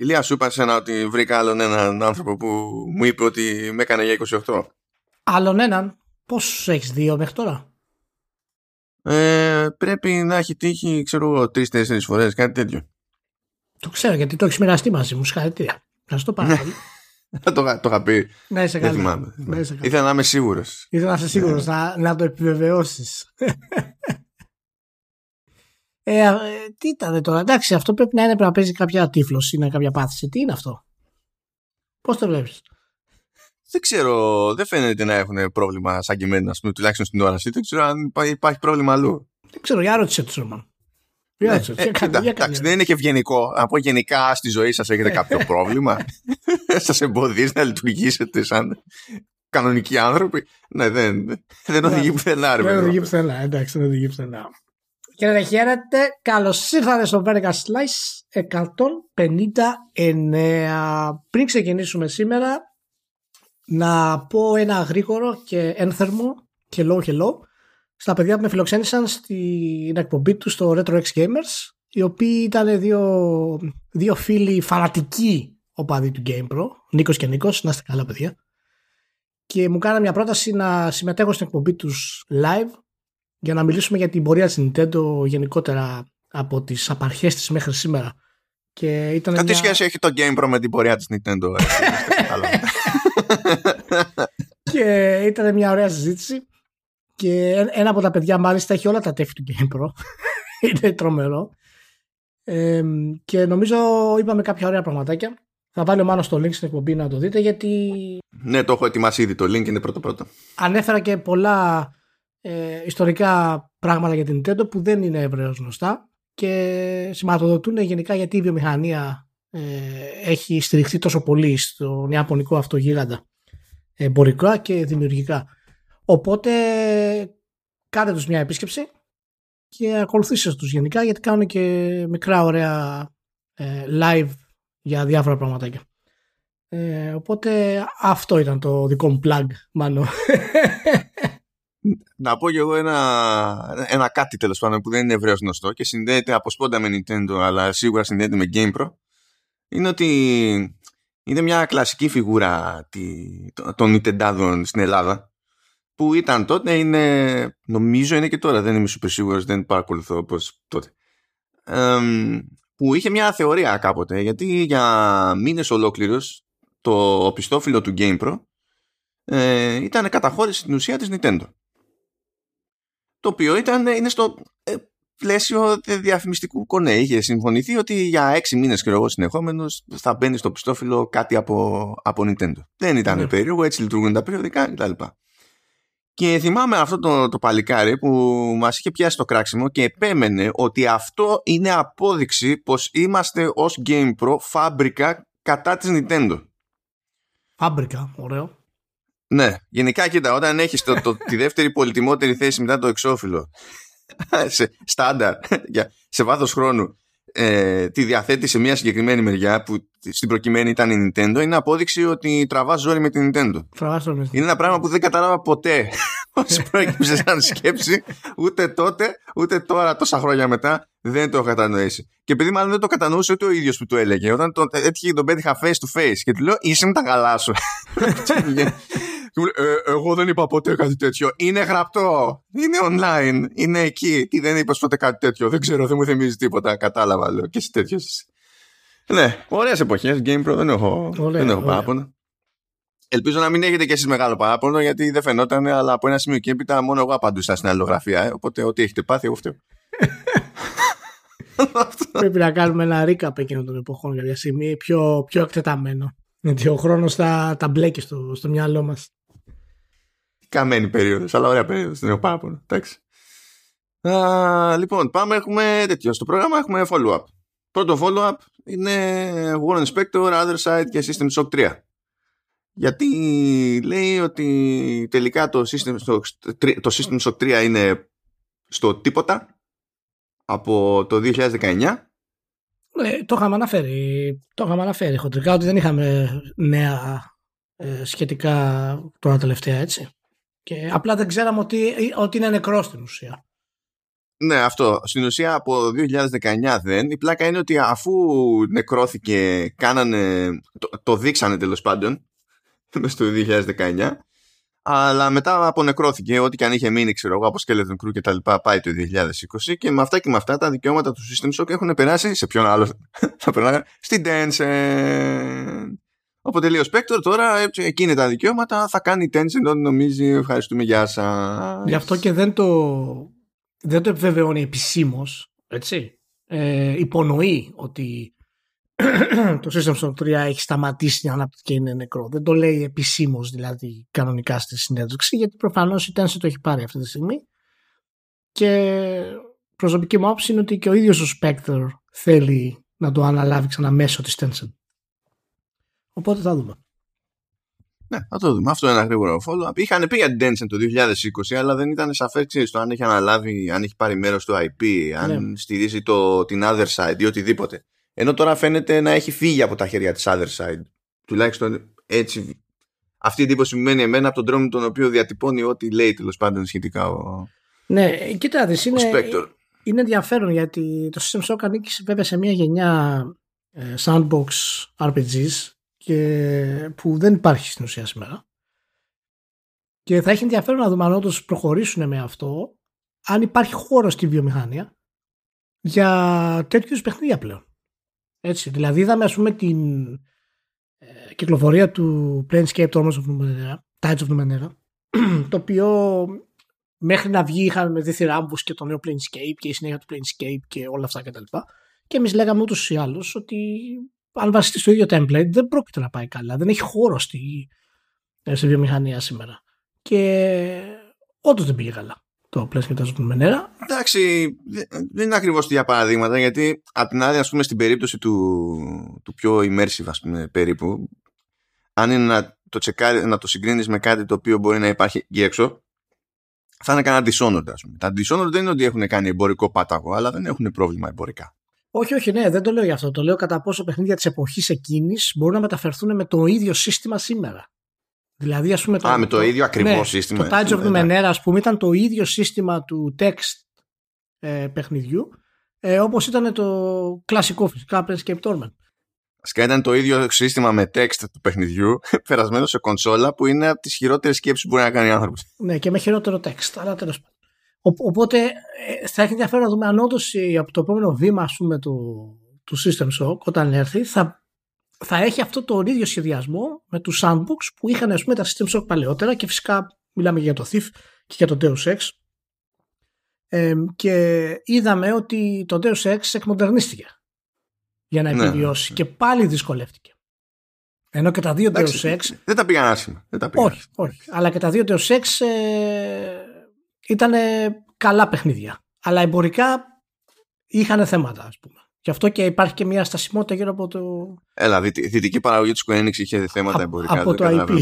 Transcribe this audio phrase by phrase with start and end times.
[0.00, 2.46] Ηλία, σου είπα σένα ότι βρήκα άλλον έναν άνθρωπο που
[2.96, 4.62] μου είπε ότι με έκανε για 28.
[5.22, 7.72] Άλλον έναν; Πόσους έχεις δύο μέχρι τώρα;
[9.02, 12.88] Ε, πρέπει να έχει τύχει, ξέρω εγώ, τρει-τέσσερι φορές, κάτι τέτοιο.
[13.78, 15.24] Το ξέρω γιατί το έχεις μοιραστεί μαζί μου.
[15.24, 15.84] Συγχαρητήρια.
[16.10, 16.58] Να σου το πάρω.
[17.42, 18.28] το, το είχα πει.
[18.48, 19.00] Να είσαι Δεν καλά.
[19.02, 19.34] θυμάμαι.
[19.36, 19.86] Να είσαι καλά.
[19.86, 20.86] Ήθελα να είμαι σίγουρος.
[20.90, 23.24] Ήθελα να είσαι σίγουρος να, να το επιβεβαιώσεις.
[26.14, 26.34] ε, ε,
[26.78, 29.90] τι ήταν τώρα, εντάξει, αυτό πρέπει να είναι πρέπει να παίζει κάποια τύφλωση, είναι κάποια
[29.90, 30.28] πάθηση.
[30.28, 30.84] Τι είναι αυτό,
[32.00, 32.60] Πώς το βλέπεις;
[33.70, 37.50] Δεν ξέρω, δεν φαίνεται να έχουν πρόβλημα σαν και εμένα, ας πούμε, τουλάχιστον στην όραση.
[37.50, 39.28] Δεν ξέρω αν υπά- υπάρχει πρόβλημα αλλού.
[39.50, 40.64] Δεν ξέρω, για ρώτησε τους Ρωμαν.
[41.36, 42.44] Για ρώτησε τους, Ε, για κάνε- κοίτα, για κάνε.
[42.44, 43.52] εντάξει, δεν είναι και ευγενικό.
[43.56, 45.96] Να πω γενικά στη ζωή σας έχετε κάποιο πρόβλημα;
[46.86, 48.82] σας εμποδίζει να λειτουργήσετε σαν
[49.50, 52.84] κανονικοί άνθρωποι; Ναι, δεν, δεν οδηγεί πουθενά, ρε Δεν παιδί.
[52.84, 54.48] οδηγεί πουθενά, εντάξει, δεν οδηγεί πουθενά.
[55.20, 55.98] Χαίρετε, χαίρετε.
[56.22, 58.40] Καλώς ήρθατε στο Verga Slice
[59.94, 61.14] 159.
[61.30, 62.60] Πριν ξεκινήσουμε σήμερα,
[63.66, 66.34] να πω ένα γρήγορο και ένθερμο
[66.76, 67.30] hello hello
[67.96, 72.80] στα παιδιά που με φιλοξένησαν στην εκπομπή τους στο Retro X Gamers, οι οποίοι ήταν
[72.80, 73.58] δύο,
[73.90, 78.34] δύο φίλοι φανατικοί οπαδοί του GamePro, Νίκος και Νίκος, να είστε καλά παιδιά.
[79.46, 82.70] Και μου κάνανε μια πρόταση να συμμετέχω στην εκπομπή τους live
[83.40, 88.12] για να μιλήσουμε για την πορεία της Nintendo γενικότερα από τις απαρχές της μέχρι σήμερα.
[88.72, 89.54] Και ήταν Κάτι μια...
[89.54, 91.54] σχέση έχει το Game Pro με την πορεία της Nintendo.
[91.60, 92.48] έτσι, είστε καλά.
[94.62, 96.46] και ήταν μια ωραία συζήτηση
[97.14, 99.86] και ένα από τα παιδιά μάλιστα έχει όλα τα τέφη του Game Pro
[100.70, 101.50] είναι τρομερό
[102.44, 102.82] ε,
[103.24, 103.76] και νομίζω
[104.18, 105.34] είπαμε κάποια ωραία πραγματάκια
[105.70, 107.92] θα βάλω μάλλον στο link στην εκπομπή να το δείτε γιατί
[108.42, 109.34] ναι, το έχω ετοιμάσει ήδη.
[109.34, 110.26] Το link είναι πρώτο-πρώτο.
[110.54, 111.90] ανέφερα και πολλά
[112.40, 118.36] ε, ιστορικά πράγματα για την Nintendo που δεν είναι ευρέως γνωστά και σηματοδοτούν γενικά γιατί
[118.36, 119.60] η βιομηχανία ε,
[120.24, 123.24] έχει στηριχθεί τόσο πολύ στον Ιαπωνικό αυτό γίγαντα
[124.04, 125.46] εμπορικά και δημιουργικά.
[126.04, 126.50] Οπότε
[127.88, 128.88] κάντε τους μια επίσκεψη
[129.68, 133.08] και ακολουθήστε τους γενικά γιατί κάνουν και μικρά ωραία
[133.54, 134.30] ε, live
[134.80, 135.80] για διάφορα πραγματάκια.
[136.68, 140.06] Ε, οπότε αυτό ήταν το δικό μου plug μάλλον.
[142.16, 145.84] Να πω και εγώ ένα, ένα κάτι τέλος πάντων που δεν είναι ευρέως γνωστό και
[145.84, 148.92] συνδέεται από σπόντα με Nintendo αλλά σίγουρα συνδέεται με GamePro
[149.68, 150.76] είναι ότι
[151.22, 155.30] είναι μια κλασική φιγούρα τη- των- των Nintendo στην Ελλάδα
[155.94, 160.62] που ήταν τότε, είναι, νομίζω είναι και τώρα, δεν είμαι super σίγουρος, δεν παρακολουθώ όπως
[160.68, 160.92] τότε.
[161.64, 162.38] Εμ,
[162.74, 166.42] που είχε μια θεωρία κάποτε, γιατί για μήνες ολόκληρους
[166.80, 168.40] το οπισθόφυλλο του GamePro
[169.24, 171.42] ε, ήταν καταχώρηση στην ουσία της Nintendo.
[173.20, 174.74] Το οποίο ήταν, είναι στο ε,
[175.16, 176.92] πλαίσιο διαφημιστικού κονέ.
[176.94, 181.94] Είχε συμφωνηθεί ότι για έξι μήνες και εγώ συνεχόμενος θα μπαίνει στο πιστόφυλλο κάτι από,
[182.02, 182.64] από Nintendo.
[182.76, 183.26] Δεν ήταν Ναι.
[183.26, 184.90] περίεργο, έτσι λειτουργούν τα περιοδικά κτλ.
[186.14, 188.08] Και θυμάμαι αυτό το, το παλικάρι που
[188.58, 194.36] μας είχε πιάσει το κράξιμο και επέμενε ότι αυτό είναι απόδειξη πως είμαστε ως GamePro
[194.40, 196.44] φάμπρικα κατά της Nintendo.
[197.54, 198.58] Φάμπρικα, ωραίο.
[199.32, 203.50] Ναι, γενικά κοίτα, όταν έχεις το, το, τη δεύτερη πολυτιμότερη θέση μετά το εξώφυλλο
[204.56, 205.34] σε στάνταρ,
[205.74, 206.96] για- σε βάθος χρόνου
[207.32, 209.76] ε, τη διαθέτει σε μια συγκεκριμένη μεριά που
[210.10, 213.58] στην προκειμένη ήταν η Nintendo είναι απόδειξη ότι τραβάς ζόρι με την Nintendo.
[213.76, 214.30] Τραβάς το μέσα.
[214.34, 215.88] Είναι ένα πράγμα που δεν κατάλαβα ποτέ
[216.34, 218.02] πώς προέκυψε σαν σκέψη
[218.36, 222.08] ούτε τότε ούτε τώρα τόσα χρόνια μετά δεν το έχω κατανοήσει.
[222.24, 225.12] Και επειδή μάλλον δεν το κατανοούσε ούτε ο ίδιος που το έλεγε όταν τον, έτυχε
[225.12, 227.52] τον πέτυχα face to face και του λέω είσαι με τα καλά σου.
[229.32, 231.30] Και μου λέει, «Ε, εγώ δεν είπα ποτέ κάτι τέτοιο.
[231.36, 232.40] Είναι γραπτό.
[232.52, 233.46] Είναι online.
[233.54, 234.26] Είναι εκεί.
[234.30, 235.48] Τι δεν είπα ποτέ κάτι τέτοιο.
[235.48, 236.76] Δεν ξέρω, δεν μου θυμίζει τίποτα.
[236.76, 237.46] Κατάλαβα, λέω.
[237.46, 238.24] Και εσύ τέτοιος είσαι.
[239.12, 240.20] Ναι, ωραίες εποχές.
[240.24, 241.70] GamePro δεν έχω, Ωραία, δεν έχω ωραία.
[241.70, 242.14] παράπονο.
[243.08, 246.38] Ελπίζω να μην έχετε κι εσείς μεγάλο παράπονο γιατί δεν φαινόταν, αλλά από ένα σημείο
[246.38, 248.22] και έπειτα μόνο εγώ απαντούσα στην αλληλογραφία.
[248.22, 249.52] Ε, οπότε ό,τι έχετε πάθει, εγώ φταίω.
[252.12, 256.14] Πρέπει να κάνουμε ένα recap εκείνων των εποχών για μια στιγμή πιο, πιο εκτεταμένο.
[256.40, 259.08] Γιατί ο χρόνος τα, τα μπλέκει στο, στο μυαλό μας.
[260.50, 261.98] Καμένη περίοδος, αλλά ωραία περίοδος.
[261.98, 262.62] Δεν έχω παράπονο.
[262.66, 262.98] Εντάξει.
[264.08, 265.36] Α, λοιπόν, πάμε.
[265.36, 266.12] Έχουμε τέτοιο.
[266.12, 267.24] Στο πρόγραμμα έχουμε follow-up.
[267.70, 271.72] Πρώτο follow-up είναι War Inspector, Other Side και System Shock 3.
[272.72, 273.06] Γιατί
[273.84, 276.20] λέει ότι τελικά το System, Shock,
[276.80, 278.08] το System Shock 3 είναι
[278.68, 279.60] στο τίποτα
[280.44, 281.82] από το 2019
[283.02, 284.40] Ε, το είχαμε αναφέρει.
[284.54, 287.22] Το είχαμε αναφέρει χοντρικά ότι δεν είχαμε νέα
[287.76, 290.08] ε, σχετικά τώρα τελευταία έτσι.
[290.62, 293.44] Και απλά δεν ξέραμε ότι, ότι είναι νεκρός στην ουσία.
[294.36, 295.00] Ναι, αυτό.
[295.04, 295.90] Στην ουσία από
[296.42, 297.10] 2019 δεν.
[297.10, 298.12] Η πλάκα είναι ότι αφού
[298.70, 300.48] νεκρώθηκε, κάνανε,
[300.78, 302.26] το, το δείξανε τέλος πάντων
[303.00, 303.24] μέσα στο
[303.78, 304.10] 2019
[304.82, 308.32] αλλά μετά απονεκρώθηκε ό,τι και αν είχε μείνει ξέρω εγώ από Skeleton Crew και τα
[308.32, 308.90] λοιπά πάει το
[309.70, 312.46] 2020 και με αυτά και με αυτά τα δικαιώματα του System Shock έχουν περάσει σε
[312.46, 312.86] ποιον άλλο
[313.42, 315.86] θα περνάγανε στην Tencent
[316.40, 321.06] οπότε λέει ο Spectre τώρα εκείνη τα δικαιώματα θα κάνει Tencent ό,τι νομίζει ευχαριστούμε γεια
[321.06, 322.68] σας γι' αυτό και δεν το
[323.82, 328.34] δεν το επιβεβαιώνει επισήμως, έτσι ε, υπονοεί ότι
[329.62, 332.28] το System Shock 3 έχει σταματήσει να ανάπτυξη και είναι νεκρό.
[332.28, 336.82] Δεν το λέει επισήμως δηλαδή κανονικά στη συνέντευξη, γιατί προφανώς η Tencent το έχει πάρει
[336.82, 337.36] αυτή τη στιγμή.
[338.52, 339.22] Και
[339.76, 343.90] προσωπική μου άποψη είναι ότι και ο ίδιος ο Spectre θέλει να το αναλάβει ξανά
[343.90, 344.72] μέσω της Tencent.
[346.20, 346.74] Οπότε θα δούμε.
[348.08, 348.70] Ναι, θα το δούμε.
[348.70, 349.78] Αυτό είναι ένα γρήγορο follow-up.
[349.78, 350.76] Είχαν πει για την Tencent το
[351.52, 355.10] 2020, αλλά δεν ήταν σαφές το αν έχει αναλάβει, αν έχει πάρει μέρος στο IP,
[355.18, 355.56] αν ναι.
[355.56, 357.84] στηρίζει το, την other side ή οτιδήποτε.
[358.14, 360.82] Ενώ τώρα φαίνεται να έχει φύγει από τα χέρια της other side.
[361.26, 362.62] Τουλάχιστον έτσι.
[363.18, 366.14] Αυτή η εντύπωση μου μένει εμένα από τον τρόπο με τον οποίο διατυπώνει ό,τι λέει
[366.14, 367.48] τέλος πάντων σχετικά ο.
[367.86, 369.00] Ναι, κοίτα, είναι,
[369.82, 373.22] είναι ενδιαφέρον γιατί το System Shock ανήκει βέβαια σε μια γενιά
[373.72, 374.46] ε, sandbox
[374.98, 375.70] RPGs
[376.04, 378.46] και που δεν υπάρχει στην ουσία σήμερα.
[380.02, 382.78] Και θα έχει ενδιαφέρον να δούμε αν όντως προχωρήσουν με αυτό,
[383.26, 384.96] αν υπάρχει χώρο στη βιομηχανία
[385.80, 387.66] για τέτοιους παιχνίδια πλέον.
[388.40, 390.12] Έτσι, δηλαδή είδαμε ας πούμε την
[390.98, 394.68] ε, κυκλοφορία του Planescape Torments of Numenera, Tides of Numenera,
[395.50, 396.26] το οποίο
[396.96, 400.06] μέχρι να βγει είχαμε με δίθυρα ράμβους και το νέο Planescape και η συνέχεια του
[400.14, 401.42] Planescape και όλα αυτά κτλ.
[401.42, 401.58] Και,
[402.06, 403.56] και εμείς λέγαμε ούτως ή άλλως ότι
[404.32, 406.56] αν βασιστεί στο ίδιο template δεν πρόκειται να πάει καλά.
[406.56, 407.68] Δεν έχει χώρο στη,
[408.42, 409.62] ε, στη βιομηχανία σήμερα.
[410.02, 410.82] Και
[411.40, 413.70] όντως δεν πήγε καλά το πλαίσιο και τα νερά.
[413.82, 414.48] Εντάξει,
[415.12, 419.34] δεν είναι ακριβώς για παραδείγματα, γιατί απ' την άλλη, ας πούμε, στην περίπτωση του, του
[419.34, 421.08] πιο immersive, ας πούμε, περίπου,
[421.92, 425.18] αν είναι να το, τσεκάρει, να το συγκρίνεις με κάτι το οποίο μπορεί να υπάρχει
[425.18, 425.82] εκεί έξω,
[426.84, 427.96] θα είναι κανένα Dishonored, ας πούμε.
[427.98, 431.54] Τα Dishonored δεν είναι ότι έχουν κάνει εμπορικό πάταγο, αλλά δεν έχουν πρόβλημα εμπορικά.
[431.90, 433.10] Όχι, όχι, ναι, δεν το λέω γι' αυτό.
[433.10, 437.18] Το λέω κατά πόσο παιχνίδια της εποχής εκείνης μπορούν να μεταφερθούν με το ίδιο σύστημα
[437.18, 437.70] σήμερα.
[438.36, 440.48] Δηλαδή, ας πούμε, το, Α, με το, ίδιο ακριβώ ναι, σύστημα.
[440.48, 443.64] Το Tides of Numenera, ας πούμε, ήταν το ίδιο σύστημα του text
[444.38, 445.30] ε, παιχνιδιού,
[445.80, 448.72] ε, όπως ήταν το κλασικό φυσικά Planescape Torment.
[449.42, 451.98] Ασκά ήταν το ίδιο σύστημα με text του παιχνιδιού,
[452.28, 455.44] περασμένο σε κονσόλα, που είναι από τις χειρότερες σκέψεις που μπορεί να κάνει άνθρωπος.
[455.56, 457.39] Ναι, και με χειρότερο text, αλλά τέλος πάντων.
[457.82, 458.38] Οπότε
[459.02, 462.26] ε, θα έχει ενδιαφέρον να δούμε αν όντως από το επόμενο βήμα ας πούμε, του,
[462.64, 464.40] του System Shock, όταν έρθει, θα
[465.04, 468.76] θα έχει αυτό το ίδιο σχεδιασμό με τους sandbox που είχαν ας πούμε, τα System
[468.76, 470.86] Shock παλαιότερα και φυσικά μιλάμε για το Thief
[471.26, 472.08] και για το Deus Ex
[473.48, 477.06] ε, και είδαμε ότι το Deus Ex εκμοντερνίστηκε
[478.08, 478.96] για να ναι, επιβιώσει ναι.
[478.96, 480.14] και πάλι δυσκολεύτηκε.
[481.10, 482.18] Ενώ και τα δύο Deus Ex.
[482.44, 483.26] Δεν τα πήγαν άσχημα.
[483.54, 484.20] όχι, όχι.
[484.30, 486.49] Αλλά και τα δύο Deus Ex ε,
[487.10, 487.32] ήταν
[487.96, 488.78] καλά παιχνίδια.
[489.02, 489.84] Αλλά εμπορικά
[490.66, 491.74] είχαν θέματα, ας πούμε.
[492.00, 494.00] Γι' αυτό και υπάρχει και μια στασιμότητα γύρω από το.
[494.54, 497.20] Έλα, η δυτική παραγωγή της Square είχε θέματα εμπορικά.
[497.20, 497.80] Από το IP.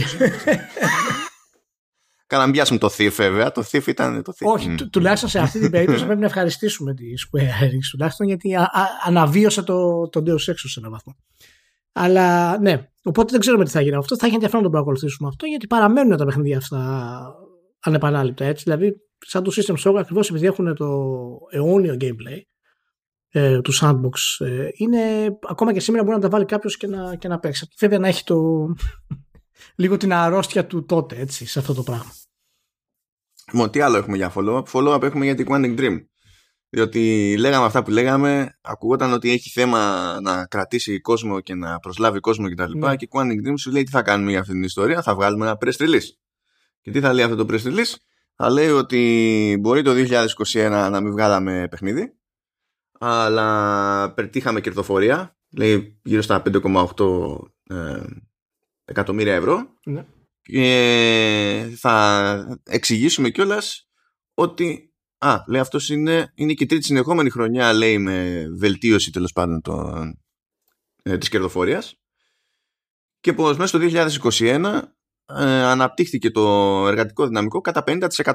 [2.27, 3.53] Κάνα να πιάσουμε το Thief, βέβαια.
[3.53, 4.47] Το Thief ήταν το Thief.
[4.47, 8.57] Όχι, τουλάχιστον σε αυτή την περίπτωση πρέπει να ευχαριστήσουμε τη Square Enix τουλάχιστον γιατί
[9.05, 11.17] αναβίωσε το, το Deus Ex σε έναν βαθμό.
[11.93, 14.17] Αλλά ναι, οπότε δεν ξέρουμε τι θα γίνει αυτό.
[14.17, 17.21] Θα έχει ενδιαφέρον να το παρακολουθήσουμε αυτό γιατί παραμένουν τα παιχνίδια αυτά
[17.81, 18.45] ανεπανάληπτα.
[18.45, 18.63] Έτσι.
[18.63, 20.87] Δηλαδή, σαν το System Shock, ακριβώς επειδή έχουν το
[21.51, 22.41] αιώνιο gameplay,
[23.31, 25.01] ε, του sandbox ε, είναι
[25.49, 27.69] ακόμα και σήμερα μπορεί να τα βάλει κάποιος και να, και να παίξει.
[27.79, 28.67] Βέβαια να έχει το
[29.77, 32.13] λίγο την αρρώστια του τότε έτσι, σε αυτό το πράγμα.
[33.53, 35.99] Μόνο τι άλλο έχουμε για follow-up; Follow-up έχουμε για την Quantum Dream.
[36.71, 42.21] Διότι λέγαμε αυτά που λέγαμε, ακούγονταν ότι έχει θέμα να κρατήσει κόσμο και να προσλάβει
[42.21, 42.73] κόσμο κτλ.
[42.73, 42.97] Και, ναι.
[42.97, 45.47] και η Quantum Dream σου λέει τι θα κάνουμε για αυτή την ιστορία, θα βγάλουμε
[45.47, 46.09] ένα press release.
[46.81, 47.95] Και τι θα λέει αυτό το press release,
[48.41, 52.19] θα λέει ότι μπορεί το 2021 να μην βγάλαμε παιχνίδι,
[52.99, 58.03] αλλά πετύχαμε κερδοφορία, λέει γύρω στα 5,8 ε,
[58.85, 59.75] εκατομμύρια ευρώ.
[59.85, 60.07] Ναι.
[60.43, 63.89] Και θα εξηγήσουμε κιόλας
[64.35, 69.33] ότι α, λέει αυτός είναι, είναι και η τρίτη συνεχόμενη χρονιά λέει με βελτίωση τέλος
[69.33, 70.05] πάντων το,
[71.03, 72.01] ε, της κερδοφορίας
[73.21, 73.79] και πως μέσα στο
[74.31, 74.83] 2021
[75.37, 76.43] ε, αναπτύχθηκε το
[76.87, 78.35] εργατικό δυναμικό κατά 50%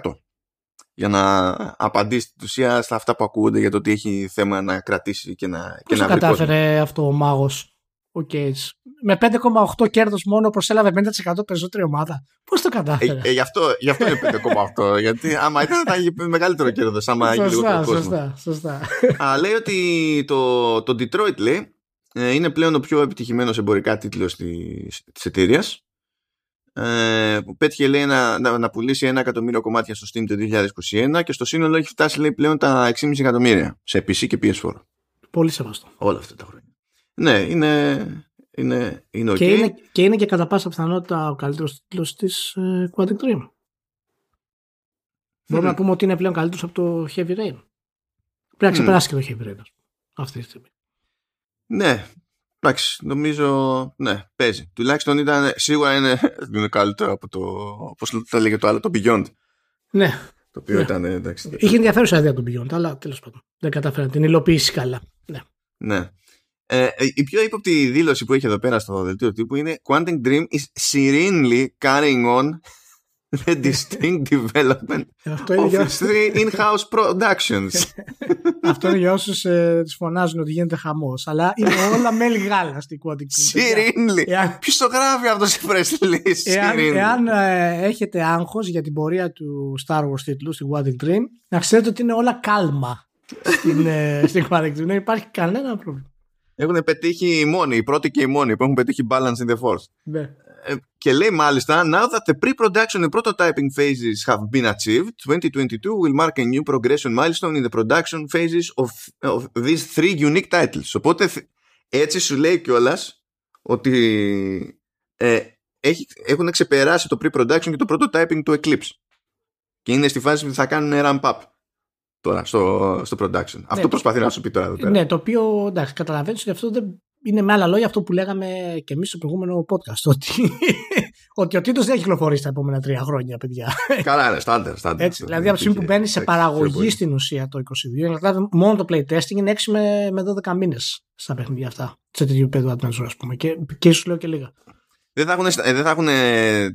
[0.94, 4.80] για να απαντήσει στην ουσία στα αυτά που ακούγονται για το ότι έχει θέμα να
[4.80, 7.76] κρατήσει και να, Πώς και να κατάφερε αυτό ο μάγος
[8.12, 8.74] ο Κέιτς
[9.04, 10.92] με 5,8 κέρδος μόνο προσέλαβε
[11.36, 12.24] 50% περισσότερη ομάδα.
[12.44, 14.20] Πώς το κατάφερε; Ε, ε, γι, αυτό, γι' αυτό είναι
[14.76, 15.00] 5,8.
[15.06, 17.08] γιατί άμα ήταν θα είχε μεγαλύτερο κέρδος.
[17.08, 18.82] Άμα σωστά, είχε σωστά, σωστά, σωστά.
[19.24, 21.76] Α, λέει ότι το, το Detroit λέει,
[22.14, 25.84] ε, είναι πλέον ο πιο επιτυχημένος εμπορικά τίτλος της, της εταιρείας.
[26.76, 30.36] Ε, που πέτυχε λέει να, να, να, πουλήσει ένα εκατομμύριο κομμάτια στο Steam το
[31.18, 34.72] 2021 και στο σύνολο έχει φτάσει λέει πλέον τα 6,5 εκατομμύρια σε PC και PS4.
[35.30, 35.88] Πολύ σεβαστό.
[35.98, 36.76] Όλα αυτά τα χρόνια.
[37.14, 38.06] Ναι, είναι,
[38.52, 39.38] είναι, είναι okay.
[39.38, 43.40] Και είναι, και είναι και κατά πάσα πιθανότητα ο καλύτερος τίτλος της ε, Quantic Dream.
[43.40, 43.50] Mm.
[45.48, 47.58] Μπορούμε να πούμε ότι είναι πλέον καλύτερος από το Heavy Rain.
[48.58, 49.20] Πρέπει να ξεπεράσει mm.
[49.20, 49.62] και το Heavy Rain
[50.14, 50.68] αυτή τη στιγμή.
[51.66, 52.06] Ναι,
[52.64, 54.72] εντάξει, νομίζω, ναι, παίζει.
[54.74, 56.20] Τουλάχιστον ήταν, σίγουρα είναι,
[56.56, 57.40] είναι καλύτερο από το,
[57.98, 59.24] πώς θα λέγεται το άλλο, το Beyond.
[59.92, 60.20] Ναι.
[60.52, 60.82] Το οποίο ναι.
[60.82, 61.50] ήταν, εντάξει.
[61.58, 65.02] Είχε ενδιαφέρουσα ιδέα το Beyond, αλλά τέλος πάντων δεν κατάφερα να την υλοποιήσει καλά.
[65.26, 65.42] Ναι.
[65.78, 66.10] ναι.
[66.66, 70.44] Ε, η πιο ύποπτη δήλωση που έχει εδώ πέρα στο δελτίο τύπου είναι Quantum Dream
[70.50, 72.50] is serenely carrying on
[73.46, 77.74] the distinct development of its three in-house productions.
[78.72, 81.28] Αυτό είναι για όσους ε, τις φωνάζουν ότι γίνεται χαμός.
[81.28, 83.60] Αλλά είναι όλα μέλη γάλα στην Quantic Dream.
[83.60, 84.28] Serenely.
[84.28, 84.58] Εάν...
[84.60, 89.76] Ποιος το γράφει αυτός σε πρέσβη Εάν, εάν ε, έχετε άγχος για την πορεία του
[89.88, 93.08] Star Wars τίτλου στην Quantic Dream, να ξέρετε ότι είναι όλα κάλμα
[93.44, 94.86] στην, ε, στην Quantic Dream.
[94.86, 96.12] Δεν υπάρχει κανένα πρόβλημα.
[96.56, 99.60] Έχουν πετύχει οι μόνοι, οι πρώτοι και οι μόνοι που έχουν πετύχει balance in the
[99.60, 99.84] force.
[100.04, 100.30] Ναι.
[100.66, 105.96] Ε, και λέει μάλιστα Now that the pre-production and prototyping phases have been achieved 2022
[106.02, 108.90] will mark a new progression milestone in the production phases of,
[109.22, 111.30] of these three unique titles οπότε
[111.90, 112.98] έτσι σου λέει κιόλα
[113.62, 114.80] ότι
[115.16, 115.40] ε,
[115.80, 118.90] έχει, έχουν ξεπεράσει το pre-production και το prototyping του Eclipse
[119.82, 121.40] και είναι στη φάση που θα κάνουν ramp-up
[122.20, 123.56] τώρα στο, στο production.
[123.56, 124.90] Ναι, αυτό προσπαθεί να σου πει τώρα εδώ πέρα.
[124.90, 128.48] Ναι, το οποίο εντάξει, καταλαβαίνει ότι αυτό δεν είναι με άλλα λόγια αυτό που λέγαμε
[128.84, 130.04] και εμείς στο προηγούμενο podcast.
[130.04, 130.28] Ότι,
[131.44, 133.74] ότι ο τίτλο δεν έχει κυκλοφορήσει τα επόμενα τρία χρόνια, παιδιά.
[134.04, 134.74] Καλά, είναι στάντερ.
[134.98, 138.76] Έτσι, δηλαδή από τη στιγμή που μπαίνει σε παραγωγή στην ουσία το 22, δηλαδή μόνο
[138.76, 141.96] το playtesting είναι 6 με, με 12 μήνες στα παιχνίδια αυτά.
[142.12, 143.36] Σε τέτοιο επίπεδο adventure, ας πούμε.
[143.36, 144.52] Και, και σου λέω και λίγα.
[145.14, 146.08] Δεν θα έχουν, δεν θα έχουν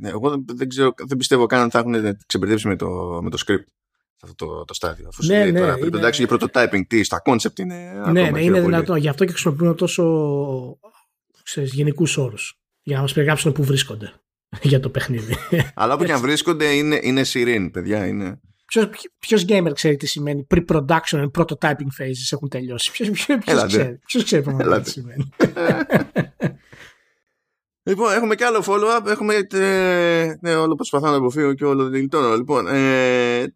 [0.03, 3.65] εγώ δεν, ξέρω, δεν πιστεύω καν ότι θα έχουν ξεμπερδέψει με το, με το script
[4.23, 5.09] αυτό το, το στάδιο.
[5.09, 6.11] Αφού ναι, ναι, τώρα, είναι...
[6.13, 7.93] για prototyping, τι, στα concept είναι.
[8.13, 8.97] Ναι, ναι είναι δυνατό.
[8.97, 10.05] Γι' αυτό και χρησιμοποιούν τόσο
[11.43, 12.59] ξέρεις, γενικούς όρους.
[12.83, 14.13] Για να μας περιγράψουν πού βρίσκονται
[14.63, 15.37] για το παιχνίδι.
[15.75, 18.07] Αλλά όπου και αν βρίσκονται είναι, είναι σιρήν, παιδιά.
[18.07, 18.41] Είναι...
[19.19, 23.11] Ποιος gamer ξέρει τι σημαίνει pre-production and prototyping phases έχουν τελειώσει; Ποιος
[23.67, 25.29] ξέρει, ποιος ξέρει πραγματικά τι σημαίνει;
[27.89, 29.07] Λοιπόν, έχουμε και άλλο follow-up.
[29.07, 32.37] Έχουμε ε, ναι, όλο προσπαθώ να αποφύγω και όλο δηλητώνω.
[32.37, 33.55] Λοιπόν, ε,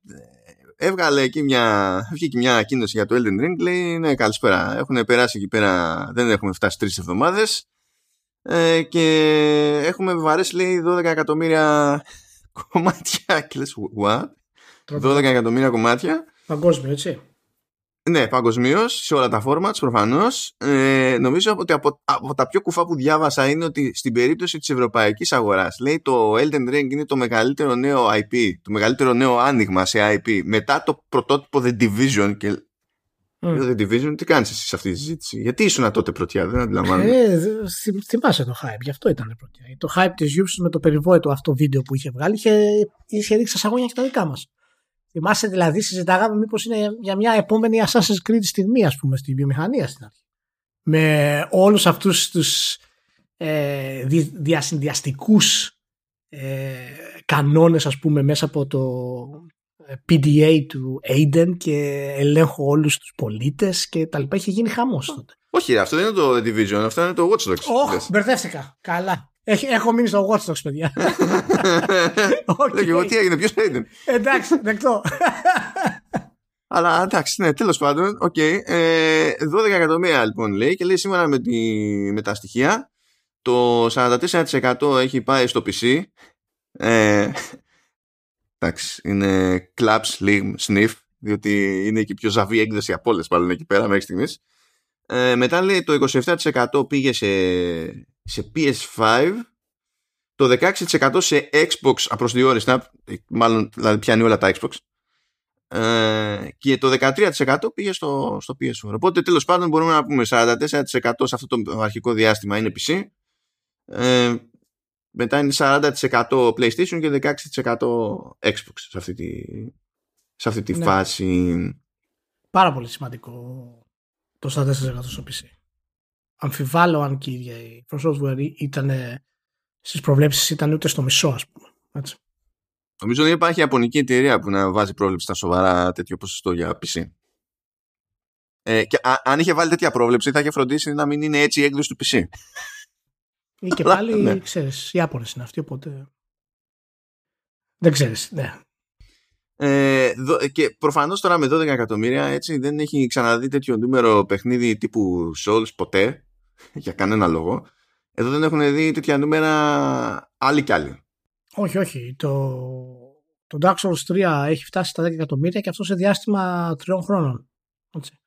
[0.83, 3.57] έβγαλε εκεί μια, βγήκε μια ανακοίνωση για το Elden Ring.
[3.61, 4.77] Λέει, ναι, καλησπέρα.
[4.79, 7.67] Έχουν περάσει εκεί πέρα, δεν έχουμε φτάσει τρεις εβδομάδες.
[8.43, 12.01] Ε, και έχουμε βαρέσει, λέει, 12 εκατομμύρια
[12.71, 13.41] κομμάτια.
[13.49, 14.25] Και λες, what?
[15.03, 16.25] 12 εκατομμύρια κομμάτια.
[16.47, 17.21] Παγκόσμιο, έτσι.
[18.11, 20.54] Ναι, παγκοσμίως, σε όλα τα formats προφανώς.
[20.59, 24.68] Ε, νομίζω ότι από, από, τα πιο κουφά που διάβασα είναι ότι στην περίπτωση της
[24.68, 29.85] ευρωπαϊκής αγοράς, λέει το Elden Ring είναι το μεγαλύτερο νέο IP, το μεγαλύτερο νέο άνοιγμα
[29.85, 32.37] σε IP μετά το πρωτότυπο The Division.
[32.37, 32.54] Και
[33.40, 33.59] mm.
[33.59, 37.11] The Division, τι κάνεις εσύ σε αυτή τη συζήτηση, Γιατί ήσουν τότε πρωτιά, δεν αντιλαμβάνομαι.
[37.11, 37.38] Ε,
[38.09, 39.64] θυμάσαι το hype, γι' αυτό ήταν πρωτιά.
[39.78, 42.68] Το hype της Ubisoft με το περιβόητο αυτό βίντεο που είχε βγάλει είχε,
[43.06, 44.47] είχε ρίξει σαγόνια και τα δικά μας.
[45.12, 49.88] Θυμάσαι δηλαδή, συζητάγαμε μήπως είναι για μια επόμενη Assassin's Creed στιγμή, ας πούμε, στη βιομηχανία
[49.88, 50.23] στην αρχή.
[50.83, 52.78] Με όλους αυτούς τους
[53.37, 55.76] ε, διασυνδυαστικούς
[56.28, 56.73] ε,
[57.25, 58.81] κανόνες, ας πούμε, μέσα από το
[59.87, 64.37] ε, PDA του Aiden και ελέγχω όλους τους πολίτες και τα λοιπά.
[64.37, 65.35] Είχε γίνει χαμός τότε.
[65.50, 67.88] Όχι, αυτό δεν είναι το Division, αυτό είναι το Watch Dogs.
[67.88, 68.78] Όχι, μπερδεύτηκα.
[68.81, 69.32] Καλά.
[69.44, 70.92] Έχω μείνει στο Watch Dogs, παιδιά.
[72.56, 72.87] okay.
[72.87, 75.02] εγώ τι έγινε, ποιος έγινε; εντάξει, δεκτό.
[76.66, 78.35] Αλλά εντάξει, ναι, τέλος πάντων, ok.
[78.37, 78.58] Okay.
[78.64, 79.30] Ε,
[79.68, 81.58] 12 εκατομμύρια λοιπόν λέει και λέει σήμερα με, τη,
[82.12, 82.90] με τα στοιχεία
[83.42, 86.02] το 44% έχει πάει στο PC.
[86.72, 87.30] Ε,
[88.58, 93.52] εντάξει, είναι κλαψ, λυγμ, σνιφ, διότι είναι και η πιο ζαβή έκδοση από όλες πάλι
[93.52, 94.42] εκεί πέρα μέχρι στιγμής.
[95.06, 96.06] Ε, μετά λέει το
[96.80, 97.26] 27% πήγε σε
[98.23, 99.33] σε PS5
[100.35, 102.91] το 16% σε Xbox απροσδιόριστα
[103.29, 104.71] μάλλον δηλαδή πιάνει όλα τα Xbox
[105.69, 110.85] ε, και το 13% πήγε στο, στο PS4 οπότε τέλος πάντων μπορούμε να πούμε 44%
[111.23, 113.05] σε αυτό το αρχικό διάστημα είναι PC
[113.85, 114.35] ε,
[115.11, 115.93] μετά είναι 40%
[116.31, 117.76] PlayStation και 16%
[118.38, 119.45] Xbox σε αυτή τη,
[120.37, 120.85] σε αυτή τη ναι.
[120.85, 121.81] φάση.
[122.50, 123.33] Πάρα πολύ σημαντικό
[124.38, 125.62] το 44% στο PC
[126.42, 128.90] αμφιβάλλω αν και η ίδια η From Software ήταν
[129.80, 131.68] στις προβλέψεις ήταν ούτε στο μισό ας πούμε.
[131.92, 132.16] Έτσι.
[133.02, 137.11] Νομίζω δεν υπάρχει ιαπωνική εταιρεία που να βάζει πρόβλεψη στα σοβαρά τέτοιο ποσοστό για PC.
[138.62, 141.61] Ε, και α, αν είχε βάλει τέτοια πρόβλεψη θα είχε φροντίσει να μην είναι έτσι
[141.61, 142.22] η έκδοση του PC.
[143.61, 144.38] Ή και πάλι, ναι.
[144.38, 146.06] ξέρεις, οι Ιάπωνες είναι αυτοί, οπότε
[147.78, 148.61] δεν ξέρεις, ναι.
[149.56, 150.12] Ε,
[150.52, 155.75] και προφανώς τώρα με 12 εκατομμύρια έτσι δεν έχει ξαναδεί τέτοιο νούμερο παιχνίδι τύπου Souls
[155.76, 156.25] ποτέ
[156.85, 157.66] για κανένα λόγο.
[158.14, 161.02] Εδώ δεν έχουν δει τέτοια νούμερα άλλοι κι άλλοι.
[161.54, 162.14] Όχι, όχι.
[162.18, 162.56] Το,
[163.47, 167.49] το Dark Souls 3 έχει φτάσει στα 10 εκατομμύρια και αυτό σε διάστημα τριών χρόνων.
[167.90, 168.21] Έτσι.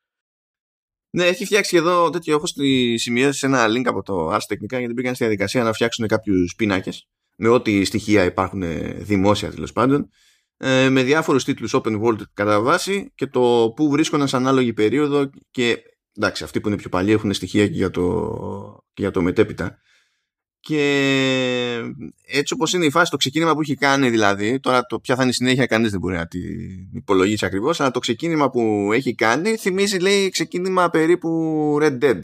[1.09, 2.35] Ναι, έχει φτιάξει εδώ τέτοιο.
[2.35, 6.07] Έχω στη σημειώσει ένα link από το Ars Technica γιατί μπήκαν στη διαδικασία να φτιάξουν
[6.07, 8.63] κάποιους πίνακες με ό,τι στοιχεία υπάρχουν
[9.03, 10.09] δημόσια τέλος πάντων.
[10.57, 15.29] Ε, με διάφορους τίτλους open world κατά βάση και το που βρίσκονταν σε ανάλογη περίοδο.
[15.51, 15.77] Και
[16.17, 19.77] εντάξει, αυτοί που είναι πιο παλιοί έχουν στοιχεία και για το, και για το μετέπειτα.
[20.59, 21.93] Και
[22.25, 25.21] έτσι όπως είναι η φάση, το ξεκίνημα που έχει κάνει δηλαδή, τώρα το ποια θα
[25.21, 29.15] είναι η συνέχεια κανείς δεν μπορεί να την υπολογίσει ακριβώς, αλλά το ξεκίνημα που έχει
[29.15, 31.29] κάνει θυμίζει λέει ξεκίνημα περίπου
[31.81, 32.19] Red Dead.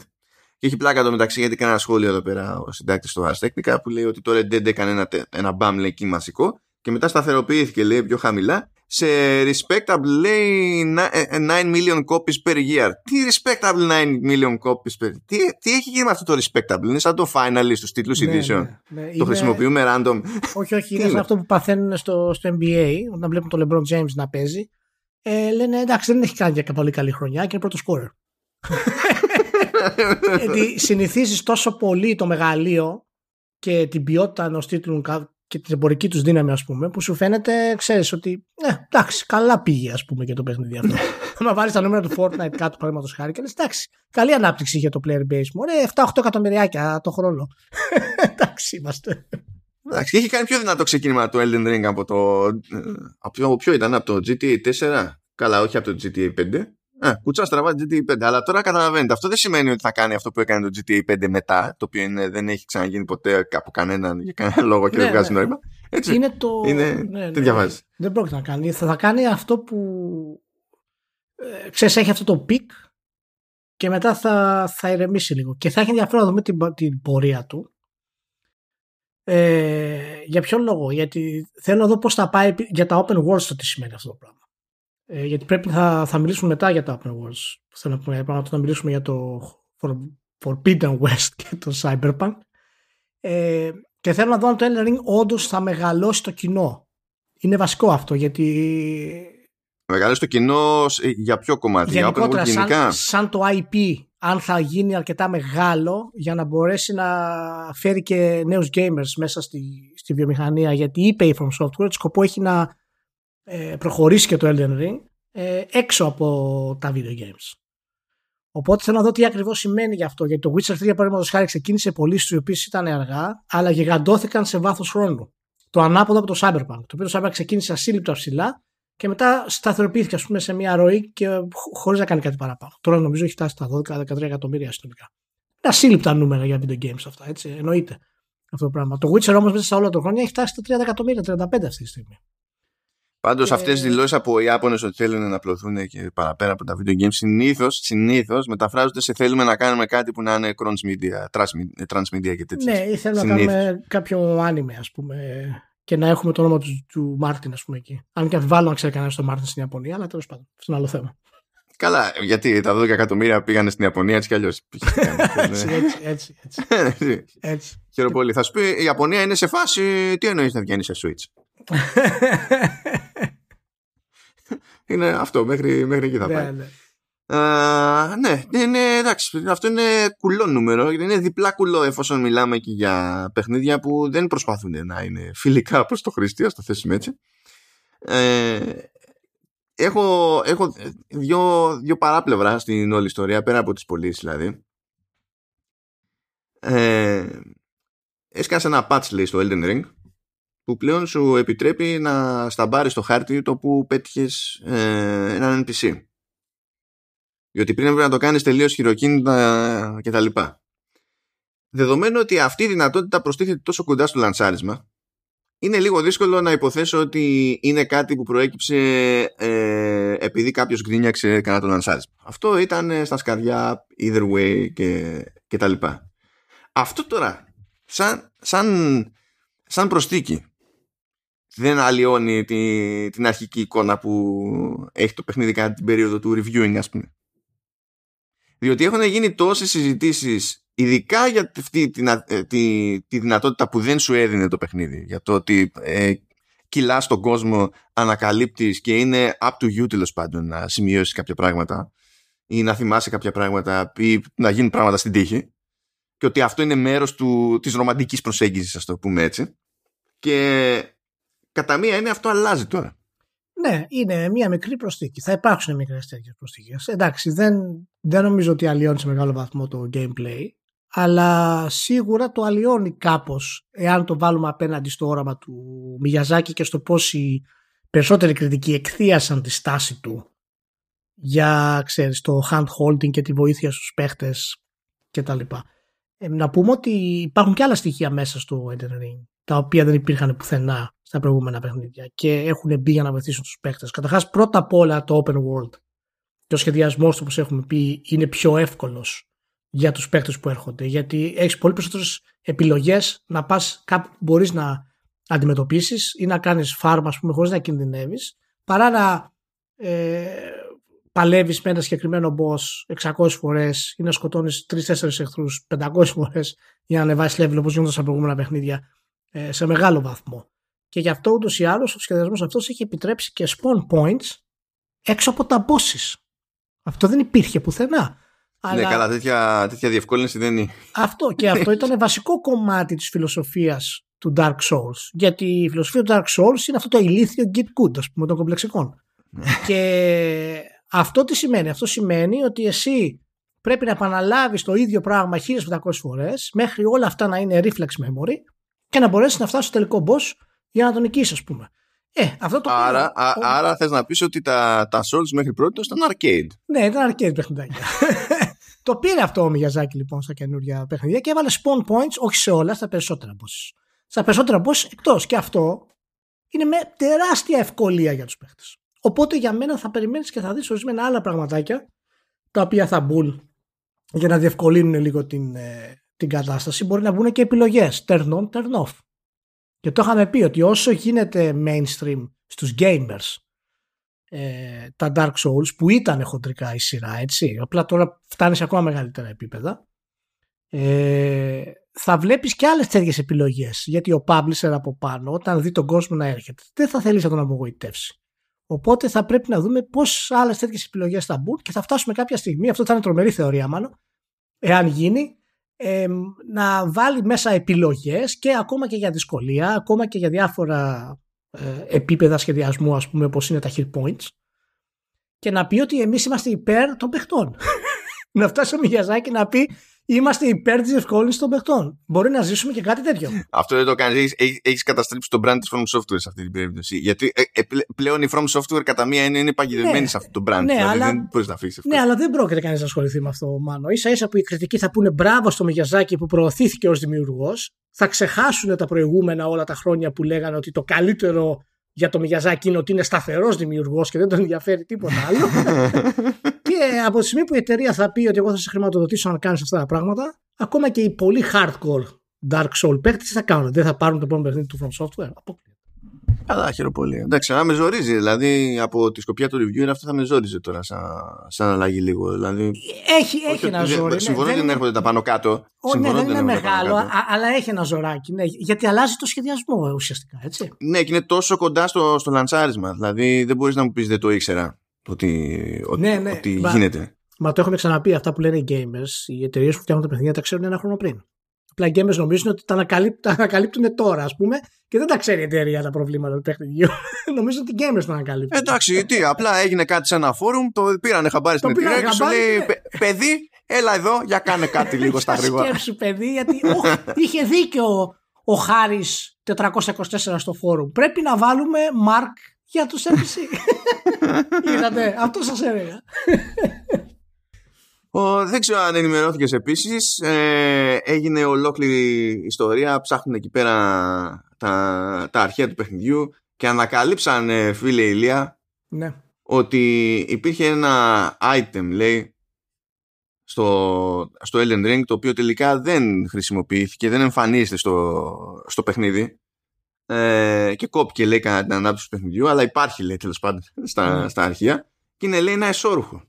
[0.58, 3.46] Και έχει πλάκα το μεταξύ γιατί έκανε ένα σχόλιο εδώ πέρα ο συντάκτης στο Ars
[3.46, 7.08] Technica που λέει ότι το Red Dead έκανε ένα, ένα μπαμ λέει μαζικό και μετά
[7.08, 9.06] σταθεροποιήθηκε λέει πιο χαμηλά σε
[9.42, 12.90] respectable λέει 9 ε, million copies per year.
[13.02, 15.16] Τι respectable 9 million copies per year.
[15.26, 18.30] Τι, τι έχει γίνει με αυτό το respectable; Είναι σαν το finally στους τίτλους ναι,
[18.30, 18.82] ειδήσεων.
[18.88, 19.06] Ναι, ναι.
[19.06, 19.24] Το είναι...
[19.24, 20.20] χρησιμοποιούμε random.
[20.54, 20.94] Όχι, όχι.
[20.94, 24.70] είναι σαν αυτό; που παθαίνουν στο, στο NBA όταν βλέπουν τον LeBron James να παίζει.
[25.22, 28.10] Ε, λένε εντάξει δεν έχει κάνει για πολύ καλή χρονιά και είναι πρώτος scorer.
[30.38, 33.06] Γιατί συνηθίζεις τόσο πολύ το μεγαλείο
[33.58, 35.00] και την ποιότητα ενός τίτλου
[35.52, 38.46] και την εμπορική τους δύναμη, ας πούμε, που σου φαίνεται, ξέρεις ότι.
[38.62, 40.94] Ναι, εντάξει, καλά πήγε, ας πούμε, για το παιχνίδι αυτό.
[41.44, 44.90] Να βάλεις τα νούμερα του Fortnite κάτω, παραδείγματος χάρη, και λες, εντάξει, καλή ανάπτυξη για
[44.90, 45.60] το player base μου.
[45.60, 47.46] Ωραία, 7-8 εκατομμυριάκια το χρόνο.
[48.32, 49.26] εντάξει, είμαστε.
[49.90, 52.46] Εντάξει, έχει κάνει πιο δυνατό ξεκίνημα το Elden Ring από το.
[53.18, 55.08] Από ποιο ήταν, από το GTA 4.
[55.34, 56.62] Καλά, όχι από το GTA 5.
[57.04, 58.16] Ε, κουτσά στραβά GTA 5.
[58.20, 61.28] Αλλά τώρα καταλαβαίνετε, αυτό δεν σημαίνει ότι θα κάνει αυτό που έκανε το GTA 5
[61.28, 65.02] μετά, το οποίο είναι, δεν έχει ξαναγίνει ποτέ από κανέναν για κανένα λόγο και ναι,
[65.02, 65.38] δεν βγάζει ναι.
[65.38, 65.58] νόημα.
[65.90, 66.14] Έτσι.
[66.14, 66.62] Είναι το.
[66.66, 66.92] Είναι...
[66.92, 67.82] Ναι, τι διαβάζεις.
[67.96, 68.72] Δεν πρόκειται να κάνει.
[68.72, 69.76] Θα, θα κάνει αυτό που.
[71.34, 72.70] Ε, ξέρεις, έχει αυτό το peak
[73.76, 75.56] και μετά θα, θα ηρεμήσει λίγο.
[75.58, 77.72] Και θα έχει ενδιαφέρον να δούμε την, την πορεία του.
[79.24, 83.42] Ε, για ποιο λόγο, γιατί θέλω να δω πώς θα πάει για τα open worlds
[83.42, 84.41] το τι σημαίνει αυτό το πράγμα.
[85.14, 87.56] Ε, γιατί πρέπει θα, θα μιλήσουμε μετά για τα Open Wars.
[87.74, 89.40] Θέλω να πούμε, να μιλήσουμε για το
[90.44, 92.32] Forbidden West και το Cyberpunk.
[93.20, 93.70] Ε,
[94.00, 96.88] και θέλω να δω αν το Elden Ring όντως θα μεγαλώσει το κοινό.
[97.40, 99.26] Είναι βασικό αυτό γιατί.
[99.92, 104.58] Μεγαλώσει το κοινό για ποιο κομμάτι, για Open World σαν, σαν το IP, αν θα
[104.58, 107.08] γίνει αρκετά μεγάλο για να μπορέσει να
[107.74, 110.72] φέρει και νέους gamers μέσα στη, στη βιομηχανία.
[110.72, 112.80] Γιατί είπε η From Software, σκοπό έχει να ε,
[113.78, 114.98] προχωρήσει και το Elden Ring
[115.32, 117.52] ε, έξω από τα video games.
[118.50, 120.24] Οπότε θέλω να δω τι ακριβώς σημαίνει γι' αυτό.
[120.24, 124.58] Γιατί το Witcher 3, παραδείγματος χάρη, ξεκίνησε πολύ οι οποίες ήταν αργά, αλλά γιγαντώθηκαν σε
[124.58, 125.32] βάθος χρόνου.
[125.70, 126.82] Το ανάποδο από το Cyberpunk.
[126.86, 128.62] Το οποίο το Cyberpunk ξεκίνησε ασύλληπτα ψηλά
[128.96, 131.28] και μετά σταθεροποιήθηκε ας πούμε, σε μια ροή και
[131.72, 132.72] χωρίς να κάνει κάτι παραπάνω.
[132.80, 135.10] Τώρα νομίζω έχει φτάσει στα 12-13 εκατομμύρια συνολικά.
[135.64, 137.48] Είναι ασύλληπτα νούμερα για video games αυτά, έτσι.
[137.48, 137.98] Εννοείται
[138.52, 138.98] αυτό το πράγμα.
[138.98, 141.82] Το Witcher όμως μέσα σε όλα τα χρόνια έχει φτάσει στα 30 εκατομμύρια, 35 αυτή
[141.82, 142.18] τη στιγμή.
[143.22, 143.54] Πάντως ε...
[143.54, 147.04] αυτές τις δηλώσεις από οι Ιάπωνες ότι θέλουν να απλωθούν και παραπέρα από τα video
[147.04, 151.42] games συνήθως συνήθως μεταφράζονται σε θέλουμε να κάνουμε κάτι που να είναι cross media,
[151.86, 152.72] trans media και τέτοια.
[152.72, 155.16] Ναι, ή θέλουμε να κάνουμε κάποιο άνιμε, ας πούμε,
[155.84, 158.00] και να έχουμε το όνομα του, του Μάρτιν, ας πούμε εκεί.
[158.12, 160.76] Αν και αμφιβάλλω να ξέρει κανένας το Μάρτιν στην Ιαπωνία, αλλά τέλος πάντων, αυτό είναι
[160.76, 161.16] άλλο θέμα.
[161.76, 164.60] Καλά, γιατί τα 12 εκατομμύρια πήγανε στην Ιαπωνία έτσι κι αλλιώς.
[165.36, 166.34] έτσι, έτσι, έτσι,
[166.68, 167.24] έτσι.
[167.40, 167.82] έτσι.
[167.94, 168.32] Χαίρομαι πολύ.
[168.32, 170.16] Θα σου πει η Ιαπωνία είναι σε φάση.
[170.18, 171.41] Τι εννοείς να βγαίνει σε Switch;
[174.86, 176.52] Είναι αυτό, μέχρι, μέχρι εκεί θα ναι, πάει.
[176.52, 176.68] Ναι.
[177.34, 179.82] Uh, ναι, ναι, ναι, εντάξει, αυτό είναι
[180.18, 185.02] κουλό νούμερο γιατί είναι διπλά κουλό εφόσον μιλάμε και για παιχνίδια που δεν προσπαθούν να
[185.02, 187.18] είναι φιλικά προς το χρήστη, ας το θέσουμε έτσι.
[187.98, 188.60] Ε,
[189.74, 190.74] έχω έχω
[191.08, 194.64] δύο, δύο παράπλευρα στην όλη ιστορία, πέρα από τις πωλήσεις δηλαδή.
[196.60, 197.26] Ε,
[198.28, 199.82] έσκασε ένα patch λέει στο Elden Ring
[200.64, 206.02] που πλέον σου επιτρέπει να σταμπάρεις στο χάρτη το που πέτυχες ε, έναν NPC.
[207.50, 210.26] Διότι πριν έπρεπε να το κάνεις τελείως χειροκίνητα κτλ.
[211.68, 214.86] Δεδομένου ότι αυτή η δυνατότητα προστίθεται τόσο κοντά στο λανσάρισμα,
[215.58, 218.76] είναι λίγο δύσκολο να υποθέσω ότι είναι κάτι που προέκυψε
[219.36, 222.12] ε, επειδή κάποιος γκρίνιαξε κανένα το λανσάρισμα.
[222.24, 225.72] Αυτό ήταν στα σκαριά either way και, κτλ.
[226.72, 227.44] Αυτό τώρα,
[227.84, 229.06] σαν, σαν,
[229.64, 230.51] σαν προστίκη,
[231.54, 236.74] δεν αλλοιώνει τη, την αρχική εικόνα που έχει το παιχνίδι κατά την περίοδο του reviewing,
[236.78, 237.12] ας πούμε.
[238.58, 243.98] Διότι έχουν γίνει τόσες συζητήσεις, ειδικά για αυτή τη, ε, τη, τη δυνατότητα που δεν
[243.98, 246.12] σου έδινε το παιχνίδι, για το ότι ε,
[246.68, 251.92] κυλάς τον κόσμο, ανακαλύπτεις και είναι up to you τέλος πάντων να σημειώσεις κάποια πράγματα
[252.46, 255.52] ή να θυμάσαι κάποια πράγματα ή να γίνουν πράγματα στην τύχη
[256.16, 259.56] και ότι αυτό είναι μέρος του, της ρομαντικής προσέγγισης ας το πούμε έτσι
[260.18, 260.91] και
[261.52, 262.96] κατά μία είναι αυτό αλλάζει τώρα.
[263.60, 265.20] Ναι, είναι μια μικρή προσθήκη.
[265.20, 266.86] Θα υπάρξουν μικρές τέτοιες προσθήκες.
[266.86, 267.54] Εντάξει, δεν,
[268.00, 270.46] δεν νομίζω ότι αλλοιώνει σε μεγάλο βαθμό το gameplay,
[270.88, 275.54] αλλά σίγουρα το αλλοιώνει κάπως εάν το βάλουμε απέναντι στο όραμα του
[276.00, 277.42] Μιγιαζάκη και στο πώς οι
[277.90, 280.32] περισσότεροι κριτικοί εκθίασαν τη στάση του
[281.14, 284.62] για ξέρεις, το hand holding και τη βοήθεια στους παίχτες
[285.10, 285.40] κτλ.
[286.18, 289.94] Ε, να πούμε ότι υπάρχουν και άλλα στοιχεία μέσα στο Elden Ring τα οποία δεν
[289.94, 293.90] υπήρχαν πουθενά στα προηγούμενα παιχνίδια και έχουν μπει για να βοηθήσουν τους παίχτες.
[293.90, 295.70] Καταρχάς πρώτα απ' όλα το open world
[296.46, 299.28] και ο σχεδιασμός του όπως έχουμε πει είναι πιο εύκολος
[299.70, 304.52] για τους παίχτες που έρχονται γιατί έχεις πολύ περισσότερες επιλογές να πας κάπου που μπορείς
[304.52, 304.86] να
[305.28, 309.32] αντιμετωπίσεις ή να κάνεις φάρμα ας πούμε χωρίς να κινδυνεύεις παρά να
[309.76, 310.26] ε,
[311.12, 316.98] παλεύεις με ένα συγκεκριμένο boss 600 φορές ή να σκοτώνεις 3-4 εχθρούς 500 φορές για
[316.98, 318.88] να ανεβάσεις level όπως γίνονταν στα προηγούμενα παιχνίδια
[319.30, 320.51] ε, σε μεγάλο βαθμό.
[320.92, 324.36] Και γι' αυτό ούτως ή άλλως ο σχεδιασμός αυτός έχει επιτρέψει και spawn points
[325.02, 326.14] έξω από τα bosses.
[326.82, 327.98] Αυτό δεν υπήρχε πουθενά.
[327.98, 328.14] Ναι,
[328.60, 328.82] Αλλά...
[328.82, 330.72] Ναι, καλά, τέτοια, τέτοια διευκόλυνση δεν είναι.
[330.92, 335.10] Αυτό και αυτό ήταν βασικό κομμάτι της φιλοσοφίας του Dark Souls.
[335.12, 338.36] Γιατί η φιλοσοφία του Dark Souls είναι αυτό το ηλίθιο get good, ας πούμε, των
[338.36, 339.02] κομπλεξικών.
[339.30, 339.44] Ναι.
[339.66, 343.20] και αυτό τι σημαίνει; Αυτό σημαίνει ότι εσύ
[343.60, 348.34] πρέπει να επαναλάβεις το ίδιο πράγμα 1500 φορές μέχρι όλα αυτά να είναι reflex memory
[348.88, 350.32] και να μπορέσεις να φτάσεις στο τελικό boss
[350.72, 351.68] για να τον νικήσεις, ας πούμε.
[352.12, 355.80] Ε, αυτό το άρα, α, άρα θες να πεις ότι τα, τα Souls μέχρι πρώτη
[355.80, 356.46] ήταν arcade.
[356.64, 357.76] Ναι, ήταν arcade παιχνιδάκια.
[358.82, 362.50] το πήρε αυτό ο Μιαζάκη λοιπόν στα καινούργια παιχνιδιά και έβαλε spawn points όχι σε
[362.50, 363.74] όλα, στα περισσότερα boss.
[364.06, 365.26] Στα περισσότερα boss εκτός.
[365.26, 365.86] Και αυτό
[366.48, 368.76] είναι με τεράστια ευκολία για τους παίχτες.
[369.00, 371.86] Οπότε για μένα θα περιμένεις και θα δεις ορισμένα άλλα πραγματάκια
[372.50, 373.50] τα οποία θα μπουν
[374.12, 378.48] για να διευκολύνουν λίγο την, ε, την κατάσταση μπορεί να βγουν και επιλογές turn on,
[378.50, 378.92] turn off
[379.82, 383.36] και το είχαμε πει ότι όσο γίνεται mainstream στους gamers
[384.28, 388.82] ε, τα Dark Souls που ήταν χοντρικά η σειρά έτσι απλά τώρα φτάνεις σε ακόμα
[388.82, 389.86] μεγαλύτερα επίπεδα
[390.68, 393.84] ε, θα βλέπεις και άλλες τέτοιες επιλογές.
[393.86, 397.28] Γιατί ο publisher από πάνω όταν δει τον κόσμο να έρχεται δεν θα θέλει να
[397.28, 398.20] τον απογοητεύσει.
[398.66, 402.36] Οπότε θα πρέπει να δούμε πώς άλλες τέτοιες επιλογές θα μπουν και θα φτάσουμε κάποια
[402.36, 404.00] στιγμή αυτό θα είναι τρομερή θεωρία μάλλον
[404.58, 405.41] εάν γίνει
[406.52, 411.12] να βάλει μέσα επιλογές και ακόμα και για δυσκολία, ακόμα και για διάφορα
[411.50, 414.26] ε, επίπεδα σχεδιασμού ας πούμε όπως είναι τα hit points
[415.38, 417.56] και να πει ότι εμείς είμαστε υπέρ των παιχτών.
[418.38, 419.70] να φτάσει ο Μιγιαζάκη να πει
[420.06, 421.98] είμαστε υπέρ της ευκόλυνση των παιχτών.
[422.06, 423.30] Μπορεί να ζήσουμε και κάτι τέτοιο.
[423.50, 424.34] Αυτό δεν το κάνεις.
[424.36, 426.96] Έχεις έχεις καταστρέψει τον brand της From Software σε αυτή την περίπτωση.
[426.96, 427.62] Γιατί ε, ε,
[427.94, 430.64] πλέον η From Software κατά μία είναι, είναι παγιδευμένη ναι, σε αυτό το brand.
[430.64, 431.90] Ναι, δηλαδή αλλά, δεν μπορείς να αφήσεις αυτό.
[431.90, 433.96] Ναι, αλλά δεν πρόκειται κανείς να ασχοληθεί με αυτό, μάλλον.
[433.96, 437.70] σα ίσα που οι κριτικοί θα πούνε μπράβο στο Μιγιαζάκι που προωθήθηκε ως δημιουργός.
[437.94, 442.68] Θα ξεχάσουν τα προηγούμενα όλα τα χρόνια που λέγανε ότι το καλύτερο για το Μιγιαζάκι
[442.68, 445.46] είναι ότι είναι σταθερός δημιουργός και δεν τον ενδιαφέρει τίποτα άλλο.
[446.72, 449.38] και από τη στιγμή που η εταιρεία θα πει ότι εγώ θα σε χρηματοδοτήσω να
[449.38, 452.04] κάνεις αυτά τα πράγματα, ακόμα και οι πολύ hardcore
[452.50, 455.30] Dark Soul παίχτε τι θα κάνουν, δεν θα πάρουν το επόμενο παιχνίδι του From Software.
[456.46, 457.16] Καλά, χαίρομαι πολύ.
[457.16, 458.14] Εντάξει, αλλά με ζορίζει.
[458.14, 461.00] Δηλαδή από τη σκοπιά του reviewer αυτό θα με ζόριζε τώρα σαν,
[461.48, 462.32] σαν αλλαγή λίγο.
[462.32, 462.70] Δηλαδή,
[463.20, 464.14] έχει έχει ένα ζόρι.
[464.14, 465.64] Ναι, συμφωνώ ότι δεν έρχονται τα πάνω κάτω.
[465.80, 466.94] Όχι, ναι, δεν είναι μεγάλο,
[467.28, 468.32] αλλά έχει ένα ζωράκι.
[468.32, 470.40] Ναι, γιατί αλλάζει το σχεδιασμό ουσιαστικά.
[470.42, 470.72] Έτσι.
[470.78, 472.92] Ναι, και είναι τόσο κοντά στο, στο λαντσάρισμα.
[472.92, 474.78] Δηλαδή δεν μπορείς να μου πεις δεν το ήξερα
[475.08, 477.16] ότι, ναι, ναι, ότι γίνεται.
[477.38, 479.10] Μα το έχουμε ξαναπεί αυτά που λένε οι gamers.
[479.26, 481.22] Οι εταιρείες που φτιάχνουν τα παιχνίδια τα ξέρουν ένα χρόνο πριν.
[481.70, 484.56] Απλά οι gamers νομίζουν ότι τα, ανακαλύπ, ανακαλύπτουν τώρα, ας πούμε,
[484.88, 486.88] και δεν τα ξέρει η εταιρεία τα προβλήματα του παιχνιδιού.
[487.36, 488.60] Νομίζω ότι οι gamers τα ανακαλύπτουν.
[488.60, 492.24] Εντάξει, τι, απλά έγινε κάτι σε ένα φόρουμ, το πήρανε χαμπάρι στην εταιρεία και σου
[492.24, 492.66] λέει,
[492.98, 495.64] παιδί, έλα εδώ για κάνε κάτι λίγο στα γρήγορα.
[495.64, 496.60] Σκέψου, παιδί, γιατί
[497.14, 497.84] είχε δίκιο
[498.44, 500.90] ο Χάρης 424 στο φόρουμ.
[500.90, 503.38] Πρέπει να βάλουμε Mark για τους MC.
[504.74, 506.02] Είδατε, αυτό σας έλεγα.
[508.10, 510.18] Ο, δεν ξέρω αν ενημερώθηκες επίσης.
[510.18, 513.00] Ε, έγινε ολόκληρη ιστορία.
[513.00, 513.72] Ψάχνουν εκεί πέρα
[514.56, 518.58] τα, τα αρχαία του παιχνιδιού και ανακαλύψαν, ε, φίλε Ηλία,
[518.88, 519.14] ναι.
[519.42, 522.34] ότι υπήρχε ένα item, λέει,
[523.44, 529.40] στο, στο Elden Ring το οποίο τελικά δεν χρησιμοποιήθηκε, δεν εμφανίζεται στο, στο παιχνίδι
[530.12, 534.24] ε, και κόπηκε λέει κατά την ανάπτυξη του παιχνιδιού αλλά υπάρχει λέει τέλος πάντων στα,
[534.24, 534.30] mm.
[534.30, 536.22] στα αρχεία και είναι λέει ένα εσώρουχο.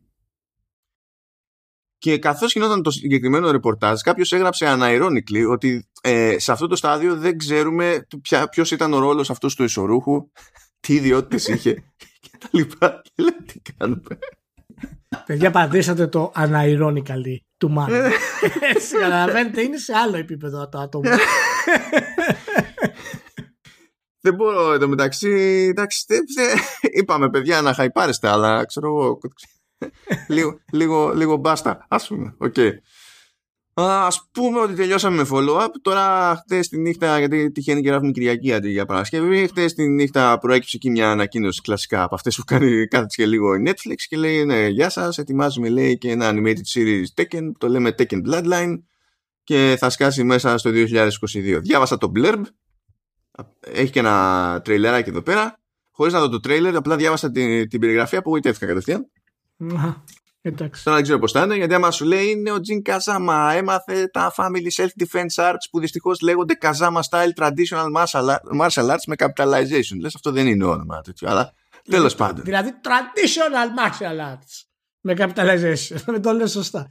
[1.97, 7.15] Και καθώς γινόταν το συγκεκριμένο ρεπορτάζ, κάποιος έγραψε αναϊρόνικλη ότι ε, σε αυτό το στάδιο
[7.15, 8.07] δεν ξέρουμε
[8.51, 10.31] ποιος ήταν ο ρόλος αυτούς του εσωρούχου,
[10.79, 11.73] τι ιδιότητες είχε
[12.21, 13.01] και τα λοιπά.
[13.03, 14.17] Και λέει, τι κάνουμε.
[15.25, 17.93] Παιδιά, πατήσατε το unironically του Μάνου.
[17.93, 18.11] Ε.
[18.75, 21.09] Έτσι, καταλαβαίνετε, είναι σε άλλο επίπεδο το άτομο.
[24.23, 25.29] δεν μπορώ εδώ μεταξύ.
[25.71, 26.05] Εντάξει,
[26.99, 29.19] είπαμε παιδιά να χαϊπάρεστε, αλλά ξέρω εγώ.
[30.27, 32.35] λίγο, λίγο, λίγο μπάστα, ας πούμε.
[32.39, 32.71] Okay.
[33.75, 35.69] Α πούμε ότι τελειώσαμε με follow-up.
[35.81, 40.37] Τώρα, χτε τη νύχτα, γιατί τυχαίνει και γράφουμε Κυριακή αντί για Παρασκευή, χτε τη νύχτα
[40.37, 44.17] προέκυψε εκεί μια ανακοίνωση κλασικά από αυτές που κάνει κάθε και λίγο η Netflix και
[44.17, 48.81] λέει: Ναι, γεια σας, ετοιμάζουμε λέει και ένα animated series Tekken, το λέμε Tekken Bloodline
[49.43, 51.59] και θα σκάσει μέσα στο 2022.
[51.61, 52.41] Διάβασα το blurb.
[53.59, 55.59] Έχει και ένα τρέιλεράκι εδώ πέρα.
[55.91, 59.09] Χωρίς να δω το τρέιλερ, απλά διάβασα την, την περιγραφή, απογοητεύτηκα κατευθείαν.
[60.41, 60.83] Εντάξει.
[60.83, 64.07] Τώρα δεν ξέρω πώς θα είναι, γιατί άμα σου λέει είναι ο Τζιν Καζάμα, έμαθε
[64.07, 68.05] τα Family Self-Defense Arts που δυστυχώς λέγονται Καζάμα Style Traditional
[68.59, 69.97] Martial Arts με Capitalization.
[69.99, 71.53] Λες, αυτό δεν είναι όνομα τέτοιο, αλλά
[71.89, 72.43] τέλος πάντων.
[72.43, 74.61] Δηλαδή Traditional Martial Arts
[75.05, 75.95] με capitalization.
[76.13, 76.89] Με το λέω σωστά.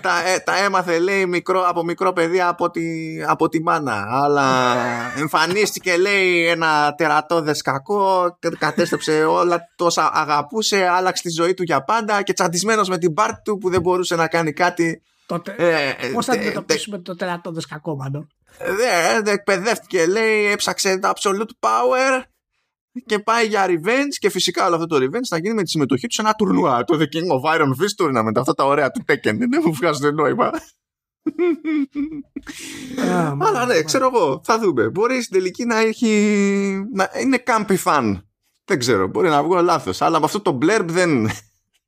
[0.00, 2.82] τα, ε, τα έμαθε, λέει, μικρό, από μικρό παιδί από τη,
[3.26, 4.06] από τη μάνα.
[4.10, 4.76] Αλλά
[5.18, 8.38] εμφανίστηκε, λέει, ένα τερατώδες κακό.
[8.58, 10.86] Κατέστρεψε όλα τόσα αγαπούσε.
[10.86, 12.22] Άλλαξε τη ζωή του για πάντα.
[12.22, 15.02] Και τσαντισμένος με την πάρτη του που δεν μπορούσε να κάνει κάτι.
[15.26, 21.68] Τότε, ε, πώς θα αντιμετωπίσουμε το τερατώδες κακό, μάλλον; Δεν εκπαιδεύτηκε, λέει, έψαξε το absolute
[21.68, 22.22] power
[23.06, 26.06] και πάει για revenge και φυσικά όλο αυτό το revenge θα γίνει με τη συμμετοχή
[26.06, 26.84] του σε ένα τουρνουά.
[26.84, 28.32] Το The King of Iron Fist Tournament.
[28.34, 29.36] Αυτά τα ωραία του Tekken.
[29.38, 30.50] Δεν μου βγάζουν νόημα.
[33.46, 34.88] Αλλά ναι, ξέρω εγώ, θα δούμε.
[34.88, 36.08] Μπορεί στην τελική να έχει.
[36.94, 38.20] να είναι campy fan.
[38.64, 40.02] Δεν ξέρω, μπορεί να βγω λάθος.
[40.02, 41.30] Αλλά με αυτό το blurb δεν,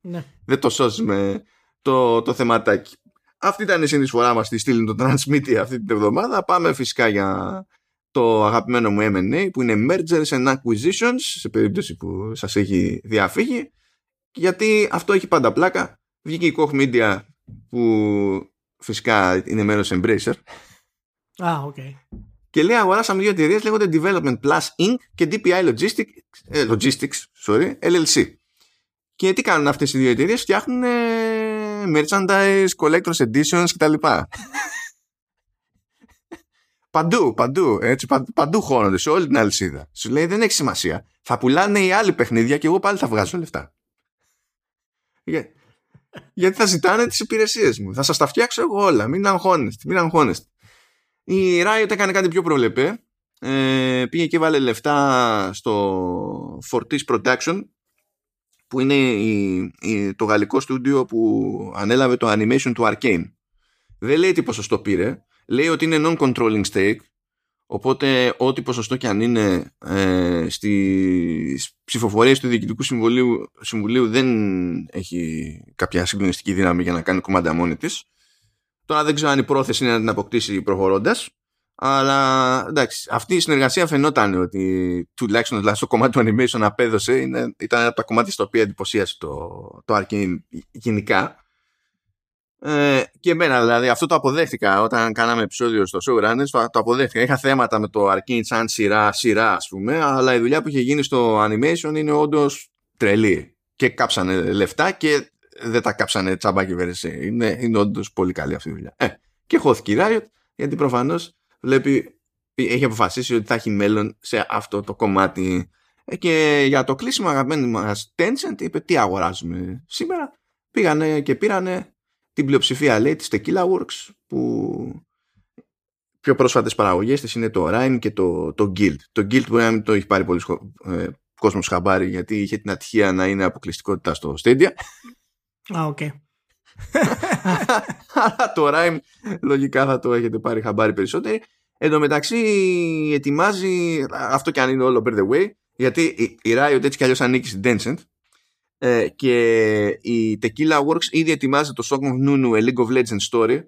[0.01, 0.23] ναι.
[0.45, 1.43] δεν το σώζουμε
[1.81, 2.95] το, το θεματάκι.
[3.37, 6.43] Αυτή ήταν η συνεισφορά μας στη στήλη του Transmedia αυτή την εβδομάδα.
[6.43, 7.65] Πάμε φυσικά για
[8.13, 13.71] το αγαπημένο μου M&A που είναι Mergers and Acquisitions σε περίπτωση που σας έχει διαφύγει
[14.33, 17.19] γιατί αυτό έχει πάντα πλάκα βγήκε η Koch Media
[17.69, 20.33] που φυσικά είναι μέρος Embracer
[21.37, 22.19] Α, ah, okay.
[22.49, 24.95] και λέει αγοράσαμε δύο εταιρείες λέγονται Development Plus Inc.
[25.15, 26.03] και DPI Logistics,
[26.49, 28.33] ε, Logistics sorry, LLC
[29.15, 30.83] και τι κάνουν αυτές οι δύο εταιρείες φτιάχνουν
[31.95, 33.93] merchandise, collector's editions κτλ
[36.93, 39.89] Παντού, παντού, έτσι, παντού χώνονται, σε όλη την αλυσίδα.
[39.93, 41.05] Σου λέει δεν έχει σημασία.
[41.21, 43.73] Θα πουλάνε οι άλλοι παιχνίδια και εγώ πάλι θα βγάζω λεφτά.
[45.23, 45.45] Για...
[46.33, 47.93] Γιατί θα ζητάνε τις υπηρεσίες μου.
[47.93, 49.07] Θα σας τα φτιάξω εγώ όλα.
[49.07, 50.47] Μην αγχώνεστε, μην αγχώνεστε.
[51.23, 53.03] Η Riot έκανε κάτι πιο προβλεπέ.
[53.39, 57.61] Ε, πήγε και βάλε λεφτά στο Fortis Production
[58.67, 63.23] που είναι η, το γαλλικό στούντιο που ανέλαβε το animation του Arcane.
[63.99, 66.99] Δεν λέει τι ποσοστό πήρε λέει ότι είναι non-controlling stake
[67.65, 74.27] οπότε ό,τι ποσοστό και αν είναι ε, στις ψηφοφορίες του Διοικητικού Συμβουλίου, Συμβουλίου δεν
[74.91, 78.03] έχει κάποια συγκλονιστική δύναμη για να κάνει κομμάτια μόνη της
[78.85, 81.29] τώρα δεν ξέρω αν η πρόθεση είναι να την αποκτήσει προχωρώντας
[81.75, 87.17] αλλά εντάξει, αυτή η συνεργασία φαινόταν ότι τουλάχιστον δηλαδή, στο κομμάτι του animation απέδωσε.
[87.17, 89.37] Είναι, ήταν ένα από τα κομμάτια στα οποία εντυπωσίασε το,
[89.85, 90.35] το Arcane
[90.71, 91.42] γενικά.
[92.65, 97.23] Ε, και εμένα δηλαδή αυτό το αποδέχτηκα όταν κάναμε επεισόδιο στο Showrunners το, το αποδέχτηκα.
[97.23, 100.79] Είχα θέματα με το Arcane σαν σειρά σειρά ας πούμε αλλά η δουλειά που είχε
[100.79, 103.57] γίνει στο animation είναι όντως τρελή.
[103.75, 107.25] Και κάψανε λεφτά και δεν τα κάψανε τσάμπα και βερεσέ.
[107.25, 108.93] Είναι, είναι όντως πολύ καλή αυτή η δουλειά.
[108.97, 109.07] Ε,
[109.47, 110.23] και χώθηκε η Riot
[110.55, 112.19] γιατί προφανώς βλέπει
[112.55, 115.69] έχει αποφασίσει ότι θα έχει μέλλον σε αυτό το κομμάτι.
[116.05, 120.37] Ε, και για το κλείσιμο αγαπημένο μας Tencent είπε τι αγοράζουμε σήμερα
[120.71, 121.92] πήγανε και πήρανε
[122.33, 125.01] την πλειοψηφία λέει της Tequila Works που
[126.19, 128.95] πιο πρόσφατες παραγωγές της είναι το Rime και το, το Gylt.
[129.11, 130.41] Το Gylt μπορεί να μην το έχει πάρει πολύ
[130.85, 134.69] ε, κόσμος χαμπάρι γιατί είχε την ατυχία να είναι αποκλειστικότητα στο Stadia.
[135.77, 135.99] Α, οκ.
[138.13, 138.97] Αλλά το Rime
[139.41, 141.37] λογικά θα το έχετε πάρει χαμπάρι περισσότερο.
[141.77, 142.37] Εν τω μεταξύ
[143.13, 146.03] ετοιμάζει, αυτό και αν είναι όλο by the way, γιατί
[146.41, 147.97] η Riot έτσι κι αλλιώς ανήκει στην Tencent
[148.85, 153.29] ε, και η Tequila Works ήδη ετοιμάζει το Song of Nunu, a League of Legends
[153.31, 153.59] story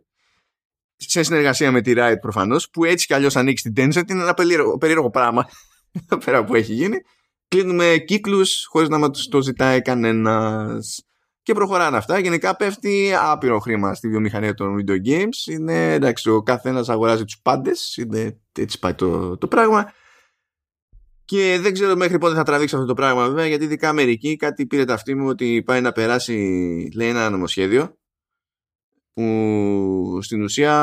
[0.95, 4.33] σε συνεργασία με τη Riot προφανώς που έτσι κι αλλιώς ανοίξει την Tencent είναι ένα
[4.33, 5.49] περίεργο, περίεργο πράγμα
[6.25, 6.97] πέρα που έχει γίνει
[7.47, 11.05] κλείνουμε κύκλους χωρίς να μας το ζητάει κανένας
[11.43, 12.19] και προχωράνε αυτά.
[12.19, 15.51] Γενικά πέφτει άπειρο χρήμα στη βιομηχανία των video games.
[15.51, 18.05] Είναι εντάξει, ο καθένας αγοράζει τους πάντες.
[18.51, 19.91] Έτσι πάει το, το πράγμα.
[21.25, 24.65] Και δεν ξέρω μέχρι πότε θα τραβήξει αυτό το πράγμα βέβαια γιατί ειδικά Αμερική κάτι
[24.65, 26.33] πήρε τ' αυτί μου ότι πάει να περάσει
[26.95, 27.97] λέει ένα νομοσχέδιο
[29.13, 30.73] που στην ουσία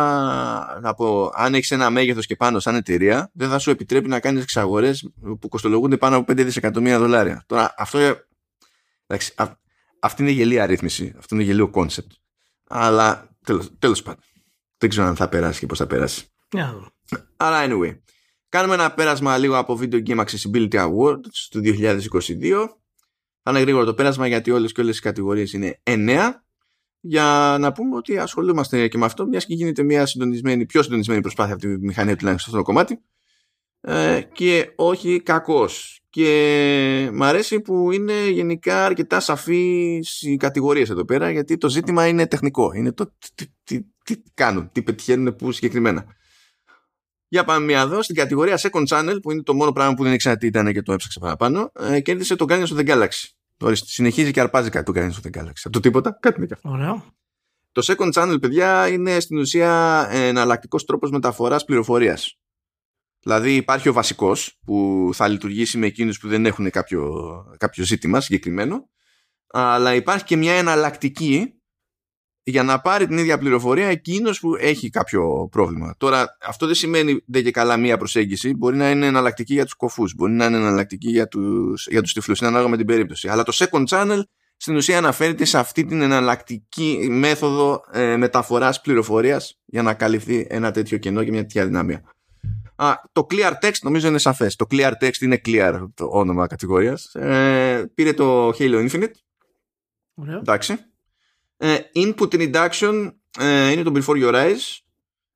[0.82, 4.20] να πω, αν έχεις ένα μέγεθος και πάνω σαν εταιρεία δεν θα σου επιτρέπει να
[4.20, 7.44] κάνεις εξαγορές που κοστολογούνται πάνω από 5 δισεκατομμύρια δολάρια.
[7.46, 7.98] Τώρα αυτό
[9.06, 9.46] εντάξει, α,
[9.98, 12.12] αυτή είναι γελία ρύθμιση, αυτό είναι γελίο concept.
[12.68, 14.24] Αλλά τέλος, τέλος πάντων
[14.78, 16.26] δεν ξέρω αν θα περάσει και πώς θα περάσει.
[16.56, 16.86] Yeah.
[17.36, 17.98] Αλλά anyway,
[18.52, 21.98] κάνουμε ένα πέρασμα λίγο από Video Game Accessibility Awards του 2022.
[23.42, 26.30] Θα είναι γρήγορο το πέρασμα γιατί όλες και όλες οι κατηγορίες είναι 9
[27.00, 31.20] για να πούμε ότι ασχολούμαστε και με αυτό, μιας και γίνεται μια συντονισμένη, πιο συντονισμένη
[31.20, 33.02] προσπάθεια από τη μηχανία τουλάχιστον στο αυτό το κομμάτι.
[33.80, 36.00] Ε, και όχι κακός.
[36.10, 42.06] Και μ' αρέσει που είναι γενικά αρκετά σαφής οι κατηγορίες εδώ πέρα, γιατί το ζήτημα
[42.06, 42.72] είναι τεχνικό.
[42.72, 46.06] Είναι το τι, τι, τι κάνουν, τι πετυχαίνουν, πού συγκεκριμένα.
[47.32, 50.12] Για πάμε μια εδώ στην κατηγορία Second Channel, που είναι το μόνο πράγμα που δεν
[50.12, 53.28] ήξερα τι ήταν και το έψαξα παραπάνω, ε, κέρδισε το Guardians of the Galaxy.
[53.60, 55.60] Ορίστε, συνεχίζει και αρπάζει κάτι το Guardians of the Galaxy.
[55.62, 56.68] Από το τίποτα, κάτι είναι και αυτό.
[56.70, 57.04] Ωραίο.
[57.72, 62.38] Το second channel, παιδιά, είναι στην ουσία εναλλακτικός τρόπος μεταφοράς πληροφορίας.
[63.20, 68.20] Δηλαδή, υπάρχει ο βασικός που θα λειτουργήσει με εκείνους που δεν έχουν κάποιο, κάποιο ζήτημα
[68.20, 68.88] συγκεκριμένο,
[69.46, 71.61] αλλά υπάρχει και μια εναλλακτική
[72.44, 75.94] για να πάρει την ίδια πληροφορία εκείνος που έχει κάποιο πρόβλημα.
[75.98, 78.54] Τώρα αυτό δεν σημαίνει δεν και καλά μία προσέγγιση.
[78.54, 82.12] Μπορεί να είναι εναλλακτική για τους κοφούς, μπορεί να είναι εναλλακτική για τους, για τους
[82.12, 83.28] τυφλούς, είναι ανάλογα με την περίπτωση.
[83.28, 84.20] Αλλά το second channel
[84.56, 90.70] στην ουσία αναφέρεται σε αυτή την εναλλακτική μέθοδο ε, μεταφοράς πληροφορίας για να καλυφθεί ένα
[90.70, 92.02] τέτοιο κενό και μια τέτοια δυναμία.
[92.76, 94.56] Α, το clear text νομίζω είναι σαφές.
[94.56, 97.14] Το clear text είναι clear το όνομα κατηγορίας.
[97.14, 99.12] Ε, πήρε το Halo Infinite.
[100.14, 100.38] Ωραίο.
[100.38, 100.91] Εντάξει.
[101.64, 104.80] Ε, input reduction ε, είναι το before your eyes.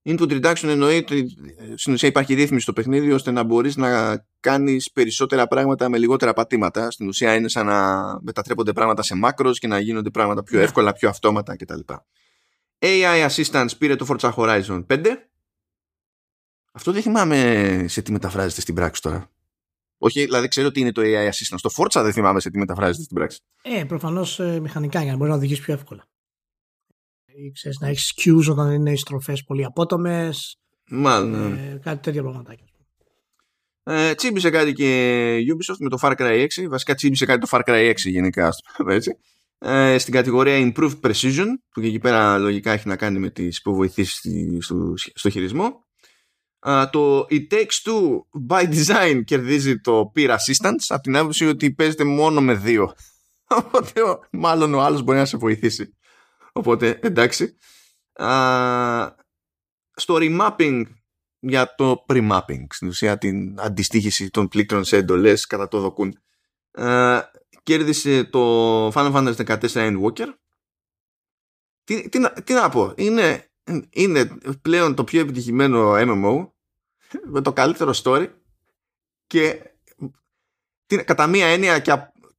[0.04, 4.18] Input reduction εννοεί ότι ε, στην ουσία υπάρχει ρύθμιση στο παιχνίδι ώστε να μπορείς να
[4.40, 6.90] κάνεις περισσότερα πράγματα με λιγότερα πατήματα.
[6.90, 10.92] Στην ουσία είναι σαν να μετατρέπονται πράγματα σε μάκρος και να γίνονται πράγματα πιο εύκολα,
[10.92, 11.80] πιο αυτόματα κτλ.
[12.78, 15.06] AI Assistance πήρε το Forza Horizon 5.
[16.72, 19.30] Αυτό δεν θυμάμαι σε τι μεταφράζεται στην πράξη τώρα.
[19.98, 21.56] Όχι, δηλαδή ξέρω ότι είναι το AI Assistant.
[21.56, 23.40] Στο Forza δεν θυμάμαι σε τι μεταφράζεται στην πράξη.
[23.62, 26.08] Ε, προφανώς μηχανικά για να μπορεί να οδηγήσει πιο εύκολα.
[27.38, 30.58] Ή ξέρεις, να έχεις cues όταν είναι οι στροφές πολύ απότομες.
[30.90, 31.52] Μάλλον.
[31.52, 32.66] Ε, κάτι τέτοια πραγματάκια.
[33.82, 36.68] Ε, τσίμπησε κάτι και Ubisoft με το Far Cry 6.
[36.68, 38.48] Βασικά τσίμπησε κάτι το Far Cry 6 γενικά.
[38.88, 39.16] Έτσι.
[39.58, 43.58] Ε, στην κατηγορία Improved Precision, που και εκεί πέρα λογικά έχει να κάνει με τις
[43.58, 44.20] υποβοηθήσεις
[44.64, 45.84] στο, στο χειρισμό.
[46.68, 48.00] Uh, το It Takes Two
[48.48, 52.92] by Design κερδίζει το Peer Assistance από την άποψη ότι παίζεται μόνο με δύο.
[53.64, 55.95] Οπότε μάλλον ο άλλος μπορεί να σε βοηθήσει.
[56.56, 57.56] Οπότε εντάξει.
[58.12, 59.10] Uh,
[59.92, 60.84] στο remapping
[61.38, 66.18] για το pre-mapping, στην ουσία την αντιστοίχηση των πλήκτρων σε εντολές κατά το δοκούν.
[66.78, 67.20] Uh,
[67.62, 70.28] κέρδισε το Final Fantasy 14 Endwalker.
[71.84, 73.50] Τι, τι, τι να πω, είναι,
[73.90, 76.48] είναι πλέον το πιο επιτυχημένο MMO
[77.24, 78.28] με το καλύτερο story
[79.26, 79.70] και
[81.04, 81.92] κατά μία έννοια και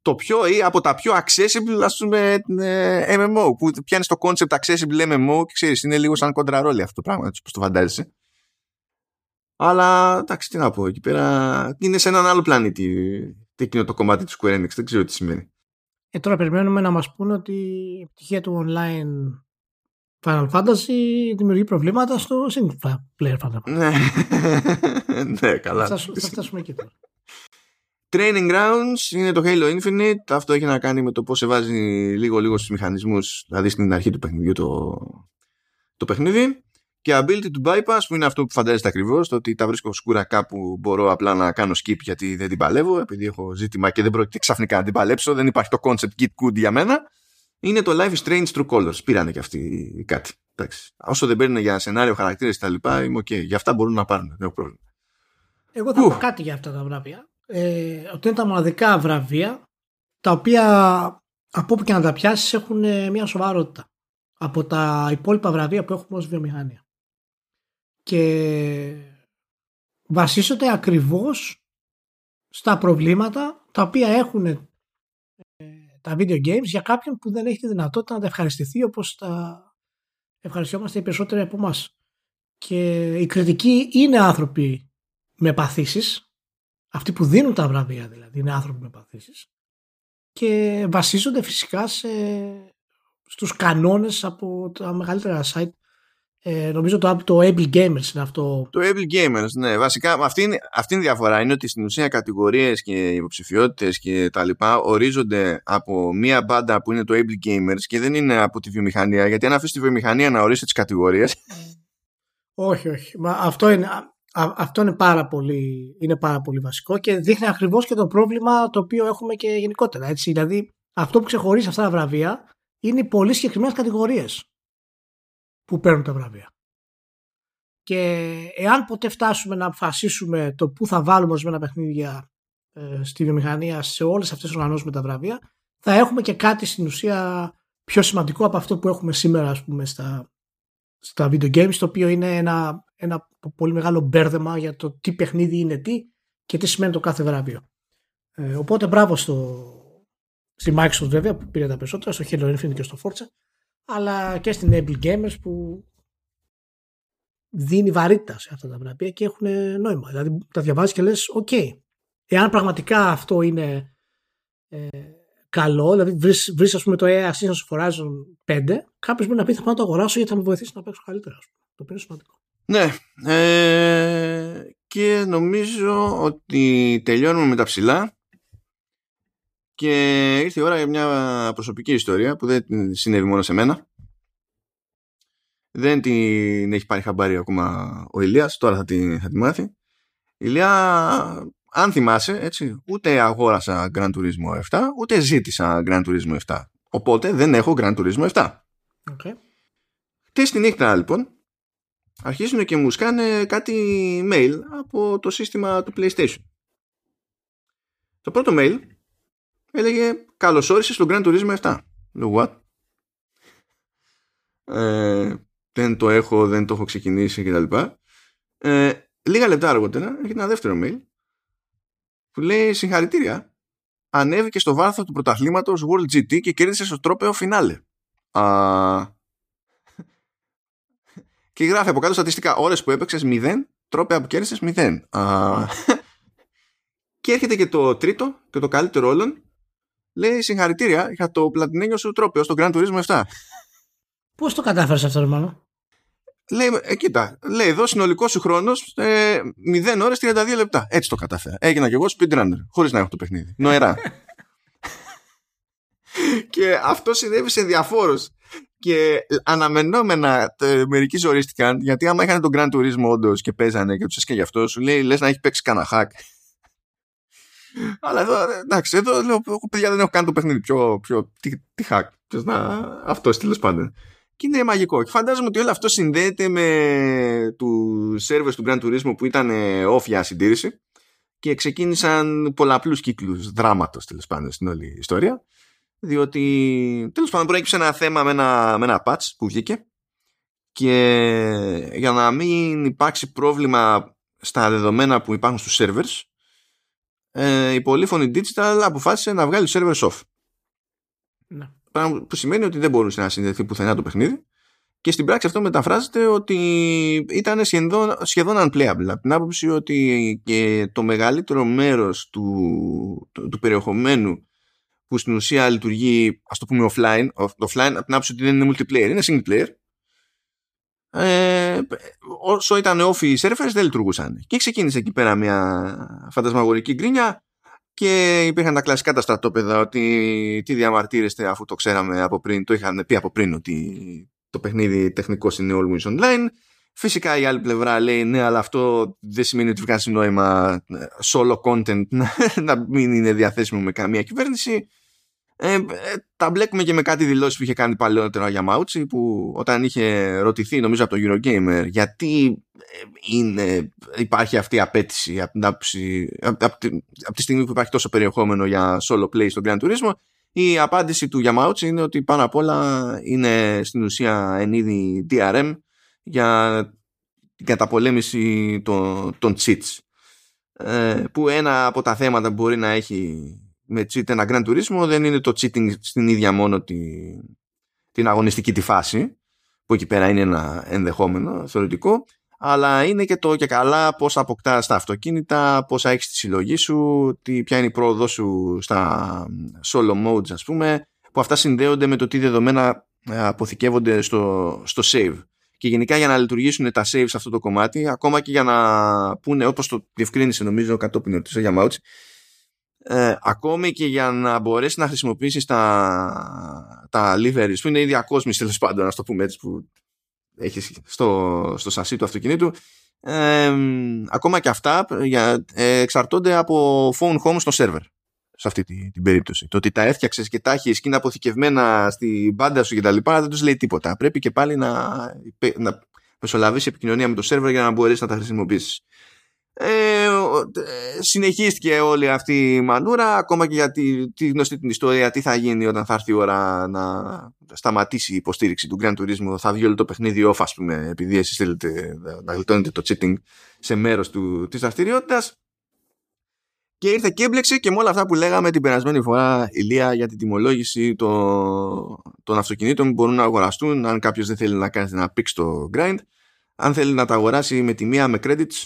[0.08, 2.38] το πιο ή από τα πιο accessible ας πούμε
[3.08, 7.02] MMO που πιάνεις το concept accessible MMO και ξέρεις είναι λίγο σαν κοντραρόλι αυτό το
[7.02, 8.14] πράγμα έτσι, πώς το φαντάζεσαι
[9.56, 12.96] αλλά εντάξει τι να πω εκεί πέρα είναι σε έναν άλλο πλανήτη
[13.56, 15.52] εκείνο το κομμάτι του Square Enix δεν ξέρω τι σημαίνει
[16.10, 17.54] ε, τώρα περιμένουμε να μας πούνε ότι
[17.98, 19.42] η επιτυχία του online
[20.26, 20.94] Final Fantasy
[21.38, 23.72] δημιουργεί προβλήματα στο single player Final Fantasy.
[23.72, 23.92] Ναι,
[25.42, 25.88] ναι καλά.
[25.88, 26.90] Θα, θα φτάσουμε εκεί τώρα.
[28.10, 30.14] Training Grounds είναι το Halo Infinite.
[30.30, 31.74] Αυτό έχει να κάνει με το πώς σε βάζει
[32.18, 34.98] λίγο-λίγο στους μηχανισμούς, δηλαδή στην αρχή του παιχνιδιού το,
[35.98, 36.62] το παιχνίδι.
[37.02, 40.24] Και Ability to Bypass που είναι αυτό που φαντάζεστε ακριβώς, το ότι τα βρίσκω σκούρα
[40.24, 44.12] κάπου μπορώ απλά να κάνω skip γιατί δεν την παλεύω, επειδή έχω ζήτημα και δεν
[44.12, 47.02] πρόκειται ξαφνικά να την παλέψω, δεν υπάρχει το concept git good για μένα
[47.60, 49.04] είναι το Life is Strange True Colors.
[49.04, 50.32] Πήρανε και αυτοί κάτι.
[50.56, 50.94] Εντάξει.
[50.98, 53.44] Όσο δεν παίρνουν για σενάριο, χαρακτήρες κτλ., είμαι OK.
[53.44, 54.28] Για αυτά μπορούν να πάρουν.
[54.28, 54.80] Δεν έχω πρόβλημα.
[55.72, 57.30] Εγώ θα πω κάτι για αυτά τα βραβεία.
[57.50, 59.64] Ε, ότι είναι τα μοναδικά βραβεία
[60.20, 60.66] τα οποία
[61.52, 63.86] από όπου και να τα πιάσεις έχουν ε, μια σοβαρότητα
[64.38, 66.86] από τα υπόλοιπα βραβεία που έχουμε ως βιομηχανία.
[68.04, 69.14] Και
[70.08, 71.62] βασίζονται ακριβώς
[72.50, 74.70] στα προβλήματα τα οποία έχουν
[76.02, 79.62] τα video games για κάποιον που δεν έχει τη δυνατότητα να τα ευχαριστηθεί όπως τα
[80.42, 81.98] ευχαριστιόμαστε οι περισσότεροι από εμάς.
[82.58, 84.92] Και οι κριτικοί είναι άνθρωποι
[85.40, 86.27] με παθήσεις,
[86.98, 89.48] αυτοί που δίνουν τα βραβεία δηλαδή είναι άνθρωποι με παθήσεις
[90.32, 92.08] και βασίζονται φυσικά σε
[93.30, 95.70] στους κανόνες από τα μεγαλύτερα site
[96.50, 98.68] ε, νομίζω το, το Able Gamers είναι αυτό.
[98.70, 99.78] Το Able Gamers, ναι.
[99.78, 101.42] Βασικά αυτή είναι, αυτή είναι η διαφορά.
[101.42, 106.92] Είναι ότι στην ουσία κατηγορίες και υποψηφιότητες και τα λοιπά ορίζονται από μία μπάντα που
[106.92, 109.28] είναι το Able Gamers και δεν είναι από τη βιομηχανία.
[109.28, 111.36] Γιατί αν αφήσεις τη βιομηχανία να ορίσει τις κατηγορίες.
[112.70, 113.20] όχι, όχι.
[113.20, 113.88] Μα αυτό είναι,
[114.38, 118.80] αυτό είναι πάρα, πολύ, είναι πάρα πολύ βασικό και δείχνει ακριβώς και το πρόβλημα το
[118.80, 120.06] οποίο έχουμε και γενικότερα.
[120.06, 120.32] Έτσι.
[120.32, 124.44] Δηλαδή, αυτό που ξεχωρίζει αυτά τα βραβεία είναι οι πολύ συγκεκριμένες κατηγορίες
[125.66, 126.50] που παίρνουν τα βραβεία.
[127.84, 132.30] Και εάν ποτέ φτάσουμε να αποφασίσουμε το πού θα βάλουμε ορισμένα παιχνίδια
[132.74, 135.40] ε, στη βιομηχανία σε όλες αυτές τις οργανώσεις με τα βραβεία,
[135.84, 137.52] θα έχουμε και κάτι στην ουσία
[137.84, 140.32] πιο σημαντικό από αυτό που έχουμε σήμερα ας πούμε στα,
[141.00, 145.60] στα video games, το οποίο είναι ένα, ένα πολύ μεγάλο μπέρδεμα για το τι παιχνίδι
[145.60, 146.10] είναι τι
[146.46, 147.70] και τι σημαίνει το κάθε βραβείο.
[148.32, 149.66] Ε, οπότε μπράβο στο,
[150.56, 153.26] στη Microsoft βέβαια που πήρε τα περισσότερα, στο Halo Infinite και στο Forza
[153.88, 155.84] αλλά και στην Able Gamers που
[157.50, 159.48] δίνει βαρύτητα σε αυτά τα βραβεία και έχουν
[159.82, 160.08] νόημα.
[160.10, 161.50] Δηλαδή τα διαβάζεις και λες, οκέι,
[162.26, 163.96] εάν πραγματικά αυτό είναι
[164.68, 164.88] ε,
[165.50, 168.10] καλό, δηλαδή βρεις, βρεις ας πούμε το AI Assistance Horizon
[168.46, 170.84] 5, κάποιος μπορεί να πει θα πάω να το αγοράσω γιατί θα με βοηθήσει να
[170.84, 171.38] παίξω καλύτερα.
[171.76, 172.40] Το οποίο είναι σημαντικό.
[172.70, 172.94] Ναι,
[173.26, 178.18] ε, και νομίζω ότι τελειώνουμε με τα ψηλά
[179.76, 183.88] και ήρθε η ώρα για μια προσωπική ιστορία που δεν συνέβη μόνο σε μένα.
[185.72, 189.62] Δεν την έχει πάρει χαμπάρι ακόμα ο Ηλίας, τώρα θα τη, θα τη μάθει.
[189.62, 189.74] Η
[190.38, 190.70] Ηλία,
[191.72, 196.62] αν θυμάσαι, έτσι, ούτε αγόρασα Grand Turismo 7, ούτε ζήτησα Grand Turismo 7.
[196.90, 198.52] Οπότε δεν έχω Grand Turismo 7.
[199.12, 199.34] Okay.
[200.34, 201.37] Τι στη νύχτα λοιπόν,
[202.28, 203.74] αρχίζουν και μου σκάνε κάτι
[204.32, 206.36] mail από το σύστημα του PlayStation.
[208.22, 208.80] Το πρώτο mail
[209.72, 211.78] έλεγε καλώς όρισες στο Grand Turismo 7.
[212.14, 212.62] Λέω what?
[214.64, 215.36] Ε,
[215.72, 217.78] δεν το έχω, δεν το έχω ξεκινήσει κτλ.
[218.58, 221.02] Ε, λίγα λεπτά αργότερα έχει ένα δεύτερο mail
[222.32, 223.54] που λέει συγχαρητήρια.
[224.10, 227.80] Ανέβηκε στο βάθος του πρωταθλήματος World GT και κέρδισε στο τρόπεο φινάλε.
[228.32, 229.16] Α...
[231.58, 233.54] Και γράφει από κάτω στατιστικά ώρες που έπαιξες 0,
[233.90, 235.00] τρόπαια που κέρδισες 0.
[235.10, 235.66] Α...
[237.22, 239.44] και έρχεται και το τρίτο και το καλύτερο όλων
[240.14, 243.22] λέει συγχαρητήρια για το πλατινένιο σου τρόπαιο στο Grand Turismo 7.
[244.36, 245.68] Πώς το κατάφερες αυτό, Ρωμανό.
[246.52, 249.40] Λέει, ε, κοίτα, λέει εδώ συνολικό σου χρόνος ε,
[249.74, 250.88] 0 ώρες 32 λεπτά.
[250.90, 251.58] Έτσι το κατάφερα.
[251.60, 253.54] Έγινα κι εγώ speedrunner, χωρίς να έχω το παιχνίδι.
[253.58, 253.96] Νοερά.
[256.50, 258.30] και αυτό συνέβη σε διαφόρους.
[258.80, 264.06] Και αναμενόμενα ε, μερικοί ζορίστηκαν, γιατί άμα είχαν τον Grand Turismo όντως και παίζανε και
[264.06, 266.08] τους και γι' αυτό, σου λέει λες να έχει παίξει κανένα hack.
[268.00, 271.58] Αλλά εδώ, εντάξει, εδώ λέω, εγώ παιδιά δεν έχω κάνει το παιχνίδι πιο, πιο τι,
[271.76, 272.04] τι hack.
[272.44, 272.56] να,
[273.06, 273.94] αυτός τέλος πάντων.
[274.36, 275.04] Και είναι μαγικό.
[275.04, 279.52] Και φαντάζομαι ότι όλο αυτό συνδέεται με τους σερβες του Grand Turismo που ήταν
[279.90, 280.82] off για συντήρηση
[281.40, 285.44] και ξεκίνησαν πολλαπλούς κύκλους δράματος τέλος πάντων στην όλη ιστορία
[286.00, 289.86] διότι τέλος πάντων προέκυψε ένα θέμα με ένα, με ένα patch που βγήκε
[290.72, 296.22] και για να μην υπάρξει πρόβλημα στα δεδομένα που υπάρχουν στους servers
[297.32, 300.22] ε, η πολύφωνη digital αποφάσισε να βγάλει server off.
[301.48, 301.70] Ναι.
[301.92, 304.46] Πράγμα που σημαίνει ότι δεν μπορούσε να συνδεθεί πουθενά το παιχνίδι
[305.02, 306.56] και στην πράξη αυτό μεταφράζεται ότι
[307.30, 313.60] ήταν σχεδόν, σχεδόν unplayable από την άποψη ότι και το μεγαλύτερο μέρος του, του, του
[313.60, 314.48] περιεχομένου
[315.08, 318.72] που στην ουσία λειτουργεί ας το πούμε offline, offline από την άποψη ότι δεν είναι
[318.72, 319.68] multiplayer, είναι single player
[321.10, 321.80] ε,
[322.42, 324.44] όσο ήταν off οι servers δεν λειτουργούσαν.
[324.48, 325.98] Και ξεκίνησε εκεί πέρα μια
[326.32, 327.44] φαντασμαγορική γκρίνια
[327.94, 332.74] και υπήρχαν τα κλασικά τα στρατόπεδα ότι τι διαμαρτύρεστε αφού το ξέραμε από πριν, το
[332.74, 336.48] είχαν πει από πριν ότι το παιχνίδι τεχνικός είναι always online.
[336.94, 340.80] Φυσικά η άλλη πλευρά λέει ναι αλλά αυτό δεν σημαίνει ότι βγάζει νόημα
[341.24, 342.32] solo content να,
[342.62, 344.88] να μην είναι διαθέσιμο με καμία κυβέρνηση.
[345.60, 345.82] Ε, ε,
[346.36, 350.38] τα μπλέκουμε και με κάτι δηλώσεις που είχε κάνει παλαιότερα για Μάουτσι που όταν είχε
[350.40, 355.78] ρωτηθεί νομίζω από το Eurogamer γιατί ε, είναι, υπάρχει αυτή η απέτηση από, την από,
[356.42, 356.66] από,
[357.26, 360.12] από τη στιγμή που υπάρχει τόσο περιεχόμενο για solo play στον Grand Turismo
[360.52, 365.78] η απάντηση του Yamauchi είναι ότι πάνω απ' όλα είναι στην ουσία εν είδη DRM
[366.24, 366.82] για
[367.56, 369.98] την καταπολέμηση των, των cheats.
[370.74, 373.42] Ε, που ένα από τα θέματα που μπορεί να έχει
[373.88, 376.96] με cheat ένα Grand Turismo δεν είναι το cheating στην ίδια μόνο τη,
[378.12, 379.38] την αγωνιστική τη φάση
[379.86, 382.26] που εκεί πέρα είναι ένα ενδεχόμενο θεωρητικό
[382.58, 387.40] αλλά είναι και το και καλά πώς αποκτά τα αυτοκίνητα, πώς έχεις τη συλλογή σου,
[387.42, 389.46] τι, ποια είναι η πρόοδό σου στα
[389.86, 395.44] solo modes ας πούμε, που αυτά συνδέονται με το τι δεδομένα αποθηκεύονται στο, στο save.
[395.78, 399.38] Και γενικά για να λειτουργήσουν τα save σε αυτό το κομμάτι, ακόμα και για να
[399.38, 402.00] πούνε, όπως το διευκρίνησε νομίζω κατόπιν ο Γιαμάουτσι,
[403.10, 408.60] ε, ακόμη και για να μπορέσεις να χρησιμοποιήσεις τα, τα liveries που είναι η διακόσμηση
[408.60, 409.90] τέλος πάντων, να το πούμε έτσι, που
[410.58, 412.72] έχεις στο, στο σασί του αυτοκινήτου,
[413.20, 413.74] ε,
[414.30, 418.02] ακόμα και αυτά για, ε, εξαρτώνται από phone home στο server
[418.52, 419.68] σε αυτή την, την περίπτωση.
[419.68, 423.12] Το ότι τα έφτιαξες και τα έχεις και είναι αποθηκευμένα στην μπάντα σου και τα
[423.12, 424.18] λοιπά δεν τους λέει τίποτα.
[424.18, 425.10] Πρέπει και πάλι να,
[425.78, 426.00] να
[426.40, 429.02] μεσολαβήσει επικοινωνία με το server για να μπορέσει να τα χρησιμοποιήσεις.
[429.80, 430.28] Ε,
[431.20, 435.56] συνεχίστηκε όλη αυτή η μανούρα ακόμα και για τη, τη γνωστή την ιστορία τι θα
[435.56, 437.02] γίνει όταν θα έρθει η ώρα να
[437.74, 441.38] σταματήσει η υποστήριξη του Grand Turismo θα βγει όλο το παιχνίδι off ας πούμε επειδή
[441.38, 443.34] εσείς θέλετε να γλιτώνετε το cheating
[443.80, 445.54] σε μέρος του, της δραστηριότητας.
[446.98, 450.28] και ήρθε και έμπλεξε και με όλα αυτά που λέγαμε την περασμένη φορά ηλία για
[450.28, 455.10] την τιμολόγηση των, των αυτοκινήτων που μπορούν να αγοραστούν αν κάποιος δεν θέλει να κάνει
[455.12, 456.18] ένα πίξ στο grind
[456.76, 458.86] αν θέλει να τα αγοράσει με τη μία με credits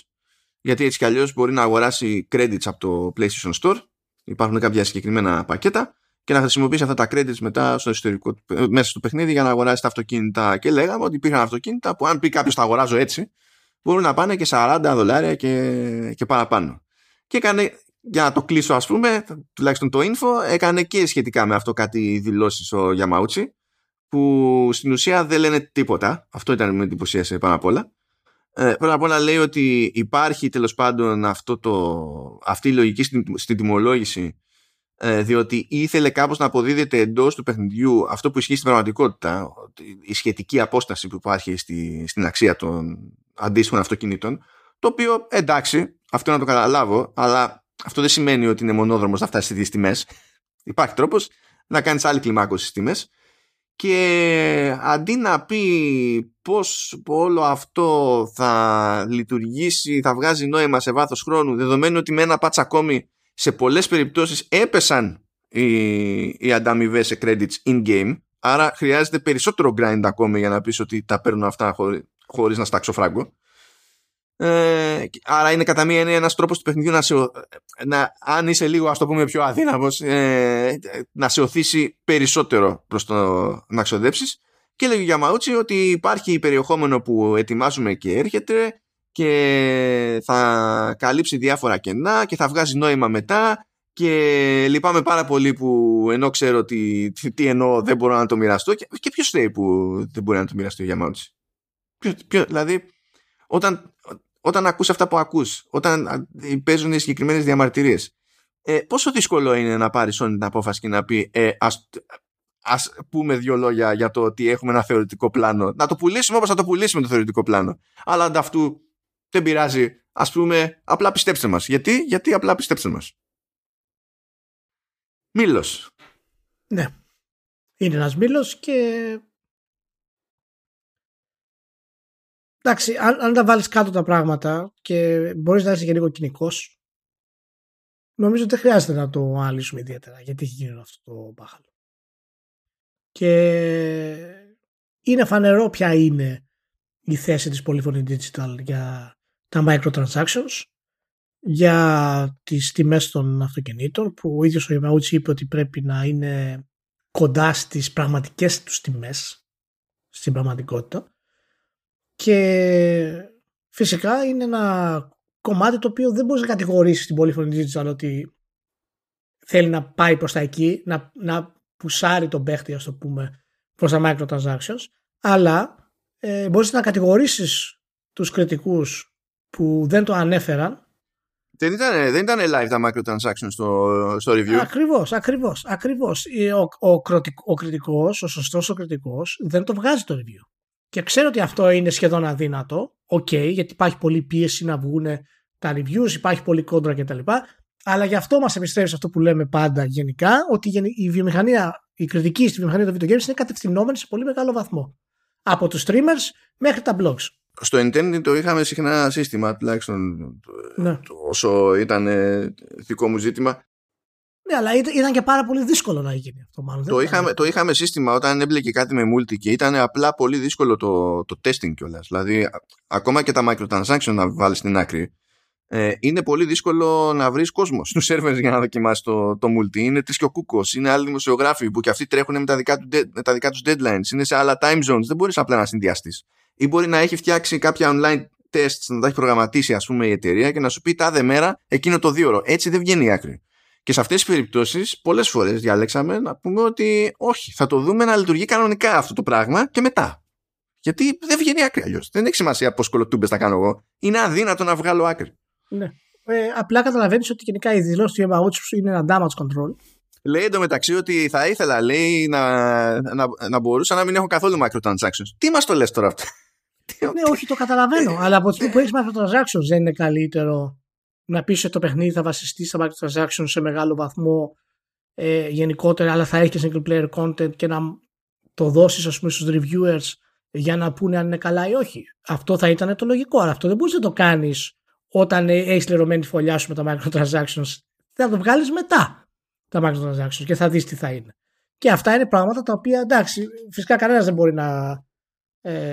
[0.61, 3.77] γιατί έτσι κι αλλιώς μπορεί να αγοράσει credits από το PlayStation Store.
[4.23, 5.93] Υπάρχουν κάποια συγκεκριμένα πακέτα
[6.23, 8.35] και να χρησιμοποιήσει αυτά τα credits μετά στο εσωτερικό,
[8.69, 10.57] μέσα στο παιχνίδι για να αγοράσει τα αυτοκίνητα.
[10.57, 13.31] Και λέγαμε ότι υπήρχαν αυτοκίνητα που αν πει κάποιος τα αγοράζω έτσι,
[13.81, 16.81] μπορούν να πάνε και 40 δολάρια και, και παραπάνω.
[17.27, 21.55] Και έκανε, για να το κλείσω ας πούμε, τουλάχιστον το info, έκανε και σχετικά με
[21.55, 23.43] αυτό κάτι δηλώσεις ο Yamauchi,
[24.07, 26.27] που στην ουσία δεν λένε τίποτα.
[26.31, 27.91] Αυτό ήταν με εντυπωσίασε πάνω απ' όλα.
[28.53, 33.23] Ε, πρώτα απ' όλα λέει ότι υπάρχει τέλος πάντων αυτό το, αυτή η λογική στην,
[33.35, 34.39] στην τιμολόγηση
[34.95, 39.53] ε, διότι ήθελε κάπως να αποδίδεται εντός του παιχνιδιού αυτό που ισχύει στην πραγματικότητα
[40.01, 42.97] η σχετική απόσταση που υπάρχει στη, στην αξία των
[43.33, 44.43] αντίστοιχων αυτοκινήτων
[44.79, 49.27] το οποίο εντάξει αυτό να το καταλάβω αλλά αυτό δεν σημαίνει ότι είναι μονόδρομος να
[49.27, 50.07] φτάσεις στις τιμές.
[50.63, 51.29] Υπάρχει τρόπος
[51.67, 53.09] να κάνεις άλλη κλιμάκωση στις τιμές
[53.81, 61.55] και αντί να πει πώς όλο αυτό θα λειτουργήσει, θα βγάζει νόημα σε βάθος χρόνου,
[61.55, 67.53] δεδομένου ότι με ένα πάτς ακόμη σε πολλές περιπτώσεις έπεσαν οι, οι ανταμοιβές σε credits
[67.65, 72.57] in-game, άρα χρειάζεται περισσότερο grind ακόμη για να πεις ότι τα παίρνουν αυτά χωρί, χωρίς
[72.57, 73.33] να στάξω φράγκο.
[74.43, 77.15] Ε, άρα είναι κατά μία ένα ένας τρόπος του παιχνιδιού να σε,
[77.85, 80.79] να, αν είσαι λίγο ας το πούμε πιο αδύναμος ε,
[81.11, 83.15] να σε οθήσει περισσότερο προς το
[83.67, 84.39] να ξοδέψεις.
[84.75, 88.81] Και λέγει για Μαούτσι ότι υπάρχει περιεχόμενο που ετοιμάζουμε και έρχεται
[89.11, 93.65] και θα καλύψει διάφορα κενά και θα βγάζει νόημα μετά.
[93.93, 98.73] Και λυπάμαι πάρα πολύ που ενώ ξέρω τι, τι εννοώ δεν μπορώ να το μοιραστώ.
[98.73, 99.63] Και, και ποιος λέει που
[100.13, 101.35] δεν μπορεί να το μοιραστεί για Μαούτσι
[102.47, 102.85] δηλαδή
[103.47, 103.93] όταν
[104.41, 106.27] όταν ακούς αυτά που ακούς, όταν
[106.63, 108.15] παίζουν οι συγκεκριμένες διαμαρτυρίες,
[108.61, 111.89] ε, πόσο δύσκολο είναι να πάρεις όλη την απόφαση και να πει ε, ας,
[112.61, 115.73] ας πούμε δύο λόγια για το ότι έχουμε ένα θεωρητικό πλάνο.
[115.75, 117.79] Να το πουλήσουμε όπως θα το πουλήσουμε το θεωρητικό πλάνο.
[118.03, 118.81] Αλλά ανταυτού
[119.29, 119.95] δεν πειράζει.
[120.11, 121.67] Ας πούμε, απλά πιστέψτε μας.
[121.67, 123.17] Γιατί, Γιατί απλά πιστέψτε μας.
[125.31, 125.89] Μήλος.
[126.67, 126.87] Ναι.
[127.77, 129.19] Είναι ένας μήλος και
[132.61, 136.81] εντάξει, αν, αν τα βάλεις κάτω τα πράγματα και μπορείς να είσαι και λίγο κοινικός,
[138.15, 141.73] νομίζω ότι δεν χρειάζεται να το αναλύσουμε ιδιαίτερα γιατί έχει γίνει αυτό το μπάχαλο.
[143.11, 143.31] Και
[145.01, 146.45] είναι φανερό ποια είναι
[147.01, 149.15] η θέση της Polyphony Digital για
[149.47, 150.63] τα microtransactions,
[151.39, 156.65] για τις τιμές των αυτοκινήτων που ο ίδιος ο Ιεμαούτσι είπε ότι πρέπει να είναι
[157.11, 159.45] κοντά στις πραγματικές τους τιμές
[160.09, 161.10] στην πραγματικότητα
[162.23, 163.31] και
[163.69, 165.07] φυσικά είναι ένα
[165.41, 168.35] κομμάτι το οποίο δεν μπορείς να κατηγορήσεις την Polyphony Digital ότι
[169.45, 173.43] θέλει να πάει προς τα εκεί, να, να πουσάρει τον παίχτη, ας το πούμε,
[173.75, 174.85] προς τα microtransactions,
[175.21, 175.75] αλλά
[176.19, 177.79] ε, μπορείς να κατηγορήσεις
[178.13, 179.15] τους κριτικούς
[179.49, 180.85] που δεν το ανέφεραν
[181.57, 184.53] δεν ήταν, δεν ήταν live τα microtransactions στο, στο review.
[184.53, 186.25] Ακριβώς, ακριβώς, ακριβώς.
[186.55, 187.01] Ο, ο,
[187.45, 190.51] ο, κριτικός, ο σωστός ο κριτικός δεν το βγάζει το review.
[190.91, 192.95] Και ξέρω ότι αυτό είναι σχεδόν αδύνατο.
[193.05, 195.05] Οκέι, okay, γιατί υπάρχει πολλή πίεση να βγουν
[195.59, 197.19] τα reviews, υπάρχει πολύ κόντρα κτλ.
[197.83, 202.05] Αλλά γι' αυτό μας επιστρέφει σε αυτό που λέμε πάντα γενικά, ότι η βιομηχανία, η
[202.05, 204.97] κριτική στη βιομηχανία των video games είναι κατευθυνόμενη σε πολύ μεγάλο βαθμό.
[205.43, 206.23] Από τους streamers
[206.57, 207.25] μέχρι τα blogs.
[207.61, 210.17] Στο internet το είχαμε συχνά σύστημα, τουλάχιστον
[210.75, 210.99] ναι.
[211.29, 212.07] όσο ήταν
[212.87, 213.63] δικό μου ζήτημα.
[214.51, 216.61] Ναι, αλλά ήταν και πάρα πολύ δύσκολο να γίνει αυτό.
[216.61, 216.85] Μάλλον.
[216.85, 220.75] Το, είχαμε, το είχαμε σύστημα όταν έμπλεκε κάτι με multi και ήταν απλά πολύ δύσκολο
[220.75, 222.07] το, το testing κιόλας.
[222.07, 222.47] Δηλαδή,
[222.87, 225.13] ακόμα και τα microtransactions να βάλεις στην άκρη,
[225.67, 229.77] ε, είναι πολύ δύσκολο να βρεις κόσμο στους σερβέρ για να δοκιμάσεις το, το multi.
[229.77, 230.61] Είναι τρει και ο κούκο.
[230.77, 233.61] Είναι άλλοι δημοσιογράφοι που και αυτοί τρέχουν με τα δικά, του, με τα δικά τους
[233.65, 234.11] deadlines.
[234.13, 235.05] Είναι σε άλλα time zones.
[235.07, 236.23] Δεν μπορείς απλά να συνδυαστείς.
[236.55, 238.21] Ή μπορεί να έχει φτιάξει κάποια online
[238.57, 241.59] tests, να τα έχει προγραμματίσει, ας πούμε, η εταιρεία και να σου πει τάδε μέρα
[241.67, 242.41] εκείνο το δύο ώρο.
[242.45, 243.41] Έτσι δεν βγαίνει η άκρη.
[243.83, 248.05] Και σε αυτές τις περιπτώσεις, πολλές φορές διαλέξαμε να πούμε ότι όχι, θα το δούμε
[248.05, 250.23] να λειτουργεί κανονικά αυτό το πράγμα και μετά.
[250.79, 252.09] Γιατί δεν βγαίνει άκρη αλλιώς.
[252.11, 253.83] Δεν έχει σημασία πώ κολοτούμπες θα κάνω εγώ.
[253.99, 255.33] Είναι αδύνατο να βγάλω άκρη.
[255.69, 255.85] Ναι.
[256.25, 259.75] Ε, απλά καταλαβαίνεις ότι γενικά η δηλώση του Yamaguchi είναι ένα damage control.
[260.23, 265.29] Λέει εντωμεταξύ ότι θα ήθελα λέει, να, να, να μπορούσα να μην έχω καθόλου microtransactions.
[265.37, 266.23] Τι μας το λες τώρα αυτό;
[266.99, 268.17] ναι, όχι, το καταλαβαίνω.
[268.19, 270.80] αλλά από τη στιγμή που έχεις microtransactions δεν είναι καλύτερο
[271.31, 274.55] να πει ότι το παιχνίδι θα βασιστεί στα microtransactions σε μεγάλο βαθμό
[275.13, 277.79] ε, γενικότερα, αλλά θα έχει και single player content και να
[278.53, 280.13] το δώσεις, ας πούμε, στους reviewers
[280.51, 282.03] για να πούνε αν είναι καλά ή όχι.
[282.27, 283.39] Αυτό θα ήταν το λογικό.
[283.39, 284.73] Αλλά αυτό δεν μπορείς να το κάνεις
[285.07, 287.77] όταν έχεις λερωμένη φωλιά σου με τα microtransactions.
[288.13, 289.29] Θα το βγάλεις μετά
[289.67, 291.35] τα microtransactions και θα δεις τι θα είναι.
[291.77, 294.99] Και αυτά είναι πράγματα τα οποία εντάξει, φυσικά κανένας δεν μπορεί να,
[295.61, 295.91] ε,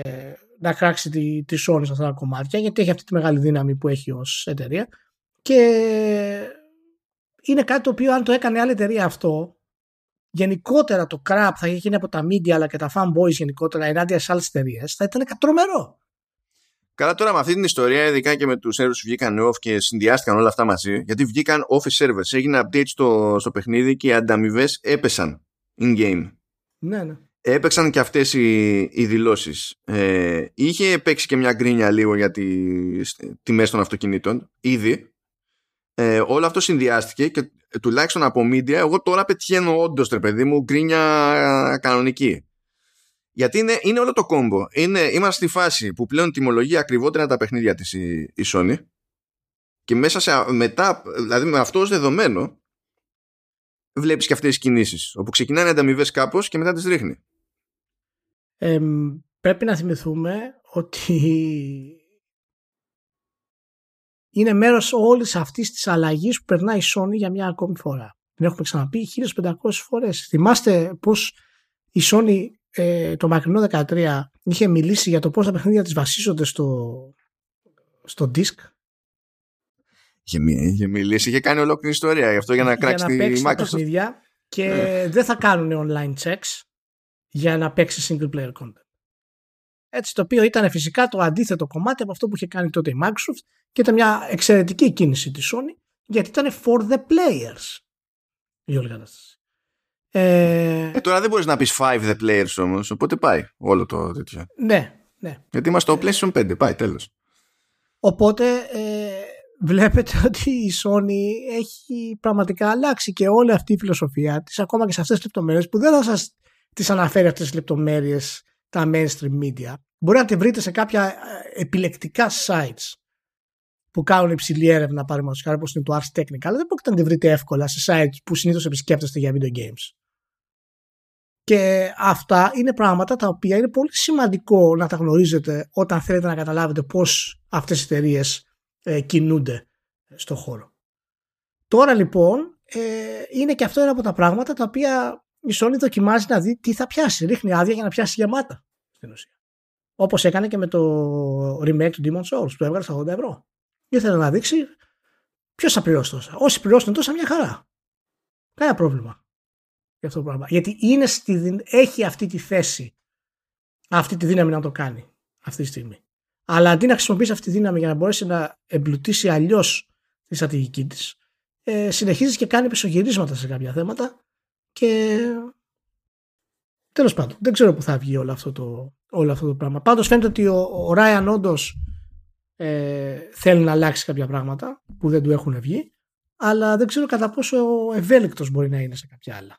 [0.59, 3.75] να κράξει τη, τη Sony σε αυτά τα κομμάτια γιατί έχει αυτή τη μεγάλη δύναμη
[3.75, 4.87] που έχει ως εταιρεία.
[5.41, 5.59] Και
[7.41, 9.55] είναι κάτι το οποίο αν το έκανε άλλη εταιρεία αυτό,
[10.29, 14.31] γενικότερα το crap θα γίνει από τα media αλλά και τα fanboys γενικότερα ενάντια σε
[14.31, 15.97] άλλες εταιρείες, θα ήταν τρομερό.
[16.95, 19.79] Καλά τώρα με αυτή την ιστορία, ειδικά και με τους servers που βγήκαν off και
[19.79, 24.13] συνδυάστηκαν όλα αυτά μαζί, γιατί βγήκαν office servers, έγινε update στο, στο παιχνίδι και οι
[24.13, 25.41] ανταμοιβές έπεσαν
[25.81, 26.31] in-game.
[26.79, 27.17] Ναι, ναι.
[27.41, 29.75] Έπαιξαν και αυτές οι, οι δηλώσεις.
[29.83, 35.13] Ε, είχε παίξει και μια γκρίνια λίγο για τις τιμές των αυτοκινήτων, ήδη.
[36.01, 40.61] Ε, όλο αυτό συνδυάστηκε και τουλάχιστον από media, εγώ τώρα πετυχαίνω όντως τρε παιδί μου
[40.61, 42.45] γκρίνια κανονική.
[43.31, 44.65] Γιατί είναι, είναι όλο το κόμπο.
[44.71, 48.75] Είναι, είμαστε στη φάση που πλέον τιμολογεί ακριβότερα τα παιχνίδια της η, η Sony
[49.83, 52.59] και μέσα σε, μετά, δηλαδή με αυτό ως δεδομένο
[53.93, 57.19] βλέπεις και αυτές τις κινήσεις όπου ξεκινάνε ανταμοιβές κάπως και μετά τις ρίχνει.
[58.57, 58.79] Ε,
[59.39, 60.39] πρέπει να θυμηθούμε
[60.71, 61.98] ότι
[64.29, 68.17] είναι μέρος όλης αυτής της αλλαγής που περνάει η Sony για μια ακόμη φορά.
[68.33, 69.07] Την έχουμε ξαναπεί
[69.41, 70.27] 1500 φορές.
[70.29, 71.33] Θυμάστε πως
[71.91, 76.43] η Sony ε, το μακρινό 13 είχε μιλήσει για το πώς τα παιχνίδια της βασίζονται
[76.43, 76.97] στο,
[78.03, 78.55] στο disk.
[80.23, 83.41] Είχε, είχε μιλήσει, είχε κάνει ολόκληρη ιστορία γι' αυτό για να κράξει για να τη
[83.45, 83.55] Microsoft.
[83.55, 85.07] παιχνίδια και ναι.
[85.07, 86.61] δεν θα κάνουν online checks
[87.29, 88.88] για να παίξει single player content.
[89.89, 92.93] Έτσι το οποίο ήταν φυσικά το αντίθετο κομμάτι από αυτό που είχε κάνει τότε η
[93.03, 97.79] Microsoft και ήταν μια εξαιρετική κίνηση της Sony γιατί ήταν for the players
[98.69, 99.03] η όλη
[100.11, 100.91] ε...
[100.93, 104.45] ε, τώρα δεν μπορείς να πεις 5 the players όμως, οπότε πάει όλο το τέτοιο.
[104.57, 105.37] Ναι, ναι.
[105.51, 107.09] Γιατί είμαστε στο PlayStation 5, πάει τέλος.
[107.99, 109.09] Οπότε ε,
[109.61, 114.93] βλέπετε ότι η Sony έχει πραγματικά αλλάξει και όλη αυτή η φιλοσοφία της, ακόμα και
[114.93, 116.35] σε αυτές τις λεπτομέρειες που δεν θα σας
[116.75, 119.73] τις αναφέρει αυτές τις λεπτομέρειες τα mainstream media.
[119.97, 122.93] Μπορεί να τη βρείτε σε κάποια ε, επιλεκτικά sites
[123.91, 126.95] που κάνουν υψηλή έρευνα, παραδείγματος χάρη όπως είναι το Ars Technica, αλλά δεν μπορείτε να
[126.95, 129.93] τη βρείτε εύκολα σε sites που συνήθως επισκέπτεστε για video games.
[131.43, 136.35] Και αυτά είναι πράγματα τα οποία είναι πολύ σημαντικό να τα γνωρίζετε όταν θέλετε να
[136.35, 138.43] καταλάβετε πώς αυτές οι εταιρείες
[138.83, 139.67] ε, κινούνται
[140.15, 140.73] στο χώρο.
[141.67, 142.79] Τώρα λοιπόν ε,
[143.29, 146.73] είναι και αυτό ένα από τα πράγματα τα οποία η Sony δοκιμάζει να δει τι
[146.73, 147.25] θα πιάσει.
[147.25, 149.39] Ρίχνει άδεια για να πιάσει γεμάτα στην ουσία.
[149.95, 153.47] Όπως έκανε και με το remake του Demon's Souls που έβγαλε στα 80 ευρώ.
[153.89, 154.55] Ήθελε να δείξει
[155.55, 156.35] ποιος θα πληρώσει τόσα.
[156.37, 157.67] Όσοι πληρώσουν τόσα μια χαρά.
[158.53, 159.25] Κανένα πρόβλημα
[159.99, 160.45] για αυτό το πράγμα.
[160.49, 162.95] Γιατί είναι στη, έχει αυτή τη θέση,
[163.89, 165.05] αυτή τη δύναμη να το κάνει
[165.39, 166.03] αυτή τη στιγμή.
[166.45, 169.89] Αλλά αντί να χρησιμοποιήσει αυτή τη δύναμη για να μπορέσει να εμπλουτίσει αλλιώς
[170.25, 171.15] τη στρατηγική της,
[171.63, 174.23] ε, συνεχίζεις και κάνει πισωγυρίσματα σε κάποια θέματα
[174.71, 175.19] και
[176.91, 179.81] τέλος πάντων δεν ξέρω που θα βγει όλο αυτό το, όλο αυτό το πράγμα.
[179.81, 181.77] Πάντως φαίνεται ότι ο, ο Ράιαν όντως
[182.55, 185.93] ε, θέλει να αλλάξει κάποια πράγματα που δεν του έχουν βγει
[186.39, 187.57] αλλά δεν ξέρω κατά πόσο
[187.95, 189.57] ευέλικτος μπορεί να είναι σε κάποια άλλα.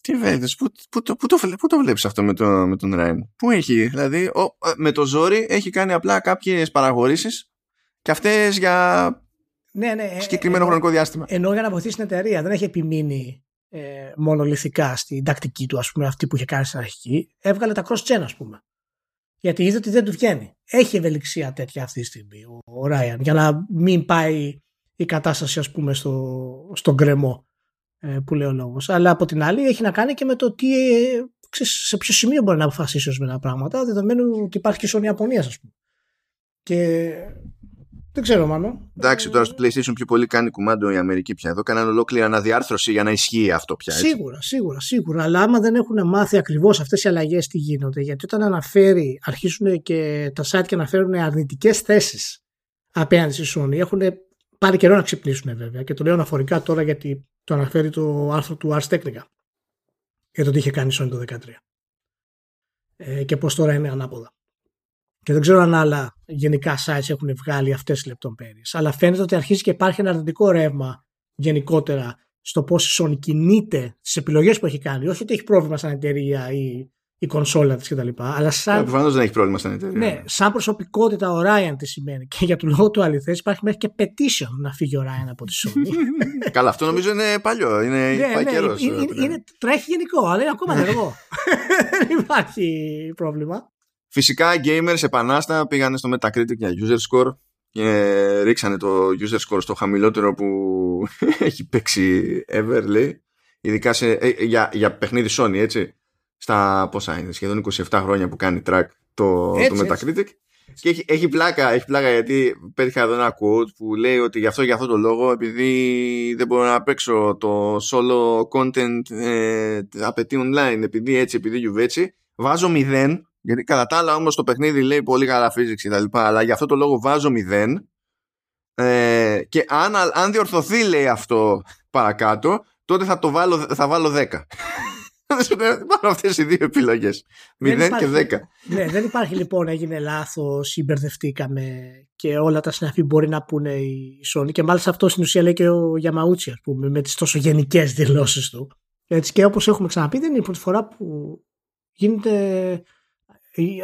[0.00, 3.34] Τι βέβαιος, πού, πού, πού, το, πού το βλέπεις αυτό με, το, με τον Ράιν.
[3.36, 7.52] Πού έχει, δηλαδή, ο, με το ζόρι έχει κάνει απλά κάποιες παραχωρήσεις
[8.02, 9.08] και αυτές για
[9.72, 11.24] ναι, ναι, ε, συγκεκριμένο χρονικό διάστημα.
[11.28, 15.92] Ενώ για να βοηθήσει την εταιρεία δεν έχει επιμείνει ε, μονολυθικά στην τακτική του, ας
[15.92, 17.28] πούμε, αυτή που είχε κάνει στην αρχική.
[17.38, 18.62] Έβγαλε τα cross-gen, ας πούμε.
[19.40, 20.56] Γιατί είδε ότι δεν του βγαίνει.
[20.64, 24.60] Έχει ευελιξία τέτοια αυτή τη στιγμή ο Ράιαν για να μην πάει
[24.96, 27.46] η κατάσταση, ας πούμε, στο, στον κρεμό
[27.98, 28.88] ε, που λέει ο λόγος.
[28.88, 32.14] Αλλά από την άλλη έχει να κάνει και με το τι, ε, ξέρεις, σε ποιο
[32.14, 35.72] σημείο μπορεί να αποφασίσεις ορισμένα πράγματα, δεδομένου ότι υπάρχει και η Sony Ιαπωνίας, ας πούμε.
[36.62, 37.12] Και
[38.18, 38.90] Δεν ξέρω, μάλλον.
[38.96, 41.50] Εντάξει, τώρα στο PlayStation πιο πολύ κάνει κουμάντο η Αμερική πια.
[41.50, 43.94] Εδώ κάνανε ολόκληρη αναδιάρθρωση για να ισχύει αυτό πια.
[43.94, 44.08] Έτσι.
[44.08, 45.22] Σίγουρα, σίγουρα, σίγουρα.
[45.22, 49.82] Αλλά άμα δεν έχουν μάθει ακριβώς αυτές οι αλλαγές τι γίνονται, γιατί όταν αναφέρει, αρχίσουν
[49.82, 52.44] και τα site και αναφέρουν αρνητικές θέσεις
[52.90, 54.00] απέναντι στη Sony, έχουν
[54.58, 55.82] πάρει καιρό να ξυπνήσουν βέβαια.
[55.82, 59.22] Και το λέω αναφορικά τώρα γιατί το αναφέρει το άρθρο του Ars Technica
[60.30, 61.38] για το τι είχε κάνει η Sony το 2013.
[62.96, 64.32] Ε, και πώς τώρα είναι ανάποδα.
[65.28, 68.74] Και δεν ξέρω αν άλλα γενικά sites έχουν βγάλει αυτές τις λεπτομέρειες.
[68.74, 71.04] Αλλά φαίνεται ότι αρχίζει και υπάρχει ένα αρνητικό ρεύμα
[71.34, 75.08] γενικότερα στο πώς η Sony κινείται στις επιλογές που έχει κάνει.
[75.08, 78.08] Όχι ότι έχει πρόβλημα σαν εταιρεία ή η κονσόλα της κτλ.
[78.16, 78.82] Αλλά σαν.
[78.84, 79.98] Προφανώς δεν έχει πρόβλημα σαν εταιρεία.
[79.98, 82.26] Ναι, σαν προσωπικότητα ο Ryan τι σημαίνει.
[82.26, 85.44] Και για τον λόγο του αληθές υπάρχει μέχρι και petition να φύγει ο Ryan από
[85.44, 85.88] τη Sony.
[86.50, 87.82] Καλά, αυτό νομίζω είναι παλιό.
[87.82, 91.14] Είναι, ναι, πάει ναι, καιρός, είναι, ε, είναι, είναι- τρέχει γενικό, αλλά είναι ακόμα ενεργό.
[92.08, 92.82] δεν υπάρχει
[93.16, 93.70] πρόβλημα.
[94.18, 97.36] Φυσικά οι gamers επανάστα πήγανε στο Metacritic για user score
[97.70, 100.46] και ρίξανε το user score στο χαμηλότερο που
[101.48, 103.22] έχει παίξει ever λέει.
[103.60, 105.94] Ειδικά σε, ε, για, για παιχνίδι Sony έτσι.
[106.36, 110.26] Στα πόσα είναι, σχεδόν 27 χρόνια που κάνει track το, Έτσι, το Metacritic.
[110.80, 114.46] Και έχει, έχει, πλάκα, έχει πλάκα γιατί πέτυχα εδώ ένα quote που λέει ότι γι'
[114.46, 120.36] αυτό για αυτό το λόγο επειδή δεν μπορώ να παίξω το solo content ε, απαιτεί
[120.40, 123.18] online επειδή έτσι, επειδή γιουβέτσι βάζω 0
[123.48, 126.42] γιατί κατά τα άλλα όμως το παιχνίδι λέει πολύ καλά physics και τα λοιπά αλλά
[126.42, 127.74] για αυτό το λόγο βάζω 0
[128.74, 134.26] ε, και αν, αν διορθωθεί λέει αυτό παρακάτω τότε θα, το βάλω, θα βάλω 10
[135.88, 137.24] Πάνω αυτές οι δύο επιλογές
[137.64, 138.46] 0 Δεν και 10 υπάρχει.
[138.68, 143.74] ναι, δεν υπάρχει λοιπόν έγινε λάθος ή μπερδευτήκαμε και όλα τα συναφή μπορεί να πούνε
[143.74, 144.52] η Sony.
[144.52, 147.92] Και μάλιστα αυτό στην ουσία λέει και ο Γιαμαούτσι, ας πούμε, με τις τόσο γενικές
[147.92, 148.70] δηλώσεις του.
[149.06, 151.38] Έτσι, και όπως έχουμε ξαναπεί, δεν είναι η πρώτη φορά που
[151.92, 152.82] γίνεται.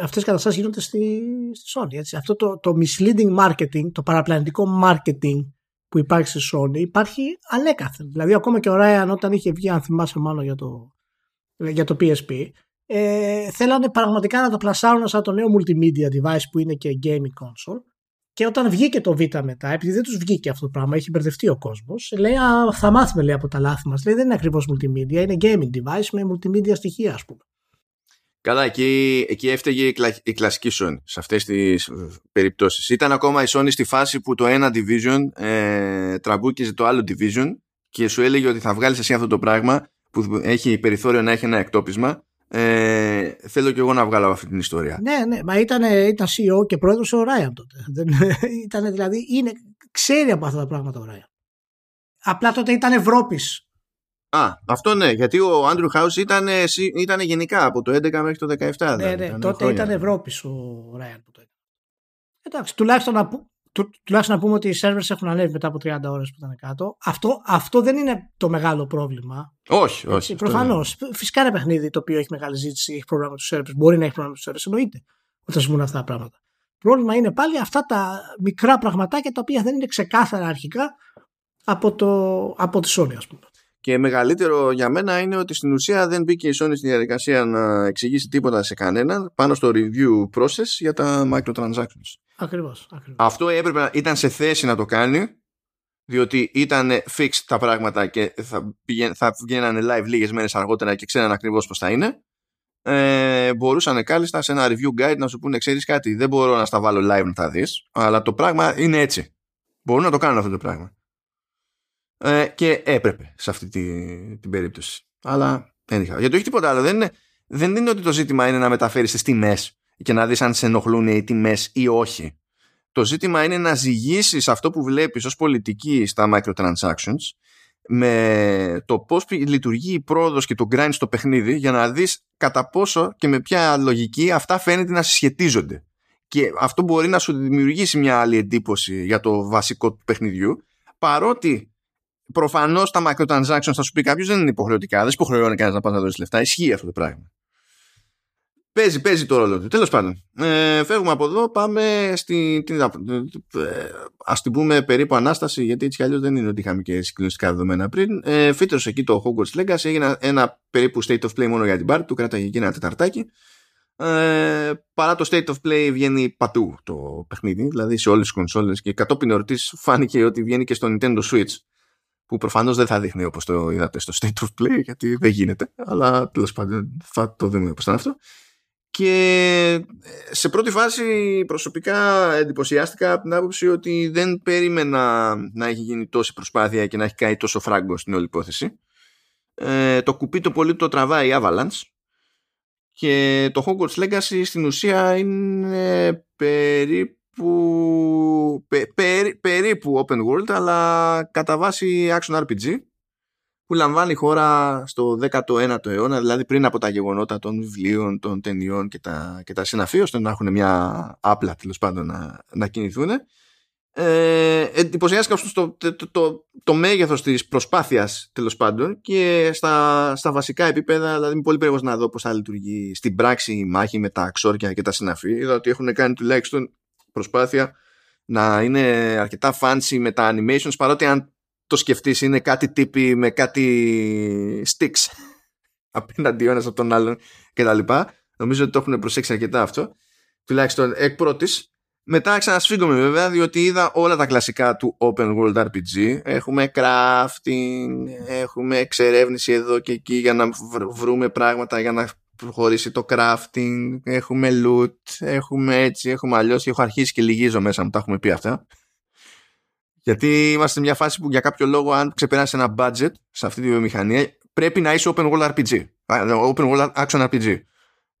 [0.01, 1.21] Αυτές οι καταστάσεις γίνονται στη,
[1.53, 1.97] στη Sony.
[1.97, 2.15] Έτσι.
[2.15, 5.45] Αυτό το, το misleading marketing, το παραπλανητικό marketing
[5.87, 8.11] που υπάρχει στη Sony υπάρχει ανέκαθεν.
[8.11, 10.95] Δηλαδή, ακόμα και ο Ryan όταν είχε βγει, αν θυμάσαι μάλλον για το,
[11.57, 12.49] για το PSP,
[12.85, 17.43] ε, θέλανε πραγματικά να το πλασάρουν σαν το νέο multimedia device που είναι και gaming
[17.43, 17.81] console.
[18.33, 21.49] Και όταν βγήκε το Vita μετά, επειδή δεν τους βγήκε αυτό το πράγμα, έχει μπερδευτεί
[21.49, 24.05] ο κόσμος, λέει Α, θα μάθουμε λέει, από τα λάθη μας.
[24.05, 27.39] Λέει δεν είναι ακριβώς multimedia, είναι gaming device με multimedia στοιχεία, ας πούμε.
[28.45, 31.93] Καλά, εκεί, εκεί έφταιγε η, κλα, η κλασική Sony σε αυτές τις ε,
[32.31, 32.89] περιπτώσεις.
[32.89, 37.47] Ήταν ακόμα η Sony στη φάση που το ένα division ε, τραμπούκιζε το άλλο division
[37.89, 41.45] και σου έλεγε ότι θα βγάλεις εσύ αυτό το πράγμα που έχει περιθώριο να έχει
[41.45, 44.99] ένα εκτόπισμα ε, θέλω και εγώ να βγάλω αυτή την ιστορία.
[45.01, 47.75] Ναι, ναι, μα ήταν, ήταν CEO και πρόεδρος ο Ryan τότε.
[47.93, 48.07] Δεν,
[48.65, 49.51] ήταν δηλαδή, είναι,
[49.91, 51.29] ξέρει από αυτά τα πράγματα ο Ryan.
[52.23, 53.67] Απλά τότε ήταν Ευρώπης
[54.35, 56.47] Α, αυτό ναι, γιατί ο Andrew House ήταν,
[56.97, 58.55] ήταν γενικά από το 11 μέχρι το 17.
[58.57, 59.83] Ναι, δηλαδή, ναι, ήταν τότε χρόνια.
[59.83, 60.51] ήταν Ευρώπη ο
[60.97, 61.57] Ράιαν που το έκανε.
[62.41, 65.77] Εντάξει, τουλάχιστον να, που, του, τουλάχιστον να πούμε ότι οι servers έχουν ανέβει μετά από
[65.83, 66.97] 30 ώρες που ήταν κάτω.
[67.05, 69.53] Αυτό, αυτό δεν είναι το μεγάλο πρόβλημα.
[69.69, 70.35] Όχι, όχι.
[70.35, 70.97] Προφανώς.
[71.13, 74.05] Φυσικά ένα παιχνίδι το οποίο έχει μεγάλη ζήτηση, έχει πρόβλημα με τους servers, μπορεί να
[74.05, 75.03] έχει πρόβλημα με τους servers, εννοείται
[75.47, 76.37] όταν συμβούν αυτά τα πράγματα.
[76.77, 80.95] Πρόβλημα είναι πάλι αυτά τα μικρά πραγματάκια τα οποία δεν είναι ξεκάθαρα αρχικά
[81.63, 83.41] από, το, από τη Sony, ας πούμε.
[83.85, 87.85] Και μεγαλύτερο για μένα είναι ότι στην ουσία δεν μπήκε η Sony στη διαδικασία να
[87.85, 92.09] εξηγήσει τίποτα σε κανέναν πάνω στο review process για τα microtransactions.
[92.35, 93.15] Ακριβώς, ακριβώς.
[93.17, 95.27] Αυτό έπρεπε να ήταν σε θέση να το κάνει
[96.05, 101.05] διότι ήταν fixed τα πράγματα και θα, πηγαίν, θα βγαίνανε live λίγες μέρες αργότερα και
[101.05, 102.23] ξέραν ακριβώς πώς θα είναι
[102.81, 106.65] ε, μπορούσαν κάλλιστα σε ένα review guide να σου πούνε ξέρεις κάτι δεν μπορώ να
[106.65, 109.35] στα βάλω live να τα δεις αλλά το πράγμα είναι έτσι
[109.81, 110.95] μπορούν να το κάνουν αυτό το πράγμα
[112.17, 113.81] ε, και έπρεπε σε αυτή τη,
[114.37, 115.05] την περίπτωση.
[115.23, 116.81] Αλλά δεν είχα γιατί όχι τίποτα άλλο.
[116.81, 117.11] Δεν είναι,
[117.47, 120.65] δεν είναι ότι το ζήτημα είναι να μεταφέρεις τις τιμές και να δεις αν σε
[120.65, 122.37] ενοχλούν οι τιμές ή όχι.
[122.91, 127.35] Το ζήτημα είναι να ζυγίσεις αυτό που βλέπεις ως πολιτική στα microtransactions
[127.87, 132.69] με το πώς λειτουργεί η πρόοδος και το grind στο παιχνίδι για να δεις κατά
[132.69, 135.83] πόσο και με ποια λογική αυτά φαίνεται να συσχετίζονται.
[136.27, 140.63] Και αυτό μπορεί να σου δημιουργήσει μια άλλη εντύπωση για το βασικό του παιχνιδιού
[140.99, 141.74] παρότι
[142.33, 145.91] προφανώς τα microtransactions θα σου πει κάποιος δεν είναι υποχρεωτικά, δεν υποχρεώνει κανένας να πας
[145.91, 147.31] να δώσεις λεφτά, ισχύει αυτό το πράγμα.
[148.71, 149.67] Παίζει, παίζει το ρόλο του.
[149.67, 152.89] Τέλος πάντων, ε, φεύγουμε από εδώ, πάμε στη, την, ε,
[154.25, 157.49] ας την πούμε περίπου ανάσταση, γιατί έτσι κι αλλιώς δεν είναι ότι είχαμε και συγκλονιστικά
[157.51, 158.21] δεδομένα πριν.
[158.23, 161.85] Ε, φύτρωσε εκεί το Hogwarts Legacy, έγινε ένα περίπου state of play μόνο για την
[161.85, 163.25] πάρτι του, κράταγε εκεί ένα τεταρτάκι.
[163.95, 168.81] Ε, παρά το state of play βγαίνει πατού το παιχνίδι, δηλαδή σε όλες τις κονσόλες
[168.81, 171.55] και κατόπιν εορτής φάνηκε ότι βγαίνει και στο Nintendo Switch
[172.25, 175.71] που προφανώς δεν θα δείχνει όπως το είδατε στο state of play γιατί δεν γίνεται
[175.75, 178.15] αλλά τέλος πάντων θα το δούμε όπως ήταν αυτό
[178.95, 179.85] και
[180.31, 186.33] σε πρώτη φάση προσωπικά εντυπωσιάστηκα από την άποψη ότι δεν περίμενα να έχει γίνει τόση
[186.33, 188.79] προσπάθεια και να έχει κάνει τόσο φράγκο στην όλη υπόθεση.
[189.53, 191.81] Ε, το κουπί το πολύ το τραβάει η Avalanche
[192.91, 197.19] και το Hogwarts Legacy στην ουσία είναι περίπου
[199.41, 202.77] περίπου open world αλλά κατά βάση action RPG
[203.65, 208.41] που λαμβάνει η χώρα στο 19ο αιώνα, δηλαδή πριν από τα γεγονότα των βιβλίων, των
[208.41, 212.67] ταινιών και τα, και τα συναφή, ώστε να έχουν μια άπλα τέλος πάντων να, να
[212.67, 213.09] κινηθούν.
[213.97, 220.31] Ε, εντυπωσιάστηκα στο το, το, το, το μέγεθος της προσπάθειας τέλος πάντων και στα, στα
[220.31, 223.99] βασικά επίπεδα δηλαδή είμαι πολύ περίεργος να δω πώς θα λειτουργεί στην πράξη η μάχη
[223.99, 226.73] με τα ξόρια και τα συναφή είδα ότι έχουν κάνει τουλάχιστον
[227.15, 227.75] προσπάθεια
[228.25, 228.81] να είναι
[229.19, 231.33] αρκετά fancy με τα animations παρότι αν
[231.67, 235.11] το σκεφτείς είναι κάτι τύπη με κάτι sticks
[235.99, 237.17] απέναντι ο ένας από τον άλλον
[237.53, 238.13] και τα λοιπά.
[238.37, 239.95] Νομίζω ότι το έχουν προσέξει αρκετά αυτό.
[240.45, 241.69] Τουλάχιστον εκ πρώτης.
[242.07, 246.19] Μετά ξανασφίγγομαι βέβαια διότι είδα όλα τα κλασικά του Open World RPG.
[246.23, 247.87] Έχουμε crafting,
[248.27, 250.49] έχουμε εξερεύνηση εδώ και εκεί για να
[250.91, 256.67] βρούμε πράγματα για να προχωρήσει το crafting, έχουμε loot, έχουμε έτσι, έχουμε αλλιώς.
[256.67, 258.65] Έχω αρχίσει και λυγίζω μέσα μου, τα έχουμε πει αυτά.
[260.01, 263.61] Γιατί είμαστε σε μια φάση που για κάποιο λόγο, αν ξεπεράσει ένα budget σε αυτή
[263.61, 265.85] τη βιομηχανία, πρέπει να είσαι open world RPG.
[266.05, 267.59] Open world action RPG.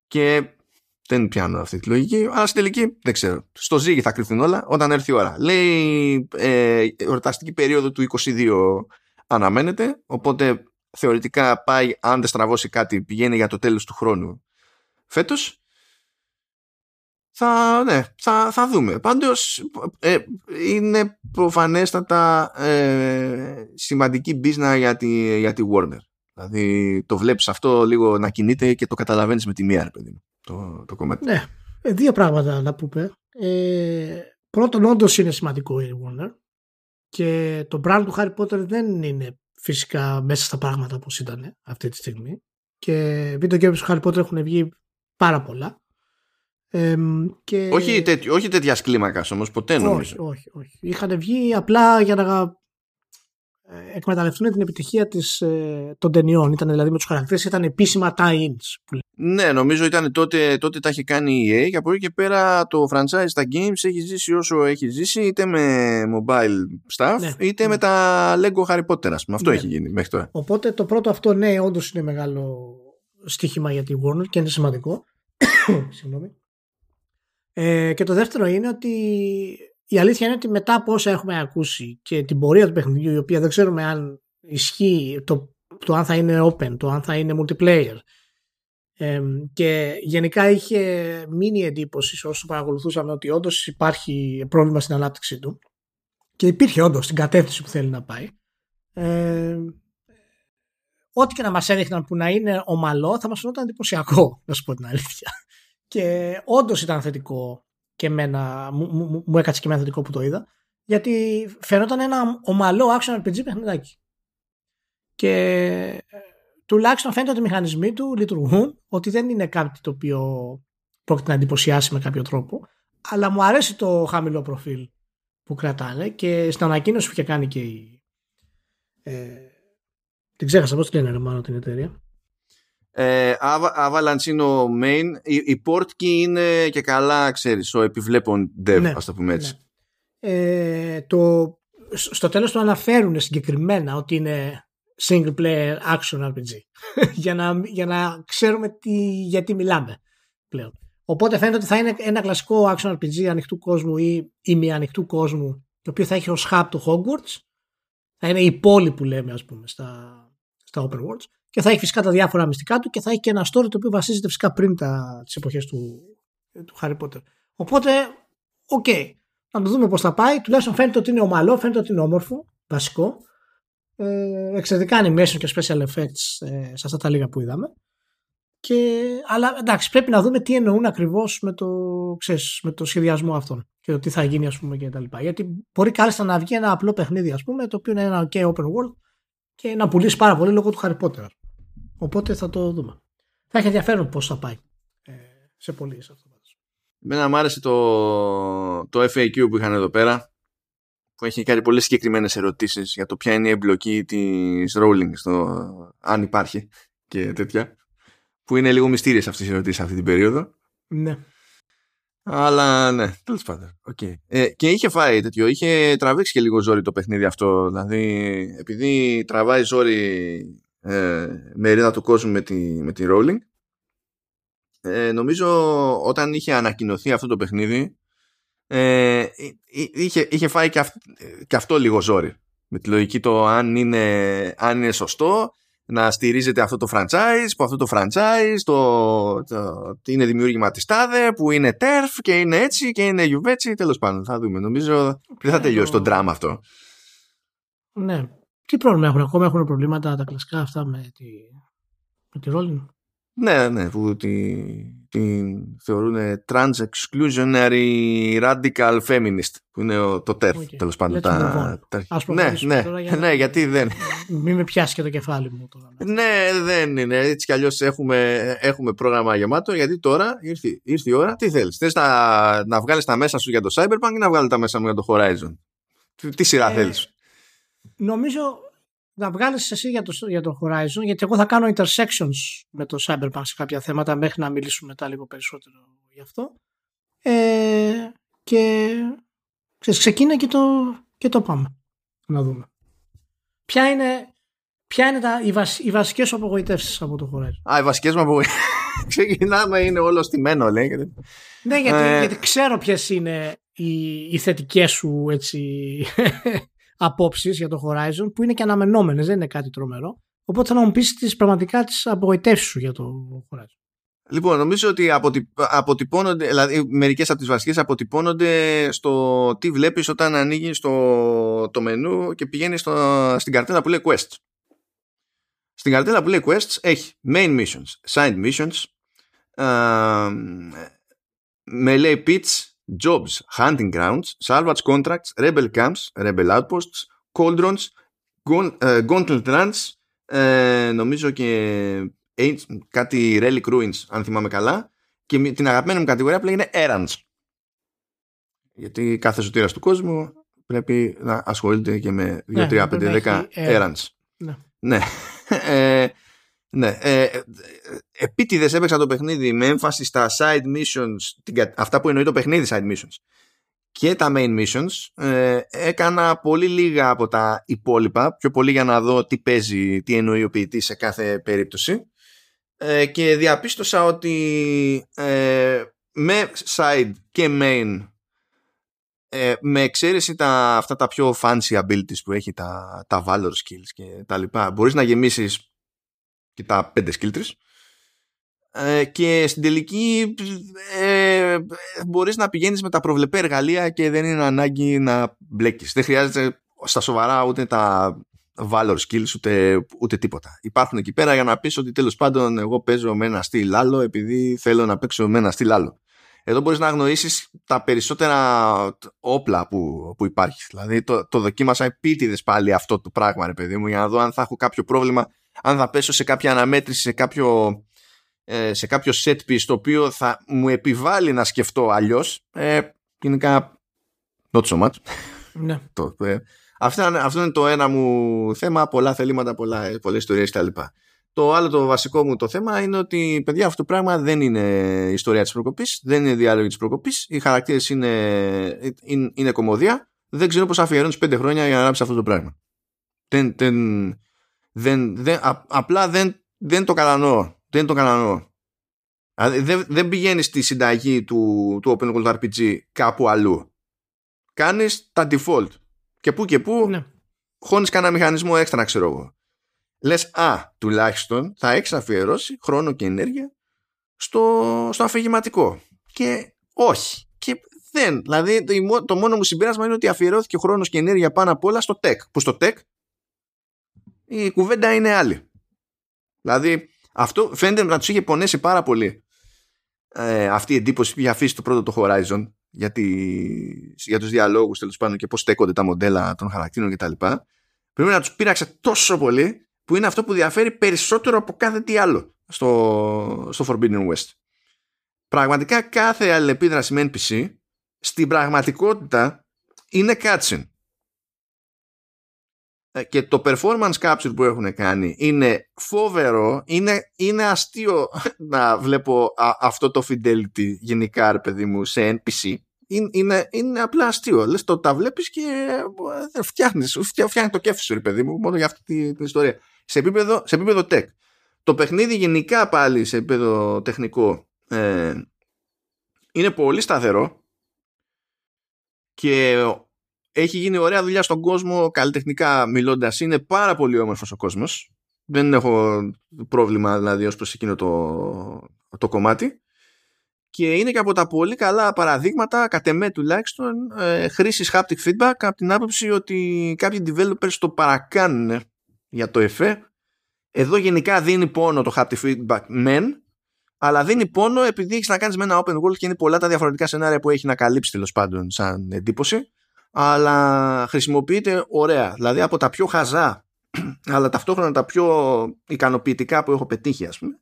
[0.07, 0.43] Και
[1.07, 3.47] δεν πιάνω αυτή τη λογική, αλλά στην τελική δεν ξέρω.
[3.51, 5.35] Στο ζύγι θα κρυφθούν όλα όταν έρθει η ώρα.
[5.39, 8.51] Λέει ε, εορταστική περίοδο του 22
[9.27, 10.63] αναμένεται, οπότε
[10.95, 14.43] θεωρητικά πάει, αν δεν στραβώσει κάτι, πηγαίνει για το τέλος του χρόνου
[15.07, 15.59] φέτος
[17.37, 18.99] θα, ναι, θα, θα δούμε.
[18.99, 19.65] Πάντως
[19.99, 20.17] ε,
[20.71, 25.99] είναι προφανέστατα ε, σημαντική μπίζνα για τη, για τη Warner.
[26.33, 30.85] Δηλαδή το βλέπεις αυτό λίγο να κινείται και το καταλαβαίνεις με τη μία, παιδί το,
[30.87, 31.25] το κομμάτι.
[31.25, 31.43] Ναι,
[31.81, 33.11] ε, δύο πράγματα να πούμε.
[33.29, 36.31] Ε, πρώτον, όντως είναι σημαντικό η Warner
[37.09, 41.89] και το brand του Harry Potter δεν είναι φυσικά μέσα στα πράγματα όπως ήταν αυτή
[41.89, 42.41] τη στιγμή
[42.77, 42.93] και
[43.39, 44.69] βίντεο games του Harry Potter έχουν βγει
[45.15, 45.79] πάρα πολλά
[47.43, 47.69] και...
[47.73, 50.15] όχι, τέτοι, όχι τέτοιας κλίμακας όμως, ποτέ νομίζω.
[50.19, 50.77] Όχι, όχι, όχι.
[50.81, 52.51] Είχαν βγει απλά για να ε,
[53.95, 56.51] εκμεταλλευτούν την επιτυχία της, ε, των ταινιών.
[56.51, 58.99] Ήταν δηλαδή με τους χαρακτήρες, ήταν επίσημα tie-ins.
[59.15, 62.67] Ναι, νομίζω ήταν τότε, τότε τα είχε κάνει η EA και από εκεί και πέρα
[62.67, 66.57] το franchise στα games έχει ζήσει όσο έχει ζήσει είτε με mobile
[66.97, 67.69] stuff ναι, είτε ναι.
[67.69, 69.35] με τα Lego Harry Potter ας πούμε.
[69.35, 69.55] Αυτό ναι.
[69.55, 70.29] έχει γίνει μέχρι τώρα.
[70.31, 72.75] Οπότε το πρώτο αυτό ναι όντως είναι μεγάλο
[73.25, 75.03] στοίχημα για τη Warner και είναι σημαντικό.
[75.97, 76.35] Συγγνώμη.
[77.53, 78.89] Ε, και το δεύτερο είναι ότι
[79.87, 83.17] η αλήθεια είναι ότι μετά από όσα έχουμε ακούσει και την πορεία του παιχνιδιού, η
[83.17, 85.49] οποία δεν ξέρουμε αν ισχύει το,
[85.85, 87.95] το αν θα είναι open, το αν θα είναι multiplayer,
[88.97, 89.21] ε,
[89.53, 95.59] και γενικά είχε μείνει εντύπωση όσο παρακολουθούσαμε ότι όντως υπάρχει πρόβλημα στην ανάπτυξή του
[96.35, 98.27] και υπήρχε όντως στην κατεύθυνση που θέλει να πάει.
[98.93, 99.57] Ε,
[101.13, 104.63] ό,τι και να μας έδειχναν που να είναι ομαλό θα μας φαινόταν εντυπωσιακό, να σου
[104.63, 105.31] πω την αλήθεια.
[105.87, 107.65] Και όντως ήταν θετικό
[107.95, 110.47] και εμένα, μου, μου, μου έκατσε και εμένα θετικό που το είδα,
[110.83, 113.97] γιατί φαινόταν ένα ομαλό action RPG παιχνιδάκι.
[115.15, 115.31] Και
[116.07, 116.17] ε,
[116.65, 120.19] τουλάχιστον φαίνεται ότι οι μηχανισμοί του λειτουργούν, ότι δεν είναι κάτι το οποίο
[121.03, 122.67] πρόκειται να εντυπωσιάσει με κάποιο τρόπο,
[123.09, 124.89] αλλά μου αρέσει το χαμηλό προφίλ
[125.43, 128.01] που κρατάνε και στην ανακοίνωση που είχε κάνει και η.
[129.03, 129.37] Ε,
[130.35, 132.04] την ξέχασα πώς τη λένε, μάλλον την εταιρεία.
[132.97, 133.33] Ε,
[133.77, 135.03] Avalanche είναι ο main.
[135.23, 139.53] Η, η Portkey είναι και καλά, ξέρεις, ο επιβλέπων dev, ναι, ας το πούμε έτσι.
[140.19, 140.31] Ναι.
[140.31, 141.53] Ε, το,
[141.93, 144.63] στο τέλος το αναφέρουν συγκεκριμένα ότι είναι
[145.01, 146.51] single player action RPG.
[147.23, 149.97] για, να, για να ξέρουμε τι, γιατί μιλάμε
[150.47, 150.71] πλέον.
[151.05, 153.97] Οπότε φαίνεται ότι θα είναι ένα κλασικό action RPG ανοιχτού κόσμου
[154.41, 157.37] ή μη ανοιχτού κόσμου το οποίο θα έχει ως hub το Hogwarts.
[158.17, 160.19] Θα είναι η πόλη που λέμε ας πούμε στα,
[160.63, 161.25] στα open worlds
[161.55, 163.77] και θα έχει φυσικά τα διάφορα μυστικά του και θα έχει και ένα story το
[163.77, 166.01] οποίο βασίζεται φυσικά πριν τα, τις εποχές του,
[166.65, 167.21] του Harry Potter.
[167.55, 167.89] Οπότε,
[168.65, 169.11] οκ, okay,
[169.51, 170.41] να το δούμε πώς θα πάει.
[170.41, 173.17] Τουλάχιστον φαίνεται ότι είναι ομαλό, φαίνεται ότι είναι όμορφο, βασικό.
[173.95, 177.73] Ε, εξαιρετικά animation και special effects ε, σε αυτά τα λίγα που είδαμε.
[178.59, 181.67] Και, αλλά εντάξει, πρέπει να δούμε τι εννοούν ακριβώς με, το,
[182.61, 185.21] με το σχεδιασμό αυτόν και το τι θα γίνει, ας πούμε, και τα λοιπά.
[185.21, 188.47] Γιατί μπορεί κάλλιστα να βγει ένα απλό παιχνίδι, ας πούμε, το οποίο είναι ένα OK
[188.47, 188.95] open world
[189.55, 191.25] και να πουλήσει πάρα πολύ λόγω του Harry Potter.
[191.97, 192.99] Οπότε θα το δούμε.
[193.47, 194.57] Θα έχει ενδιαφέρον πώς θα πάει
[195.01, 195.13] ε,
[195.57, 196.29] σε πωλήσει αυτό.
[197.05, 200.31] Εμένα μου άρεσε το, το FAQ που είχαν εδώ πέρα
[201.15, 205.93] που έχει κάνει πολύ συγκεκριμένες ερωτήσεις για το ποια είναι η εμπλοκή της Rowling στο
[205.99, 206.69] αν υπάρχει
[207.07, 207.75] και τέτοια
[208.43, 210.53] που είναι λίγο μυστήριες αυτές οι ερωτήσεις αυτή την περίοδο
[210.87, 211.17] Ναι.
[212.23, 213.79] Αλλά ναι, τέλος πάντων.
[213.91, 214.13] Okay.
[214.27, 217.67] Ε, και είχε φάει τέτοιο, είχε τραβήξει και λίγο ζόρι το παιχνίδι αυτό.
[217.67, 223.37] Δηλαδή, επειδή τραβάει ζόρι ε, μερίδα του κόσμου με τη, με τη Rolling,
[224.81, 225.47] ε, νομίζω
[226.01, 227.95] όταν είχε ανακοινωθεί αυτό το παιχνίδι,
[228.67, 229.25] ε,
[229.93, 230.83] είχε, είχε φάει και,
[231.47, 232.35] και αυτό λίγο ζόρι.
[232.67, 235.53] Με τη λογική το αν είναι, αν είναι σωστό
[235.85, 239.73] να στηρίζεται αυτό το franchise, που αυτό το franchise το, το,
[240.05, 244.25] είναι δημιούργημα της ΤΑΔΕ, που είναι TERF και είναι έτσι και είναι γιουβέτσι, τέλος πάντων
[244.25, 244.59] θα δούμε.
[244.59, 246.59] Νομίζω δεν θα τελειώσει το drama αυτό.
[247.91, 248.29] Ναι.
[248.65, 251.25] Τι πρόβλημα έχουν, ακόμα έχουν προβλήματα τα κλασικά αυτά με τη,
[252.33, 252.85] με τη Rolling;
[253.33, 256.15] Ναι, ναι, που την τη θεωρούν
[256.51, 260.75] trans exclusionary radical feminist που είναι το TERF okay.
[260.77, 261.21] τέλος πάντων.
[261.21, 263.89] Τα, τα, ναι, ναι, για ναι, γιατί δεν.
[264.27, 266.13] Μην με πιάσει και το κεφάλι μου τώρα.
[266.13, 267.17] ναι, δεν είναι.
[267.17, 271.35] Έτσι κι αλλιώς έχουμε, έχουμε πρόγραμμα γεμάτο γιατί τώρα ήρθε, ήρθε η ώρα.
[271.35, 274.49] Τι θέλεις, θες να, να βγάλεις τα μέσα σου για το Cyberpunk ή να βγάλεις
[274.49, 275.55] τα μέσα μου για το Horizon;
[276.35, 277.14] Τι, σειρά ε, θέλεις;
[277.95, 278.59] Νομίζω
[279.13, 282.97] να βγάλεις εσύ για το, για το Horizon, γιατί εγώ θα κάνω intersections με το
[283.01, 285.75] Cyberpunk σε κάποια θέματα μέχρι να μιλήσουμε μετά λίγο περισσότερο
[286.09, 286.55] γι' αυτό.
[287.21, 288.11] Ε,
[288.43, 288.89] και
[289.77, 290.59] ξέρεις, ξεκίνα και το,
[291.17, 291.75] και το πάμε.
[292.27, 292.65] Να δούμε.
[293.65, 294.33] Ποια είναι,
[294.87, 298.15] ποια είναι τα, οι, βασ, οι βασικές σου απογοητεύσεις από το Horizon; Α, οι βασικές
[298.15, 298.63] μου απογοητεύσεις.
[299.07, 301.13] Ξεκινάμε, είναι όλο στημένο, λέει.
[301.63, 302.19] Ναι, γιατί, ε...
[302.19, 305.59] γιατί ξέρω ποιες είναι οι, οι θετικές σου έτσι,
[306.97, 310.19] απόψεις για το Horizon που είναι και αναμενόμενες, δεν είναι κάτι τρομερό.
[310.45, 313.13] Οπότε θα μου πεις τις πραγματικά τις απογοητεύσεις σου για το
[313.49, 313.79] Horizon.
[314.29, 315.09] Λοιπόν, νομίζω ότι
[315.55, 322.33] αποτυπώνονται, δηλαδή μερικές από τις βασικές αποτυπώνονται στο τι βλέπεις όταν ανοίγει το, το μενού
[322.33, 322.77] και πηγαίνει
[323.37, 324.35] στην καρτέλα που λέει Quests.
[325.73, 328.83] Στην καρτέλα που λέει Quests έχει main missions, side missions,
[331.63, 337.91] με λέει pitch, jobs, hunting grounds, salvage contracts, rebel camps, rebel outposts, cauldrons,
[339.07, 339.91] gauntlet runs,
[340.25, 342.11] ε, νομίζω και
[342.89, 344.91] κάτι relic ruins, αν θυμάμαι καλά,
[345.25, 347.13] και την αγαπημένη μου κατηγορία που λέγεται errands.
[348.73, 350.33] Γιατί κάθε σωτήρας του κόσμου
[350.65, 354.05] πρέπει να ασχολείται και με 2, 3, 5, 10 errands.
[354.37, 354.57] Ναι.
[354.79, 354.99] ναι.
[355.67, 356.07] Ε,
[356.75, 356.97] ναι.
[357.01, 357.41] Ε, ε,
[358.11, 362.91] επίτηδες έπαιξα το παιχνίδι με έμφαση στα side missions, αυτά που εννοεί το παιχνίδι side
[362.91, 363.15] missions
[363.91, 365.25] και τα main missions.
[365.25, 370.15] Ε, έκανα πολύ λίγα από τα υπόλοιπα, πιο πολύ για να δω τι παίζει, τι
[370.15, 372.05] εννοεί ο ποιητής σε κάθε περίπτωση.
[372.77, 378.07] Ε, και διαπίστωσα ότι ε, με side και main
[379.29, 383.89] ε, με εξαίρεση τα, αυτά τα πιο fancy abilities που έχει τα, τα valor skills
[383.93, 385.69] και τα λοιπά μπορείς να γεμίσεις
[386.55, 387.51] και τα πέντε skills
[388.77, 390.35] ε, και στην τελική
[391.01, 391.57] ε,
[392.07, 395.91] μπορείς να πηγαίνεις με τα προβλεπέ εργαλεία και δεν είναι ανάγκη να μπλέκεις.
[395.93, 398.15] Δεν χρειάζεται στα σοβαρά ούτε τα
[398.71, 400.49] valor skills ούτε, ούτε τίποτα.
[400.61, 403.99] Υπάρχουν εκεί πέρα για να πεις ότι τέλος πάντων εγώ παίζω με ένα στυλ άλλο
[403.99, 405.99] επειδή θέλω να παίξω με ένα στυλ άλλο.
[406.43, 410.65] Εδώ μπορείς να γνωρίσεις τα περισσότερα όπλα που, που υπάρχει.
[410.69, 414.19] Δηλαδή το, το δοκίμασα επίτηδες πάλι αυτό το πράγμα ρε παιδί μου για να δω
[414.19, 415.27] αν θα έχω κάποιο πρόβλημα
[415.63, 417.77] αν θα πέσω σε κάποια αναμέτρηση, σε κάποιο,
[418.43, 422.45] ε, σε κάποιο set piece το οποίο θα μου επιβάλλει να σκεφτώ αλλιώς.
[422.53, 422.81] Ε,
[423.19, 423.79] γενικά,
[424.51, 424.93] not so much.
[425.53, 425.79] Ναι.
[425.93, 426.37] το, ε,
[426.79, 430.67] αυτό, αυτό είναι το ένα μου θέμα, πολλά θελήματα, πολλά, ε, πολλές ιστορίες κτλ.
[431.33, 434.61] Το άλλο το βασικό μου το θέμα είναι ότι παιδιά αυτό το πράγμα δεν είναι
[435.11, 440.47] ιστορία της προκοπής, δεν είναι διάλογη της προκοπής, οι χαρακτήρες είναι, είναι, είναι κομμωδία, δεν
[440.47, 442.57] ξέρω πώς αφιερώνεις πέντε χρόνια για να γράψει αυτό το πράγμα.
[443.27, 443.75] Δεν, δεν,
[444.77, 447.53] δεν, δεν, απλά δεν, δεν το κατανοώ.
[447.69, 448.47] Δεν το κατανοώ.
[449.35, 453.73] Δηλαδή δεν, δεν πηγαίνει στη συνταγή του, του Open World RPG κάπου αλλού.
[454.53, 455.67] Κάνεις τα default.
[456.19, 457.05] Και που και που ναι.
[457.59, 459.35] χώνεις κανένα μηχανισμό έξτρα, ξέρω εγώ.
[459.99, 463.55] Λες, α, τουλάχιστον θα έχεις αφιερώσει χρόνο και ενέργεια
[464.15, 465.81] στο, στο αφηγηματικό.
[466.13, 467.27] Και όχι.
[467.37, 467.55] Και
[467.91, 468.21] δεν.
[468.21, 468.63] Δηλαδή
[469.05, 472.17] το μόνο μου συμπέρασμα είναι ότι αφιερώθηκε χρόνος και ενέργεια πάνω απ' όλα στο tech.
[472.31, 472.73] Που στο tech
[474.25, 475.49] η κουβέντα είναι άλλη.
[476.41, 479.23] Δηλαδή, αυτό φαίνεται να τους είχε πονέσει πάρα πολύ
[480.07, 483.03] ε, αυτή η εντύπωση που είχε αφήσει το πρώτο το Horizon για, τη,
[483.95, 487.11] για τους διαλόγους τέλος πάντων και πώς στέκονται τα μοντέλα των χαρακτήρων κτλ.
[487.93, 491.97] Πρέπει να τους πείραξε τόσο πολύ που είναι αυτό που διαφέρει περισσότερο από κάθε τι
[491.97, 494.25] άλλο στο, στο Forbidden West.
[495.27, 497.53] Πραγματικά κάθε αλληλεπίδραση με NPC
[497.99, 499.45] στην πραγματικότητα
[499.89, 500.63] είναι cutscene.
[502.97, 508.07] Ε, και το performance capture που έχουν κάνει είναι φόβερο, είναι, είναι αστείο
[508.51, 512.55] να βλέπω αυτό το fidelity γενικά ρε παιδί μου σε NPC.
[512.87, 514.45] Είναι, είναι, είναι απλά αστείο.
[514.45, 515.41] Λες το τα βλέπεις και
[516.33, 519.59] ε, φτιάχνεις, φτιάχνει το κέφι σου ρε παιδί μου μόνο για αυτή την, την ιστορία.
[519.85, 521.05] Σε επίπεδο, σε επίπεδο tech.
[521.63, 525.13] Το παιχνίδι γενικά πάλι σε επίπεδο τεχνικό ε,
[526.31, 527.43] είναι πολύ σταθερό
[529.13, 529.63] και
[530.37, 534.91] έχει γίνει ωραία δουλειά στον κόσμο καλλιτεχνικά μιλώντας είναι πάρα πολύ όμορφος ο κόσμος.
[535.25, 536.01] Δεν έχω
[536.47, 538.67] πρόβλημα δηλαδή ως προς εκείνο το,
[538.97, 539.61] το κομμάτι.
[540.49, 545.33] Και είναι και από τα πολύ καλά παραδείγματα κατ' εμέ τουλάχιστον ε, χρήσης haptic feedback
[545.37, 548.61] από την άποψη ότι κάποιοι developers το παρακάνουν
[549.09, 549.91] για το εφέ.
[550.51, 553.23] Εδώ γενικά δίνει πόνο το haptic feedback μεν
[553.77, 556.47] αλλά δίνει πόνο επειδή έχεις να κάνεις με ένα open world και είναι πολλά τα
[556.47, 559.49] διαφορετικά σενάρια που έχει να καλύψει τέλος πάντων σαν εντύπωση
[559.97, 562.13] αλλά χρησιμοποιείται ωραία.
[562.13, 563.45] Δηλαδή από τα πιο χαζά,
[564.13, 567.39] αλλά ταυτόχρονα τα πιο ικανοποιητικά που έχω πετύχει, ας πούμε,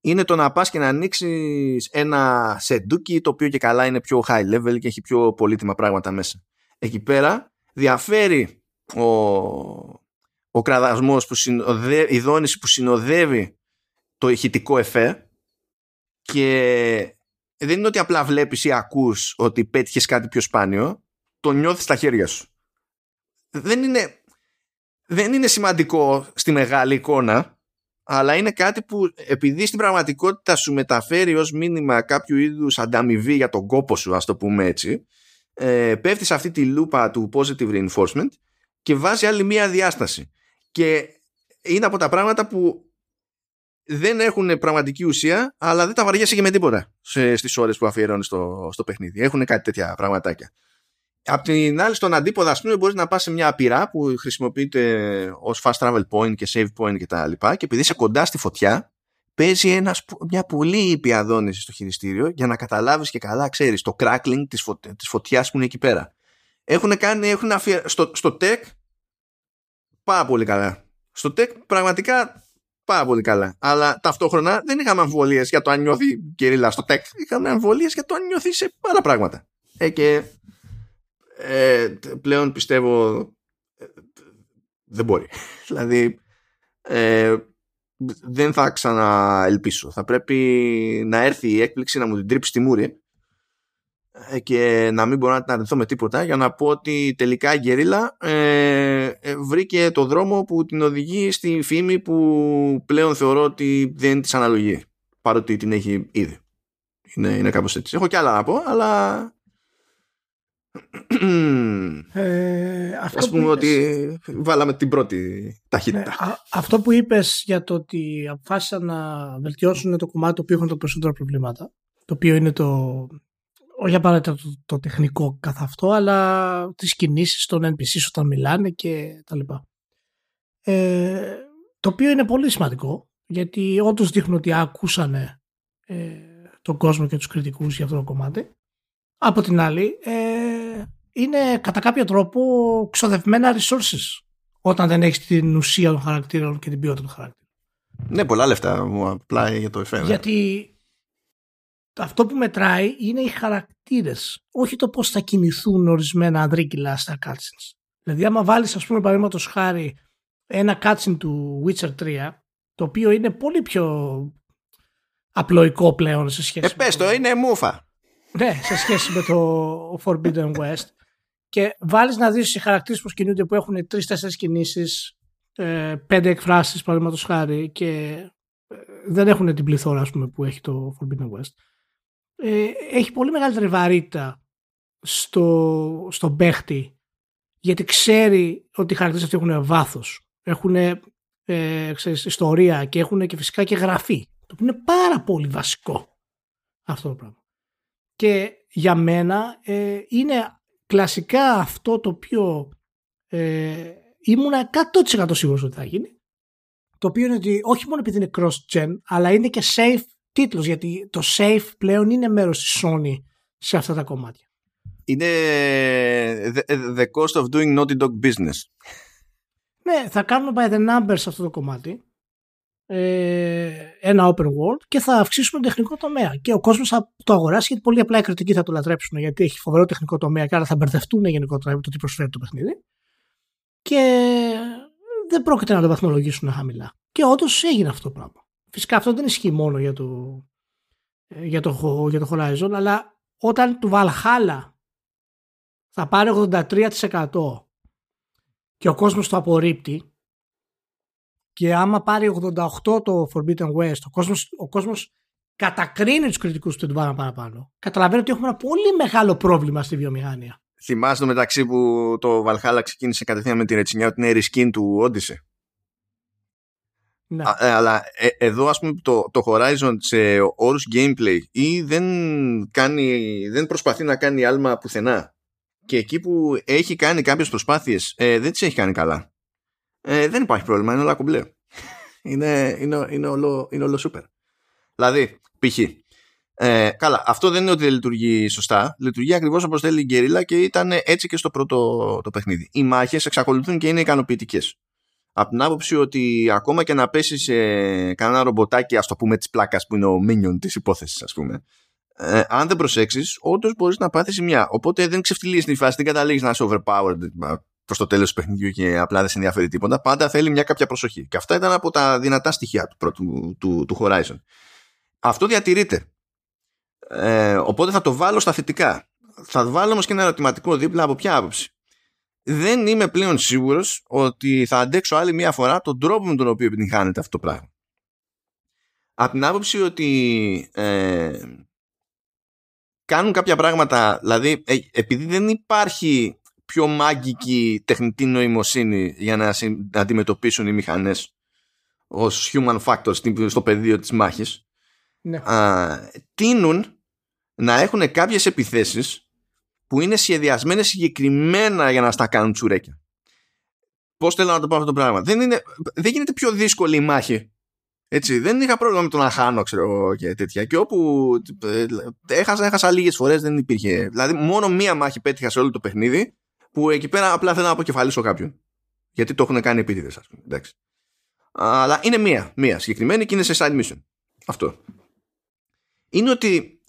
[0.00, 4.22] είναι το να πας και να ανοίξεις ένα σεντούκι το οποίο και καλά είναι πιο
[4.26, 6.42] high level και έχει πιο πολύτιμα πράγματα μέσα.
[6.78, 8.62] Εκεί πέρα διαφέρει
[8.94, 9.02] ο,
[10.50, 13.58] ο κραδασμός, που συνοδεύει, η δόνηση που συνοδεύει
[14.18, 15.28] το ηχητικό εφέ
[16.22, 17.16] και
[17.56, 21.04] δεν είναι ότι απλά βλέπεις ή ακούς ότι πέτυχες κάτι πιο σπάνιο
[21.46, 22.46] το νιώθεις στα χέρια σου.
[23.50, 24.22] Δεν είναι,
[25.06, 27.58] δεν είναι σημαντικό στη μεγάλη εικόνα,
[28.02, 33.48] αλλά είναι κάτι που επειδή στην πραγματικότητα σου μεταφέρει ως μήνυμα κάποιο είδους ανταμοιβή για
[33.48, 35.06] τον κόπο σου, ας το πούμε έτσι,
[35.54, 38.28] ε, πέφτεις σε αυτή τη λούπα του positive reinforcement
[38.82, 40.32] και βάζει άλλη μία διάσταση.
[40.70, 41.08] Και
[41.62, 42.80] είναι από τα πράγματα που
[43.84, 46.92] δεν έχουν πραγματική ουσία, αλλά δεν τα βαριέσαι και με τίποτα
[47.34, 49.20] στις ώρες που αφιερώνεις στο, στο παιχνίδι.
[49.20, 50.52] Έχουν κάτι τέτοια πραγματάκια.
[51.26, 55.32] Απ' την άλλη, στον αντίποδα, ας πούμε, μπορείς να πας σε μια απειρά που χρησιμοποιείται
[55.40, 57.30] ως fast travel point και save point κτλ.
[57.30, 58.92] Και, και επειδή είσαι κοντά στη φωτιά,
[59.34, 63.96] παίζει ένας, μια πολύ ήπια δόνηση στο χειριστήριο για να καταλάβεις και καλά, ξέρεις, το
[63.98, 66.14] crackling της φωτ, φωτιάς που είναι εκεί πέρα.
[66.64, 67.82] Έχουν κάνει, έχουν αφιε...
[67.84, 68.60] στο, στο tech
[70.04, 70.84] πάρα πολύ καλά.
[71.12, 72.44] Στο tech πραγματικά
[72.84, 73.56] πάρα πολύ καλά.
[73.58, 77.00] Αλλά ταυτόχρονα δεν είχαμε αμφιβολίες για το αν νιώθει κυρίλα στο tech.
[77.24, 79.46] Είχαμε αμφιβολίες για το αν νιώθει σε άλλα πράγματα.
[79.78, 80.22] Ε, και
[81.36, 83.18] ε, πλέον πιστεύω
[83.78, 83.84] ε,
[84.84, 85.26] δεν μπορεί.
[85.68, 86.18] δηλαδή
[86.82, 87.36] ε,
[88.22, 89.90] δεν θα ξαναελπίσω.
[89.90, 93.00] Θα πρέπει να έρθει η έκπληξη να μου την τρίψει στη μούρη
[94.30, 97.54] ε, και να μην μπορώ να την αρνηθώ με τίποτα για να πω ότι τελικά
[97.54, 103.94] η Γκερίλα ε, βρήκε το δρόμο που την οδηγεί στη φήμη που πλέον θεωρώ ότι
[103.96, 104.82] δεν της αναλογεί
[105.20, 106.38] παρότι την έχει ήδη.
[107.14, 107.96] Είναι, είναι κάπως έτσι.
[107.96, 109.32] Έχω κι άλλα να πω, αλλά
[112.12, 116.26] ε, αυτό Ας πούμε ότι βάλαμε την πρώτη ταχύτητα.
[116.26, 120.76] Ναι, αυτό που είπες για το ότι αποφάσισαν να βελτιώσουν το κομμάτι που έχουν τα
[120.76, 121.72] περισσότερα προβλήματα,
[122.04, 122.66] το οποίο είναι το,
[123.78, 129.22] όχι απαραίτητα το, το, τεχνικό καθ' αυτό, αλλά τις κινήσεις των NPC όταν μιλάνε και
[129.26, 129.66] τα λοιπά.
[130.62, 131.36] Ε,
[131.80, 135.40] το οποίο είναι πολύ σημαντικό, γιατί όντως δείχνουν ότι ακούσανε
[135.86, 136.16] ε,
[136.62, 138.50] τον κόσμο και τους κριτικούς για αυτό το κομμάτι.
[139.18, 140.45] Από την άλλη, ε,
[141.16, 142.40] είναι κατά κάποιο τρόπο
[142.92, 144.22] ξοδευμένα resources
[144.60, 147.48] όταν δεν έχεις την ουσία των χαρακτήρων και την ποιότητα των χαρακτήρων.
[148.08, 150.02] Ναι, πολλά λεφτά μου απλά για το εφέ.
[150.02, 150.70] Γιατί
[151.96, 157.72] αυτό που μετράει είναι οι χαρακτήρες, όχι το πώς θα κινηθούν ορισμένα ανδρίκυλα στα cutscenes.
[158.02, 159.96] Δηλαδή άμα βάλεις ας πούμε παραδείγματος χάρη
[160.46, 162.30] ένα cutscene του Witcher 3
[162.74, 163.86] το οποίο είναι πολύ πιο
[165.32, 167.86] απλοϊκό πλέον σε σχέση ε, πες το, είναι μούφα.
[168.32, 170.84] Ναι, σε σχέση με το Forbidden West.
[171.48, 175.16] Και βάλεις να δεις οι χαρακτήρες που κινούνται που έχουν τρει-τέσσερι κινήσεις,
[175.52, 178.12] ε, πέντε εκφράσεις παραδείγματος χάρη και
[178.66, 178.76] ε,
[179.08, 181.52] δεν έχουν την πληθώρα ας πούμε, που έχει το Forbidden West.
[182.36, 184.40] Ε, έχει πολύ μεγαλύτερη βαρύτητα
[185.00, 186.98] στο, στον παίχτη
[187.60, 190.74] γιατί ξέρει ότι οι χαρακτήρες αυτοί έχουν βάθος έχουν
[191.44, 196.18] ε, ξέρεις, ιστορία και έχουν και φυσικά και γραφή το οποίο είναι πάρα πολύ βασικό
[196.84, 197.44] αυτό το πράγμα
[198.14, 200.34] και για μένα ε, είναι
[200.86, 202.68] κλασικά αυτό το οποίο
[203.26, 204.70] ε, ήμουνα
[205.16, 206.20] 100% σίγουρος ότι θα γίνει.
[206.98, 210.02] Το οποίο είναι ότι όχι μόνο επειδή είναι cross-gen, αλλά είναι και safe
[210.32, 213.22] τίτλος, γιατί το safe πλέον είναι μέρος της Sony
[213.58, 214.46] σε αυτά τα κομμάτια.
[215.04, 215.26] Είναι
[216.96, 218.58] the, cost of doing Naughty Dog business.
[219.82, 222.04] Ναι, θα κάνουμε by the numbers αυτό το κομμάτι
[222.86, 226.36] ε, ένα open world και θα αυξήσουμε τον τεχνικό τομέα.
[226.36, 229.44] Και ο κόσμος θα το αγοράσει γιατί πολύ απλά οι κριτικοί θα το λατρέψουν γιατί
[229.44, 232.84] έχει φοβερό τεχνικό τομέα και άρα θα μπερδευτούν γενικότερα με το τι προσφέρει το παιχνίδι.
[233.82, 234.52] και
[235.28, 236.92] δεν πρόκειται να το βαθμολογήσουν χαμηλά.
[237.12, 238.46] Και όντως έγινε αυτό το πράγμα.
[238.70, 240.38] Φυσικά αυτό δεν ισχύει μόνο για το,
[241.26, 244.72] ε, για το, για το Horizon, αλλά όταν του Valhalla
[245.90, 247.64] θα πάρει 83%
[248.76, 250.15] και ο κόσμος το απορρίπτει
[251.56, 255.14] και άμα πάρει 88% το Forbidden West, ο κόσμος, ο κόσμος
[255.56, 257.72] κατακρίνει τους κριτικούς του πάρουν παραπάνω.
[257.78, 260.60] Καταλαβαίνω ότι έχουμε ένα πολύ μεγάλο πρόβλημα στη βιομηχανία.
[260.84, 265.00] Θυμάσαι το μεταξύ που το Valhalla ξεκίνησε κατευθείαν με τη ρετσινιά ότι είναι reskin του
[265.02, 265.34] Odyssey;
[267.26, 267.42] Ναι.
[267.58, 270.16] Ε, αλλά ε, εδώ ας πούμε το, το Horizon σε
[270.56, 272.04] όρους gameplay ή δεν,
[272.70, 275.34] κάνει, δεν προσπαθεί να κάνει άλμα πουθενά
[275.86, 279.34] και εκεί που έχει κάνει κάποιες προσπάθειες ε, δεν τις έχει κάνει καλά
[280.06, 281.42] ε, δεν υπάρχει πρόβλημα, είναι όλα κομπλέ
[282.22, 284.22] είναι, είναι, είναι, όλο, είναι όλο super
[284.94, 285.78] δηλαδή π.χ.
[286.58, 288.96] Ε, καλά, αυτό δεν είναι ότι δεν λειτουργεί σωστά.
[288.98, 291.76] Λειτουργεί ακριβώς όπως θέλει η γκερίλα και ήταν έτσι και στο πρώτο
[292.24, 292.68] το παιχνίδι.
[292.72, 294.78] Οι μάχες εξακολουθούν και είναι ικανοποιητικές
[295.32, 297.54] από την άποψη ότι ακόμα και να πέσει σε
[298.14, 301.62] κανένα ρομποτάκι, ας το πούμε, της πλάκας που είναι ο minion της υπόθεσης, ας πούμε,
[302.16, 304.66] ε, αν δεν προσέξεις, όντως μπορείς να πάθεις μια.
[304.70, 307.18] Οπότε δεν ξεφτυλίζεις τη φάση, δεν καταλήγεις να είσαι overpowered
[307.86, 310.00] προς το τέλος του παιχνιδιού και απλά δεν σε ενδιαφέρει τίποτα.
[310.00, 311.26] Πάντα θέλει μια κάποια προσοχή.
[311.28, 314.40] Και αυτά ήταν από τα δυνατά στοιχεία του, του, του, του Horizon.
[315.18, 316.04] Αυτό διατηρείται.
[317.08, 319.08] Ε, οπότε θα το βάλω στα θετικά.
[319.44, 321.70] Θα βάλω όμως και ένα ερωτηματικό δίπλα από ποια άποψη
[322.48, 326.66] δεν είμαι πλέον σίγουρος ότι θα αντέξω άλλη μία φορά τον τρόπο με τον οποίο
[326.66, 327.70] επιτυγχάνεται αυτό το πράγμα.
[329.14, 331.40] Από την άποψη ότι ε,
[333.04, 339.54] κάνουν κάποια πράγματα, δηλαδή ε, επειδή δεν υπάρχει πιο μάγικη τεχνητή νοημοσύνη για να,
[339.92, 341.34] αντιμετωπίσουν οι μηχανές
[342.06, 344.66] ως human factors στο πεδίο της μάχης
[345.20, 345.36] ναι.
[345.36, 346.96] α, τίνουν
[347.54, 349.28] να έχουν κάποιες επιθέσεις
[349.86, 353.00] που είναι σχεδιασμένες συγκεκριμένα για να στα κάνουν τσουρέκια.
[354.16, 355.62] Πώς θέλω να το πω αυτό το πράγμα; Δεν, είναι,
[355.94, 357.50] δεν γίνεται πιο δύσκολη η μάχη.
[358.08, 360.64] Έτσι, δεν είχα πρόβλημα με το να χάνω, ξέρω και τέτοια.
[360.64, 361.30] Και όπου
[361.64, 361.86] ε,
[362.28, 364.08] έχασα, έχασα λίγες φορές δεν υπήρχε.
[364.08, 366.36] Δηλαδή, μόνο μία μάχη πέτυχα σε όλο το παιχνίδι
[366.76, 368.60] που εκεί πέρα απλά θέλω να αποκεφαλίσω κάποιον.
[369.12, 370.42] Γιατί το έχουν κάνει επίτηδες, ας πούμε.
[370.44, 370.72] Εντάξει.
[371.52, 374.02] Αλλά είναι μία, μία συγκεκριμένη και είναι σε side mission.
[374.46, 374.84] Αυτό.
[376.08, 376.82] Είναι ότι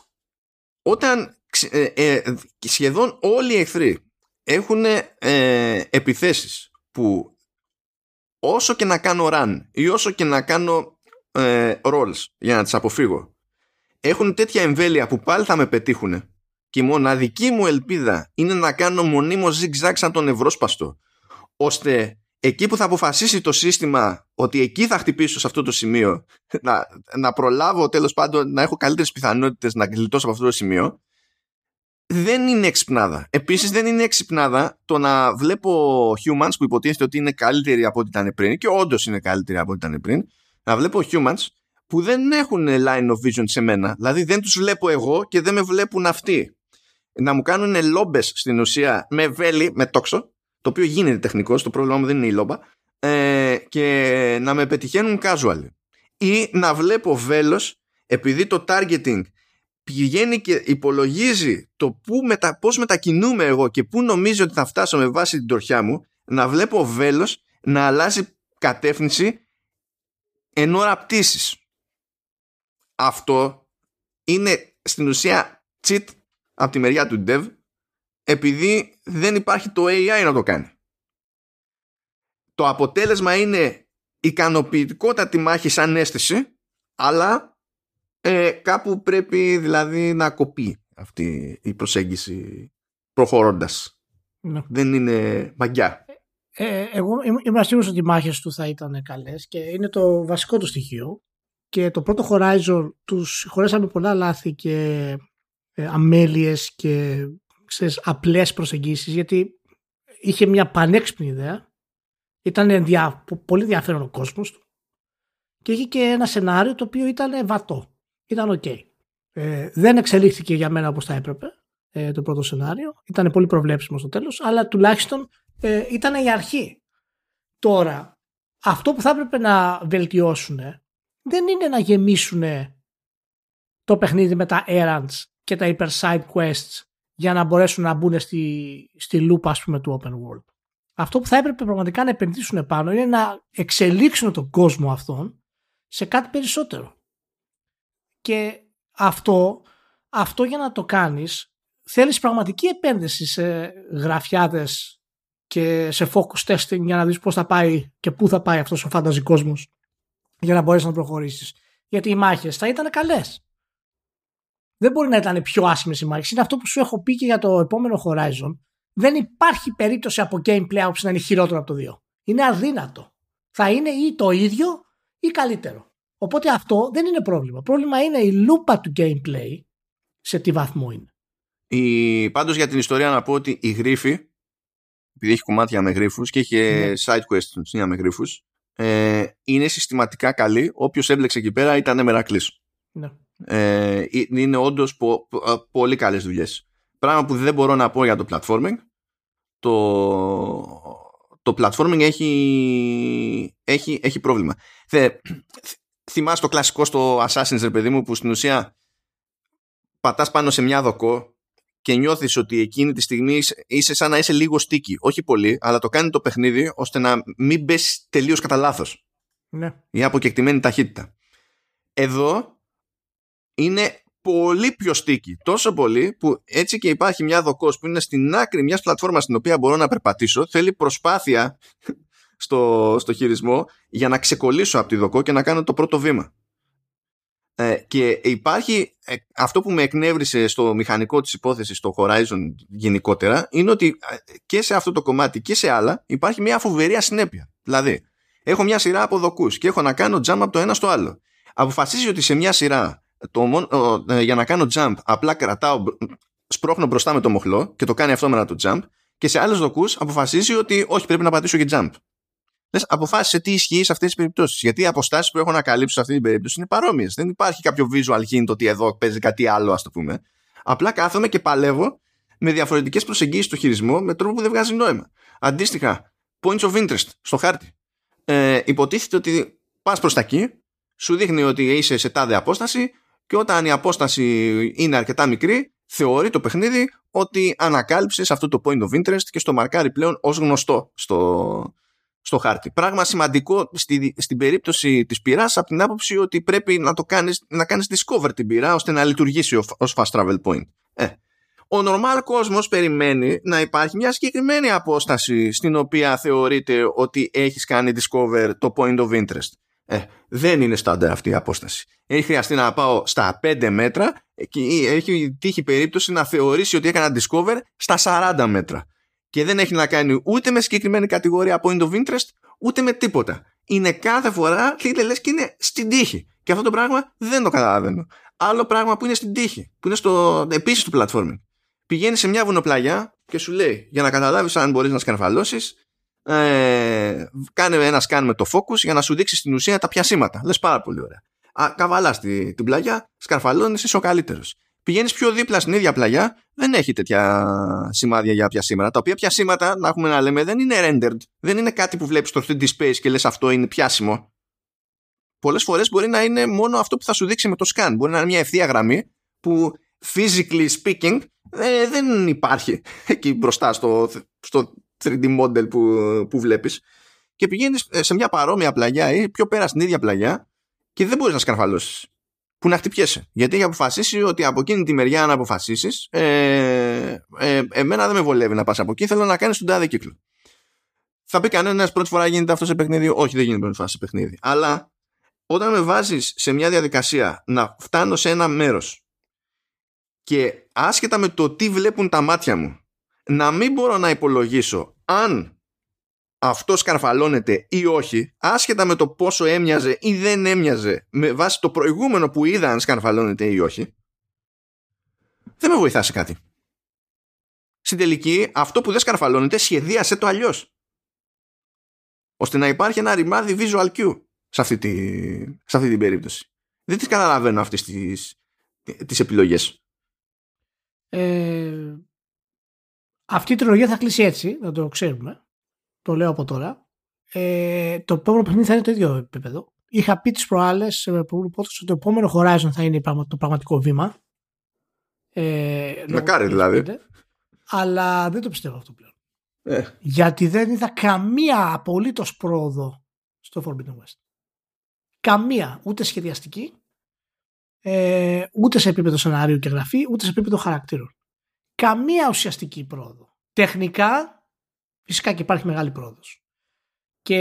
[0.81, 1.37] όταν
[1.71, 3.99] ε, ε, σχεδόν όλοι οι εχθροί
[4.43, 4.85] έχουν
[5.17, 7.35] ε, επιθέσεις που
[8.39, 10.99] όσο και να κάνω run ή όσο και να κάνω
[11.31, 13.35] ε, rolls για να τις αποφύγω
[13.99, 16.36] έχουν τέτοια εμβέλεια που πάλι θα με πετύχουν
[16.77, 20.97] και η μοναδική μου ελπίδα είναι να κάνω μονίμως zigzag σαν τον ευρώσπαστο
[21.57, 26.25] ώστε εκεί που θα αποφασίσει το σύστημα ότι εκεί θα χτυπήσω σε αυτό το σημείο
[26.61, 26.87] να,
[27.17, 31.01] να προλάβω τέλος πάντων να έχω καλύτερες πιθανότητες να γλιτώσω από αυτό το σημείο
[32.05, 33.27] δεν είναι εξυπνάδα.
[33.29, 38.09] Επίσης δεν είναι εξυπνάδα το να βλέπω humans που υποτίθεται ότι είναι καλύτεροι από ό,τι
[38.09, 40.23] ήταν πριν και όντως είναι καλύτεροι από ό,τι ήταν πριν
[40.63, 41.45] να βλέπω humans
[41.87, 43.95] που δεν έχουν line of vision σε μένα.
[43.97, 46.56] Δηλαδή δεν τους βλέπω εγώ και δεν με βλέπουν αυτοί.
[47.19, 50.31] Να μου κάνουν λόμπες στην ουσία με βέλη, με τόξο
[50.61, 52.57] το οποίο γίνεται τεχνικός, το πρόβλημα μου δεν είναι η λόμπα
[52.99, 55.65] ε, και να με πετυχαίνουν casual.
[56.17, 59.21] Ή να βλέπω βέλος επειδή το targeting
[59.83, 64.97] πηγαίνει και υπολογίζει το που μετα, πώς μετακινούμε εγώ και πού νομίζει ότι θα φτάσω
[64.97, 68.27] με βάση την τροχιά μου να βλέπω βέλος να αλλάζει
[68.57, 69.47] κατεύθυνση
[70.53, 71.55] εν ώρα πτήσης.
[72.95, 73.67] Αυτό
[74.23, 76.03] είναι στην ουσία cheat
[76.59, 77.47] από τη μεριά του dev
[78.23, 80.71] επειδή δεν υπάρχει το AI να το κάνει.
[82.55, 83.87] Το αποτέλεσμα είναι
[84.19, 86.57] ικανοποιητικότατη μάχη σαν αίσθηση
[86.95, 87.57] αλλά
[88.21, 92.71] ε, κάπου πρέπει δηλαδή να κοπεί αυτή η προσέγγιση
[93.13, 93.99] προχωρώντας.
[94.39, 94.61] Ναι.
[94.69, 96.05] Δεν είναι μαγιά.
[96.51, 97.13] Ε, ε εγώ
[97.43, 101.21] είμαι σίγουρος ότι οι μάχες του θα ήταν καλές και είναι το βασικό του στοιχείο
[101.69, 105.15] και το πρώτο Horizon τους χωρέσαμε πολλά λάθη και ε,
[105.85, 107.25] αμέλειες και
[107.65, 109.59] ξέρεις, απλές προσεγγίσεις γιατί
[110.21, 111.71] είχε μια πανέξυπνη ιδέα
[112.41, 114.67] ήταν δια, πολύ ενδιαφέρον ο κόσμος του
[115.63, 117.97] και είχε και ένα σενάριο το οποίο ήταν βατό
[118.27, 118.79] ήταν ok.
[119.31, 121.47] Ε, δεν εξελίχθηκε για μένα όπως θα έπρεπε
[121.89, 122.93] ε, το πρώτο σενάριο.
[123.05, 125.29] Ήταν πολύ προβλέψιμο στο τέλος, αλλά τουλάχιστον
[125.61, 126.81] ε, ήταν η αρχή.
[127.59, 128.17] Τώρα,
[128.63, 130.59] αυτό που θα έπρεπε να βελτιώσουν
[131.21, 132.43] δεν είναι να γεμίσουν
[133.83, 136.81] το παιχνίδι με τα errands και τα hyper side quests
[137.13, 140.43] για να μπορέσουν να μπουν στη, στη λούπα ας πούμε του open world.
[140.93, 145.43] Αυτό που θα έπρεπε πραγματικά να επενδύσουν πάνω είναι να εξελίξουν τον κόσμο αυτόν
[145.87, 146.95] σε κάτι περισσότερο.
[148.21, 148.61] Και
[148.91, 149.61] αυτό,
[150.09, 151.53] αυτό για να το κάνεις
[151.83, 155.01] θέλεις πραγματική επένδυση σε γραφιάδες
[155.47, 158.85] και σε focus testing για να δεις πώς θα πάει και πού θα πάει αυτός
[158.85, 159.67] ο φάνταζι κόσμος
[160.39, 161.53] για να μπορέσεις να προχωρήσεις.
[161.87, 163.46] Γιατί οι μάχες θα ήταν καλές.
[164.77, 166.31] Δεν μπορεί να ήταν πιο άσχημες οι μάχες.
[166.31, 168.57] Είναι αυτό που σου έχω πει και για το επόμενο Horizon.
[168.93, 171.99] Δεν υπάρχει περίπτωση από gameplay άποψη να είναι χειρότερο από το 2.
[172.23, 173.11] Είναι αδύνατο.
[173.51, 174.67] Θα είναι ή το ίδιο
[175.19, 175.91] ή καλύτερο.
[176.17, 177.61] Οπότε αυτό δεν είναι πρόβλημα.
[177.61, 179.61] Πρόβλημα είναι η λούπα του gameplay
[180.19, 181.13] σε τι βαθμό είναι.
[181.67, 184.27] Η, πάντως για την ιστορία να πω ότι η γρίφη
[185.17, 186.93] επειδή έχει κομμάτια με γρίφους και έχει ναι.
[187.05, 192.59] side questions με γρίφους ε, είναι συστηματικά καλή όποιος έμπλεξε εκεί πέρα ήταν μερακλής
[192.91, 193.11] ναι.
[193.45, 196.67] Ε, είναι όντως πο, πο, πολύ καλές δουλειές
[196.99, 198.75] πράγμα που δεν μπορώ να πω για το platforming
[199.59, 199.81] το,
[201.41, 204.55] το platforming έχει, έχει, έχει πρόβλημα
[204.87, 205.09] Θε,
[206.11, 208.75] θυμάσαι το κλασικό στο Assassin's ρε παιδί μου που στην ουσία
[209.99, 211.35] πατάς πάνω σε μια δοκό
[211.81, 214.95] και νιώθεις ότι εκείνη τη στιγμή είσαι σαν να είσαι λίγο στίκι.
[214.99, 219.05] Όχι πολύ, αλλά το κάνει το παιχνίδι ώστε να μην μπες τελείως κατά λάθος.
[219.49, 219.73] Ναι.
[219.89, 221.13] Η αποκεκτημένη ταχύτητα.
[221.93, 222.56] Εδώ
[223.57, 225.37] είναι πολύ πιο στίκι.
[225.43, 229.35] Τόσο πολύ που έτσι και υπάρχει μια δοκός που είναι στην άκρη μιας πλατφόρμας στην
[229.35, 230.47] οποία μπορώ να περπατήσω.
[230.49, 231.57] Θέλει προσπάθεια
[232.37, 236.33] στο, στο χειρισμό για να ξεκολλήσω από τη δοκό και να κάνω το πρώτο βήμα.
[237.55, 243.47] Ε, και υπάρχει ε, αυτό που με εκνεύρισε στο μηχανικό της υπόθεσης στο Horizon γενικότερα
[243.51, 244.15] είναι ότι ε,
[244.45, 247.49] και σε αυτό το κομμάτι και σε άλλα υπάρχει μια φοβερή ασυνέπεια.
[247.63, 248.01] Δηλαδή,
[248.43, 251.21] έχω μια σειρά από δοκούς και έχω να κάνω jump από το ένα στο άλλο.
[251.53, 253.67] Αποφασίζει ότι σε μια σειρά το,
[254.19, 255.83] για να κάνω jump απλά κρατάω,
[256.47, 258.79] σπρώχνω μπροστά με το μοχλό και το κάνει αυτό με το jump
[259.17, 261.89] και σε άλλους δοκούς αποφασίζει ότι όχι πρέπει να πατήσω και jump.
[262.71, 264.61] Λες, αποφάσισε τι ισχύει σε αυτές τις περιπτώσεις.
[264.61, 267.13] Γιατί οι αποστάσεις που έχω να καλύψω σε αυτή την περίπτωση είναι παρόμοιες.
[267.13, 270.21] Δεν υπάρχει κάποιο visual hint ότι εδώ παίζει κάτι άλλο, ας το πούμε.
[270.63, 271.99] Απλά κάθομαι και παλεύω
[272.39, 275.11] με διαφορετικές προσεγγίσεις στο χειρισμό με τρόπο που δεν βγάζει νόημα.
[275.39, 277.71] Αντίστοιχα, points of interest στο χάρτη.
[278.25, 280.49] Ε, υποτίθεται ότι πας προς τα εκεί,
[280.95, 282.91] σου δείχνει ότι είσαι σε τάδε απόσταση
[283.27, 284.23] και όταν η απόσταση
[284.75, 289.53] είναι αρκετά μικρή, θεωρεί το παιχνίδι ότι ανακάλυψε αυτό το point of interest και στο
[289.53, 291.73] μαρκάρει πλέον ως γνωστό στο,
[292.21, 292.71] στο χάρτη.
[292.71, 297.43] Πράγμα σημαντικό στη, στην περίπτωση της πυράς από την άποψη ότι πρέπει να, το κάνεις,
[297.47, 300.67] να κάνεις discover την πυρά ώστε να λειτουργήσει ως fast travel point.
[300.93, 301.07] Ε.
[301.69, 307.91] Ο normal κόσμος περιμένει να υπάρχει μια συγκεκριμένη απόσταση στην οποία θεωρείται ότι έχεις κάνει
[307.95, 309.51] discover το point of interest.
[309.89, 311.85] Ε, δεν είναι στάνταρ αυτή η απόσταση.
[312.07, 314.13] Έχει χρειαστεί να πάω στα 5 μέτρα
[314.49, 317.97] και έχει τύχει περίπτωση να θεωρήσει ότι έκανα discover στα
[318.37, 318.85] 40 μέτρα
[319.29, 322.27] και δεν έχει να κάνει ούτε με συγκεκριμένη κατηγορία point of interest,
[322.59, 323.45] ούτε με τίποτα.
[323.65, 326.27] Είναι κάθε φορά και λες και είναι στην τύχη.
[326.43, 328.05] Και αυτό το πράγμα δεν το καταλαβαίνω.
[328.37, 331.39] Άλλο πράγμα που είναι στην τύχη, που είναι στο, επίσης στο platforming.
[331.85, 335.86] Πηγαίνεις σε μια βουνοπλαγιά και σου λέει για να καταλάβεις αν μπορείς να σκαρφαλώσεις,
[336.27, 340.41] ε, κάνε ένα σκάν με το focus για να σου δείξει στην ουσία τα πιασίματα.
[340.45, 341.23] Λες πάρα πολύ ωραία.
[341.75, 344.55] Καβαλάς την πλαγιά, σκαρφαλώνεις, είσαι ο καλύτερος
[344.87, 347.45] πηγαίνεις πιο δίπλα στην ίδια πλαγιά, δεν έχει τέτοια
[347.89, 348.91] σημάδια για πιασίματα.
[348.91, 351.17] Τα οποία πιασίματα, να έχουμε να λέμε, δεν είναι rendered.
[351.39, 354.33] Δεν είναι κάτι που βλέπεις στο 3D space και λες αυτό είναι πιάσιμο.
[355.39, 357.93] Πολλές φορές μπορεί να είναι μόνο αυτό που θα σου δείξει με το scan.
[357.97, 359.71] Μπορεί να είναι μια ευθεία γραμμή που
[360.13, 364.09] physically speaking ε, δεν υπάρχει εκεί μπροστά στο,
[364.39, 365.79] στο 3D model που,
[366.29, 366.81] που βλέπεις
[367.35, 370.47] και πηγαίνεις σε μια παρόμοια πλαγιά ή πιο πέρα στην ίδια πλαγιά
[370.93, 372.07] και δεν μπορείς να σκαρφαλώσεις
[372.59, 373.27] που να χτυπιέσαι.
[373.31, 378.21] Γιατί έχει αποφασίσει ότι από εκείνη τη μεριά να αποφασίσεις, ε, ε, εμένα δεν με
[378.21, 380.17] βολεύει να πας από εκεί, θέλω να κάνεις τον τάδε κύκλο.
[381.29, 383.09] Θα πει κανένας πρώτη φορά γίνεται αυτό σε παιχνίδι.
[383.09, 384.37] Όχι, δεν γίνεται πρώτη φορά σε παιχνίδι.
[384.41, 384.91] Αλλά
[385.45, 389.01] όταν με βάζεις σε μια διαδικασία να φτάνω σε ένα μέρος
[390.23, 392.79] και άσχετα με το τι βλέπουν τα μάτια μου,
[393.27, 395.57] να μην μπορώ να υπολογίσω αν
[396.39, 401.69] αυτό σκαρφαλώνεται ή όχι, άσχετα με το πόσο έμοιαζε ή δεν έμοιαζε με βάση το
[401.69, 403.95] προηγούμενο που είδα αν σκαρφαλώνεται ή όχι,
[405.57, 406.37] δεν με βοηθά σε κάτι.
[407.81, 410.73] Στην τελική, αυτό που δεν σκαρφαλώνεται σχεδίασε το αλλιώς.
[412.37, 414.91] Ώστε να υπάρχει ένα ρημάδι visual cue σε αυτή, τη,
[415.65, 416.51] σε αυτή την περίπτωση.
[416.83, 418.41] Δεν τις καταλαβαίνω αυτές τις,
[419.05, 419.83] τις επιλογές.
[421.09, 421.95] Ε,
[423.27, 425.41] αυτή η τριλογία θα κλείσει έτσι, να το ξέρουμε
[426.07, 426.87] το λέω από τώρα,
[427.31, 429.73] ε, το επόμενο παιχνίδι θα είναι το ίδιο επίπεδο.
[429.89, 434.15] Είχα πει τις προάλλες σε προηγούμενο ότι το επόμενο Horizon θα είναι το πραγματικό βήμα.
[435.29, 436.83] Ε, Μακάρι δηλαδή.
[437.69, 439.13] αλλά δεν το πιστεύω αυτό πλέον.
[439.61, 439.97] Ε.
[439.99, 443.03] Γιατί δεν είδα καμία απολύτως πρόοδο
[443.39, 444.17] στο Forbidden West.
[445.19, 445.79] Καμία.
[445.83, 446.73] Ούτε σχεδιαστική,
[447.79, 451.16] ε, ούτε σε επίπεδο σενάριου και γραφή, ούτε σε επίπεδο χαρακτήρων.
[451.81, 453.35] Καμία ουσιαστική πρόοδο.
[453.53, 454.43] Τεχνικά
[455.03, 456.45] φυσικά και υπάρχει μεγάλη πρόοδος.
[457.21, 457.37] Και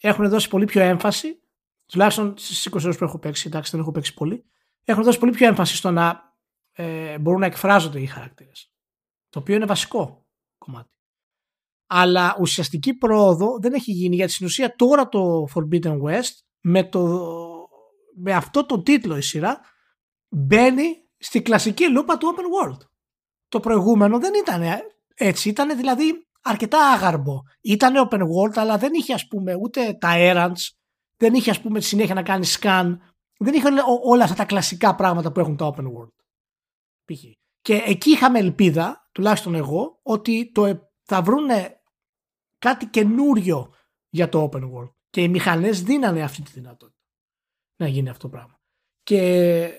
[0.00, 1.42] έχουν δώσει πολύ πιο έμφαση,
[1.86, 4.44] τουλάχιστον στις 20 ώρες που έχω παίξει, εντάξει δεν έχω παίξει πολύ,
[4.84, 6.34] έχουν δώσει πολύ πιο έμφαση στο να
[6.72, 8.72] ε, μπορούν να εκφράζονται οι χαρακτήρες.
[9.28, 10.26] Το οποίο είναι βασικό
[10.58, 10.90] κομμάτι.
[11.86, 17.26] Αλλά ουσιαστική πρόοδο δεν έχει γίνει γιατί στην ουσία τώρα το Forbidden West με, το,
[18.16, 19.60] με αυτό το τίτλο η σειρά
[20.28, 22.89] μπαίνει στη κλασική λούπα του open world.
[23.50, 24.62] Το προηγούμενο δεν ήταν
[25.14, 27.42] έτσι, ήταν δηλαδή αρκετά άγαρμπο.
[27.60, 30.68] Ήταν open world αλλά δεν είχε ας πούμε ούτε τα errands,
[31.16, 32.96] δεν είχε ας πούμε τη συνέχεια να κάνει scan,
[33.38, 33.68] δεν είχε
[34.04, 36.12] όλα αυτά τα κλασικά πράγματα που έχουν τα open world.
[37.62, 41.80] Και εκεί είχαμε ελπίδα, τουλάχιστον εγώ, ότι το, ε, θα βρούνε
[42.58, 43.74] κάτι καινούριο
[44.08, 44.92] για το open world.
[45.10, 46.98] Και οι μηχανές δίνανε αυτή τη δυνατότητα
[47.76, 48.60] να γίνει αυτό το πράγμα.
[49.02, 49.72] Και ε,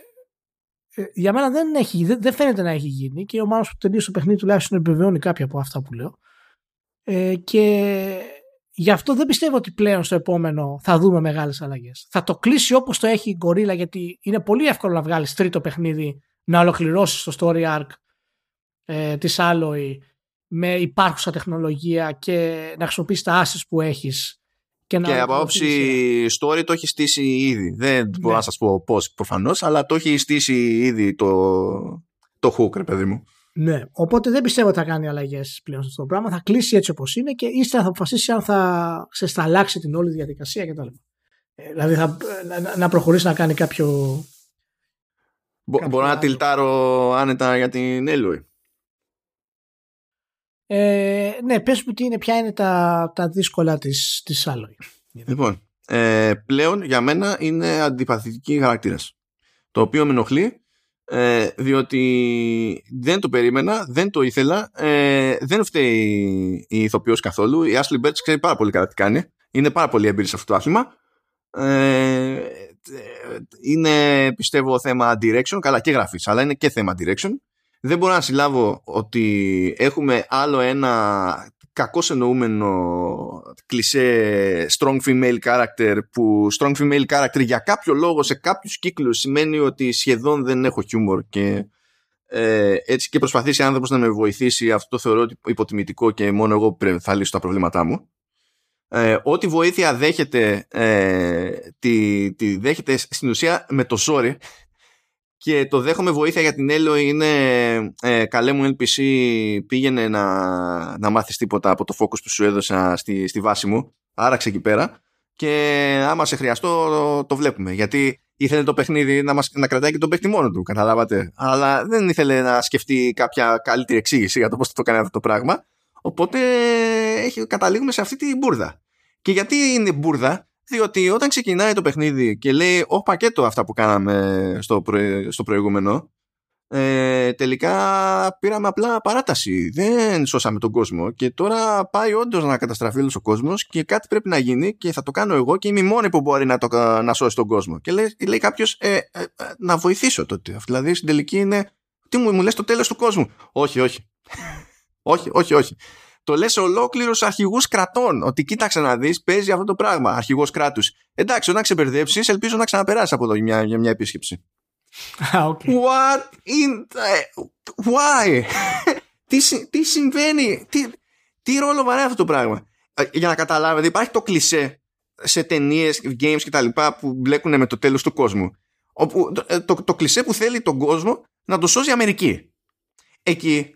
[1.13, 4.11] για μένα δεν, έχει, δεν, φαίνεται να έχει γίνει και ο Μάνος που τελείωσε το
[4.11, 6.17] παιχνίδι τουλάχιστον επιβεβαιώνει κάποια από αυτά που λέω.
[7.03, 8.21] Ε, και
[8.71, 12.07] γι' αυτό δεν πιστεύω ότι πλέον στο επόμενο θα δούμε μεγάλες αλλαγές.
[12.09, 15.61] Θα το κλείσει όπως το έχει η Gorilla γιατί είναι πολύ εύκολο να βγάλεις τρίτο
[15.61, 17.87] παιχνίδι να ολοκληρώσεις το story arc
[18.85, 19.95] ε, της Alloy
[20.47, 24.40] με υπάρχουσα τεχνολογία και να χρησιμοποιήσεις τα assets που έχεις
[24.91, 27.75] και, και από άποψη story το έχει στήσει ήδη.
[27.77, 28.09] Δεν ναι.
[28.19, 32.03] μπορώ να σας πω πώς προφανώς, αλλά το έχει στήσει ήδη το,
[32.39, 33.23] το hook, ρε παιδί μου.
[33.53, 36.29] Ναι, οπότε δεν πιστεύω ότι θα κάνει αλλαγές πλέον στο πράγμα.
[36.29, 40.65] Θα κλείσει έτσι όπως είναι και ύστερα θα αποφασίσει αν θα ξεσταλάξει την όλη διαδικασία
[40.65, 40.87] κτλ.
[41.55, 42.17] Ε, δηλαδή θα,
[42.61, 43.87] να, να προχωρήσει να κάνει κάποιο.
[45.63, 48.45] Μπο, μπορώ να τιλτάρω άνετα για την Έλουη.
[50.73, 54.85] Ε, ναι, πες μου τι είναι, ποια είναι τα, τα δύσκολα της, της Alloy.
[55.11, 59.17] Λοιπόν, ε, πλέον για μένα είναι αντιπαθητική χαρακτήρας.
[59.71, 60.61] Το οποίο με ενοχλεί
[61.05, 67.63] ε, διότι δεν το περίμενα, δεν το ήθελα, ε, δεν φταίει η ηθοποιός καθόλου.
[67.63, 69.23] Η Ashley Birch ξέρει πάρα πολύ καλά τι κάνει.
[69.51, 70.93] Είναι πάρα πολύ έμπειρη σε αυτό το άθλημα.
[71.51, 72.41] Ε,
[73.61, 77.29] είναι πιστεύω θέμα direction, καλά και γραφής, αλλά είναι και θέμα direction
[77.81, 86.47] δεν μπορώ να συλλάβω ότι έχουμε άλλο ένα κακό εννοούμενο κλισέ strong female character που
[86.59, 91.23] strong female character για κάποιο λόγο σε κάποιους κύκλους σημαίνει ότι σχεδόν δεν έχω χιούμορ
[91.29, 91.65] και
[92.25, 96.77] ε, έτσι και προσπαθήσει άνθρωπος να με βοηθήσει αυτό το θεωρώ υποτιμητικό και μόνο εγώ
[96.99, 98.09] θα λύσω τα προβλήματά μου.
[98.87, 101.49] Ε, ό,τι βοήθεια δέχεται ε,
[101.79, 104.35] τη, τη δέχεται στην ουσία με το sorry
[105.43, 107.27] και το δέχομαι βοήθεια για την Έλο είναι
[108.01, 109.03] ε, καλέ μου NPC
[109.67, 113.93] πήγαινε να, να μάθεις τίποτα από το focus που σου έδωσα στη, στη βάση μου.
[114.13, 115.01] Άραξε εκεί πέρα.
[115.35, 117.71] Και άμα σε χρειαστώ το, το βλέπουμε.
[117.71, 121.31] Γιατί ήθελε το παιχνίδι να, μας, να κρατάει και τον παίχτη μόνο του καταλάβατε.
[121.35, 125.11] Αλλά δεν ήθελε να σκεφτεί κάποια καλύτερη εξήγηση για το πώς θα το κάνει αυτό
[125.11, 125.65] το πράγμα.
[126.01, 126.39] Οπότε
[127.15, 128.81] έχει, καταλήγουμε σε αυτή τη μπουρδα.
[129.21, 133.73] Και γιατί είναι μπουρδα; Διότι όταν ξεκινάει το παιχνίδι και λέει όχι πακέτο αυτά που
[133.73, 134.83] κάναμε στο,
[135.29, 136.09] στο προηγούμενο
[136.73, 139.69] ε, τελικά πήραμε απλά παράταση.
[139.69, 144.07] Δεν σώσαμε τον κόσμο και τώρα πάει όντως να καταστραφεί όλος ο κόσμος και κάτι
[144.07, 146.57] πρέπει να γίνει και θα το κάνω εγώ και είμαι η μόνη που μπορεί να,
[146.57, 146.67] το,
[147.01, 147.79] να σώσει τον κόσμο.
[147.79, 149.25] Και λέει, λέει κάποιος ε, ε, ε,
[149.57, 151.71] να βοηθήσω τότε δηλαδή στην τελική είναι
[152.09, 154.09] τι μου, μου λες το τέλος του κόσμου όχι όχι
[155.13, 155.75] όχι όχι όχι
[156.23, 158.23] το λες ολόκληρος αρχηγούς κρατών.
[158.23, 160.11] Ότι κοίταξε να δεις, παίζει αυτό το πράγμα.
[160.11, 160.91] Αρχηγός κράτους.
[161.13, 164.43] Εντάξει, όταν ξεμπερδέψεις, ελπίζω να ξαναπεράσεις από εδώ για μια, για μια επίσκεψη.
[165.33, 165.65] okay.
[165.65, 167.43] What in the...
[167.85, 168.43] Why?
[169.27, 170.89] τι, τι συμβαίνει, τι,
[171.41, 174.81] τι ρόλο βαράει αυτό το πράγμα; Ε, για να καταλάβετε, υπάρχει το κλισέ
[175.15, 176.67] σε ταινίες, games κτλ.
[176.99, 178.51] που μπλέκουν με το τέλος του κόσμου.
[178.93, 182.51] Όπου το, ε, το, το κλισέ που θέλει τον κόσμο να το σώσει η Αμερική.
[183.23, 183.75] Εκεί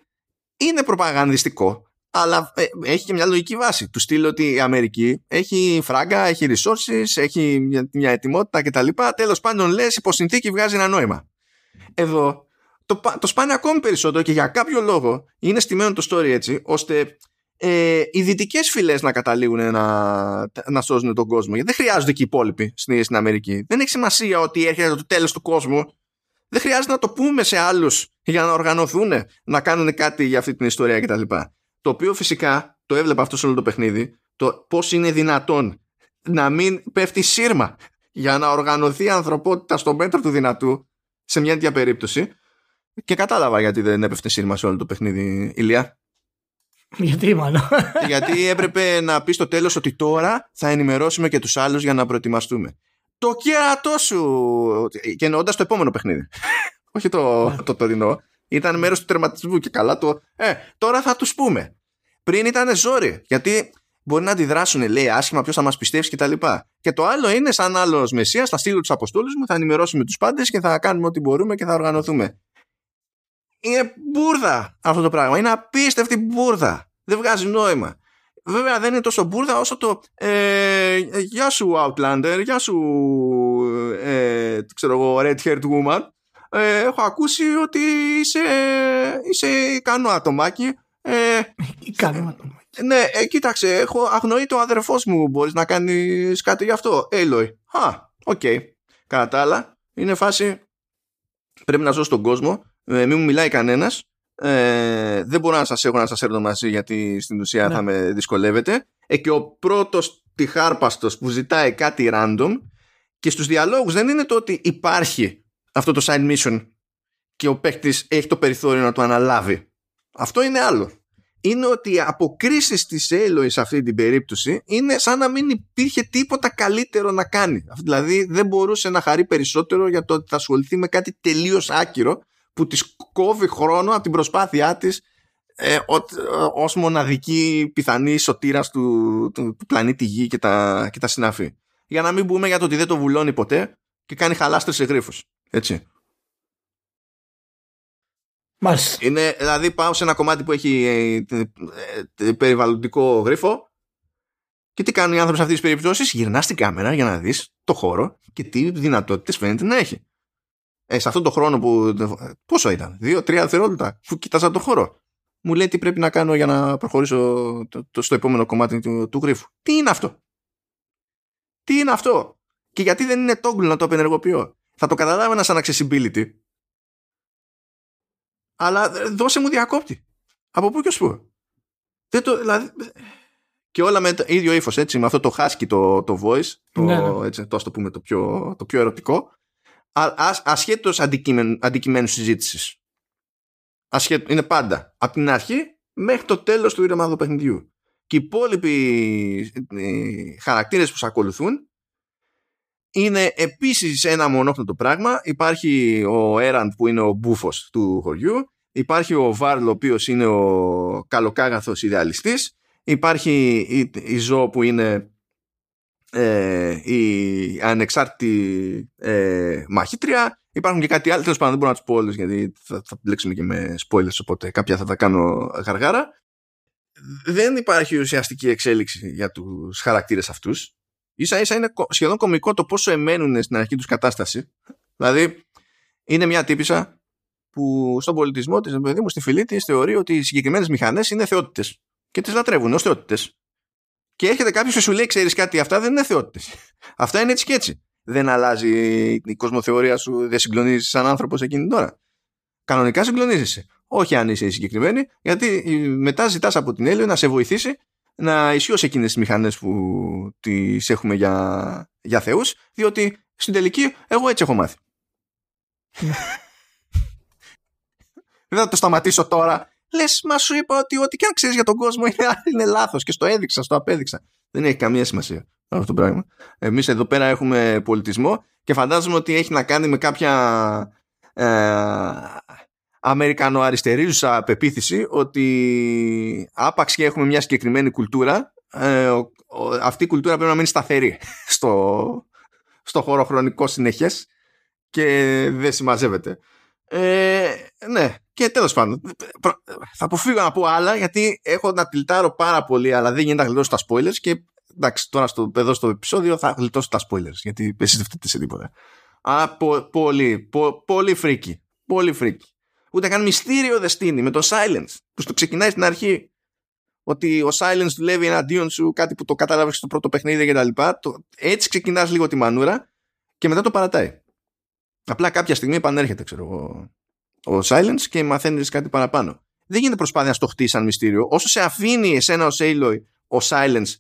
[0.57, 1.84] είναι προπαγανδιστικό
[2.17, 3.89] αλλά ε, έχει και μια λογική βάση.
[3.89, 8.87] Του στείλω ότι η Αμερική έχει φράγκα, έχει resources, έχει μια, μια ετοιμότητα κτλ.
[9.15, 11.27] Τέλος πάντων, λες, υπό συνθήκη βγάζει ένα νόημα.
[11.93, 12.45] Εδώ
[12.85, 17.17] το, το σπάνε ακόμη περισσότερο και για κάποιο λόγο είναι στημένο το story έτσι, ώστε
[17.57, 20.35] ε, οι δυτικές φυλές να καταλήγουν να,
[20.65, 21.55] να σώζουν τον κόσμο.
[21.55, 23.65] Γιατί δεν χρειάζονται και οι υπόλοιποι στην, στην Αμερική.
[23.67, 25.83] Δεν έχει σημασία ότι έρχεται το τέλος του κόσμου.
[26.47, 29.13] Δεν χρειάζεται να το πούμε σε άλλους για να οργανωθούν
[29.43, 31.21] να κάνουν κάτι για αυτή την ιστορία κτλ.
[31.85, 34.15] Το οποίο φυσικά το έβλεπα αυτό σε όλο το παιχνίδι.
[34.35, 35.81] Το πώς είναι δυνατόν
[36.21, 37.75] να μην πέφτει σύρμα
[38.11, 40.87] για να οργανωθεί η ανθρωπότητα στο μέτρο του δυνατού
[41.25, 42.31] σε μια τέτοια περίπτωση.
[43.03, 45.97] Και κατάλαβα γιατί δεν έπεφτε σύρμα σε όλο το παιχνίδι, Ηλία.
[46.97, 47.61] Γιατί μάλλον.
[48.07, 52.05] Γιατί έπρεπε να πεις στο τέλος ότι τώρα θα ενημερώσουμε και τους άλλους για να
[52.05, 52.77] προετοιμαστούμε.
[53.17, 54.89] Το κέρατό σου.
[55.15, 56.27] Και εννοώντας το επόμενο παιχνίδι.
[56.95, 58.21] Όχι το, το τωρινό.
[58.47, 60.21] Ήταν μέρος του τερματισμού και καλά το.
[60.35, 61.74] Ε, τώρα θα τους πούμε.
[62.25, 63.21] Πριν ήταν ζόρι.
[63.27, 63.73] Γιατί
[64.03, 66.31] μπορεί να αντιδράσουν, λέει, άσχημα, ποιος θα μας πιστεύσει κτλ.
[66.31, 66.47] Και,
[66.79, 70.17] και το άλλο είναι, σαν άλλος Μεσία, θα στείλω τους Αποστόλους μου, θα ενημερώσουμε τους
[70.17, 72.39] πάντες και θα κάνουμε ό,τι μπορούμε και θα οργανωθούμε.
[73.59, 75.37] Είναι μπουρδα αυτό το πράγμα.
[75.37, 76.89] Είναι απίστευτη μπουρδα.
[77.03, 77.95] Δεν βγάζει νόημα.
[78.45, 82.75] Βέβαια δεν είναι τόσο μπουρδα όσο το ε, Γεια σου Outlander, γεια σου
[84.01, 85.99] ε, ξέρω εγώ Red Haired Woman
[86.49, 87.79] ε, Έχω ακούσει ότι
[88.19, 88.39] είσαι,
[89.31, 90.73] είσαι ικανό ατομάκι
[91.05, 91.41] ε,
[91.79, 95.27] Ικανό ατομάκι ναι, ε, κοίταξε, έχω αγνοεί το αδερφός μου.
[95.27, 97.59] Μπορείς να κάνεις κάτι γι' αυτό; Έλοι.
[97.71, 98.39] Α, οκ.
[98.43, 98.59] Okay.
[99.07, 100.59] Κατά τα άλλα, είναι φάση.
[101.65, 102.63] Πρέπει να ζω στον κόσμο.
[102.83, 104.03] Ε, μην μου μιλάει κανένας.
[104.35, 107.73] Ε, δεν μπορώ να σας έχω να σας έρθω μαζί γιατί στην ουσία ναι.
[107.73, 108.87] θα με δυσκολεύετε.
[109.07, 112.51] Ε, και ο πρώτος τυχάρπαστος που ζητάει κάτι random
[113.19, 116.67] και στους διαλόγους δεν είναι το ότι υπάρχει αυτό το side mission
[117.35, 119.69] και ο παίκτης έχει το περιθώριο να το αναλάβει.
[120.15, 120.91] Αυτό είναι άλλο
[121.49, 126.01] είναι ότι οι αποκρίσεις της Aloy σε αυτή την περίπτωση είναι σαν να μην υπήρχε
[126.01, 127.63] τίποτα καλύτερο να κάνει.
[127.83, 132.19] Δηλαδή δεν μπορούσε να χαρεί περισσότερο για το ότι θα ασχοληθεί με κάτι τελείως άκυρο
[132.53, 135.01] που της κόβει χρόνο από την προσπάθειά της
[135.55, 135.77] ε,
[136.53, 138.81] ως μοναδική πιθανή σωτήρας του,
[139.33, 141.55] του, του, πλανήτη Γη και τα, και τα συναφή.
[141.87, 144.83] Για να μην πούμε για το ότι δεν το βουλώνει ποτέ και κάνει χαλάστρες σε
[144.83, 145.23] γρίφους.
[145.49, 145.87] Έτσι.
[148.99, 150.83] Είναι, δηλαδή πάω σε ένα κομμάτι που έχει
[151.29, 151.43] ε, ε,
[152.27, 153.69] ε, περιβαλλοντικό γρίφο
[154.73, 157.53] και τι κάνουν οι άνθρωποι σε αυτές τις περιπτώσεις; Γυρνάς στην κάμερα για να δεις
[157.63, 160.05] το χώρο και τι δυνατότητες φαίνεται να έχει.
[160.85, 161.93] Ε, σε αυτόν τον χρόνο που
[162.45, 165.03] πόσο ήταν, δύο-τρία δευτερόλεπτα που κοίταζα το χώρο.
[165.41, 167.17] Μου λέει τι πρέπει να κάνω για να προχωρήσω
[167.69, 170.23] το, το, στο επόμενο κομμάτι του, του γρίφου τι είναι αυτό;
[171.63, 172.39] Τι είναι αυτό;
[172.71, 176.25] Και γιατί δεν είναι toggle να το απενεργοποιώ; Θα το καταλάβαινα σαν accessibility
[178.55, 180.05] αλλά δώσε μου διακόπτη.
[180.51, 181.31] Από πού και ως πού.
[182.09, 182.71] Δεν το, δηλαδή,
[183.71, 186.81] και όλα με το ίδιο ύφος, έτσι, με αυτό το husky το, το voice, το,
[186.81, 187.25] ναι, ναι.
[187.25, 189.31] Έτσι, το, το πούμε το πιο, το πιο ερωτικό,
[190.43, 190.99] ασχέτως
[191.59, 192.79] αντικειμένου συζήτησης.
[194.27, 197.73] Είναι πάντα από την αρχή μέχρι το τέλος του ήρεμαδου παιχνιδιού.
[198.07, 201.69] Και οι υπόλοιποι ε, χαρακτήρες που σε ακολουθούν
[202.95, 205.19] είναι επίσης ένα μονόχνοτο πράγμα.
[205.23, 208.33] Υπάρχει ο Έραντ που είναι ο μπούφος του χωριού.
[208.71, 212.57] Υπάρχει ο Βάρλ ο οποίος είναι ο καλοκάγαθος ιδεαλιστής.
[212.83, 215.09] Υπάρχει η, η Ζω που είναι
[216.11, 220.41] ε, η ανεξάρτητη ε, μαχήτρια.
[220.51, 222.97] Υπάρχουν και κάτι άλλο, τέλος πάντων δεν μπορώ να τους πω όλου γιατί θα, θα
[223.01, 226.09] μπλέξουμε και με spoilers, οπότε κάποια θα τα κάνω γαργάρα.
[227.25, 230.75] Δεν υπάρχει ουσιαστική εξέλιξη για τους χαρακτήρες αυτούς
[231.15, 234.51] ίσα ίσα είναι σχεδόν κομικό το πόσο εμένουν στην αρχή τους κατάσταση.
[234.95, 235.45] Δηλαδή,
[236.03, 236.99] είναι μια τύπησα
[237.49, 241.25] που στον πολιτισμό της, παιδί μου, στη φυλή της, θεωρεί ότι οι συγκεκριμένες μηχανές είναι
[241.25, 241.79] θεότητες.
[242.11, 243.37] Και τις λατρεύουν ως θεότητες.
[244.15, 246.53] Και έρχεται κάποιος και σου λέει: Ξέρεις κάτι, αυτά δεν είναι θεότητες.
[246.97, 247.83] Αυτά είναι έτσι και έτσι.
[248.03, 248.69] Δεν αλλάζει
[249.25, 251.99] η κοσμοθεωρία σου, δεν συγκλονίζεις σαν άνθρωπος εκείνη τώρα.
[252.63, 253.65] Κανονικά συγκλονίζεσαι.
[253.87, 255.63] Όχι αν είσαι συγκεκριμένη, γιατί
[255.97, 257.77] μετά ζητάς από την Έλληνα να σε βοηθήσει
[258.15, 264.29] να ισχύω εκείνες τις μηχανές που τις έχουμε για, για θεούς διότι στην τελική εγώ
[264.29, 264.75] έτσι έχω μάθει.
[268.47, 269.69] Δεν θα το σταματήσω τώρα.
[269.93, 272.15] Λες μα σου είπα ότι ό,τι και αν ξέρεις για τον κόσμο είναι,
[272.53, 274.23] είναι λάθος και στο έδειξα, στο απέδειξα.
[274.51, 276.25] Δεν έχει καμία σημασία αυτό το πράγμα.
[276.59, 280.31] Εμείς εδώ πέρα έχουμε πολιτισμό και φαντάζομαι ότι έχει να κάνει με κάποια
[281.33, 281.45] ε,
[283.07, 289.11] αμερικανοαριστερίζουσα πεποίθηση ότι άπαξ και έχουμε μια συγκεκριμένη κουλτούρα ε,
[289.81, 291.19] αυτή η κουλτούρα πρέπει να μείνει σταθερή
[291.55, 292.25] στο,
[292.83, 294.27] στο χώρο χρονικό συνεχές
[294.89, 295.05] και
[295.53, 296.37] δεν συμμαζεύεται.
[296.87, 297.55] Ε,
[297.89, 299.01] ναι, και τέλος πάντων
[299.93, 303.47] θα αποφύγω να πω άλλα γιατί έχω να τυλτάρω πάρα πολύ αλλά δεν γίνεται να
[303.47, 304.43] γλιτώσω τα spoilers και
[304.75, 308.39] εντάξει τώρα στο, εδώ στο επεισόδιο θα γλιτώσω τα spoilers γιατί εσείς δεν φταίτε σε
[308.39, 308.71] τίποτα.
[309.21, 311.59] Α, πο, πολύ, πο, πολύ freaky.
[311.85, 312.54] Πολύ freaky
[312.95, 316.29] ούτε καν μυστήριο δεν στήνει με το Sylens που στο ξεκινάει στην αρχή
[317.03, 320.63] ότι ο Sylens δουλεύει εναντίον σου κάτι που το κατάλαβες στο πρώτο παιχνίδι και τα
[320.63, 320.99] λοιπά
[321.37, 322.89] έτσι ξεκινάς λίγο τη μανούρα
[323.37, 324.21] και μετά το παρατάει
[325.03, 326.89] απλά κάποια στιγμή επανέρχεται ξέρω εγώ
[327.45, 331.47] ο Sylens και μαθαίνεις κάτι παραπάνω δεν γίνεται προσπάθεια να στο χτίσει σαν μυστήριο όσο
[331.47, 332.97] σε αφήνει εσένα ο Aloy
[333.27, 333.93] ο Sylens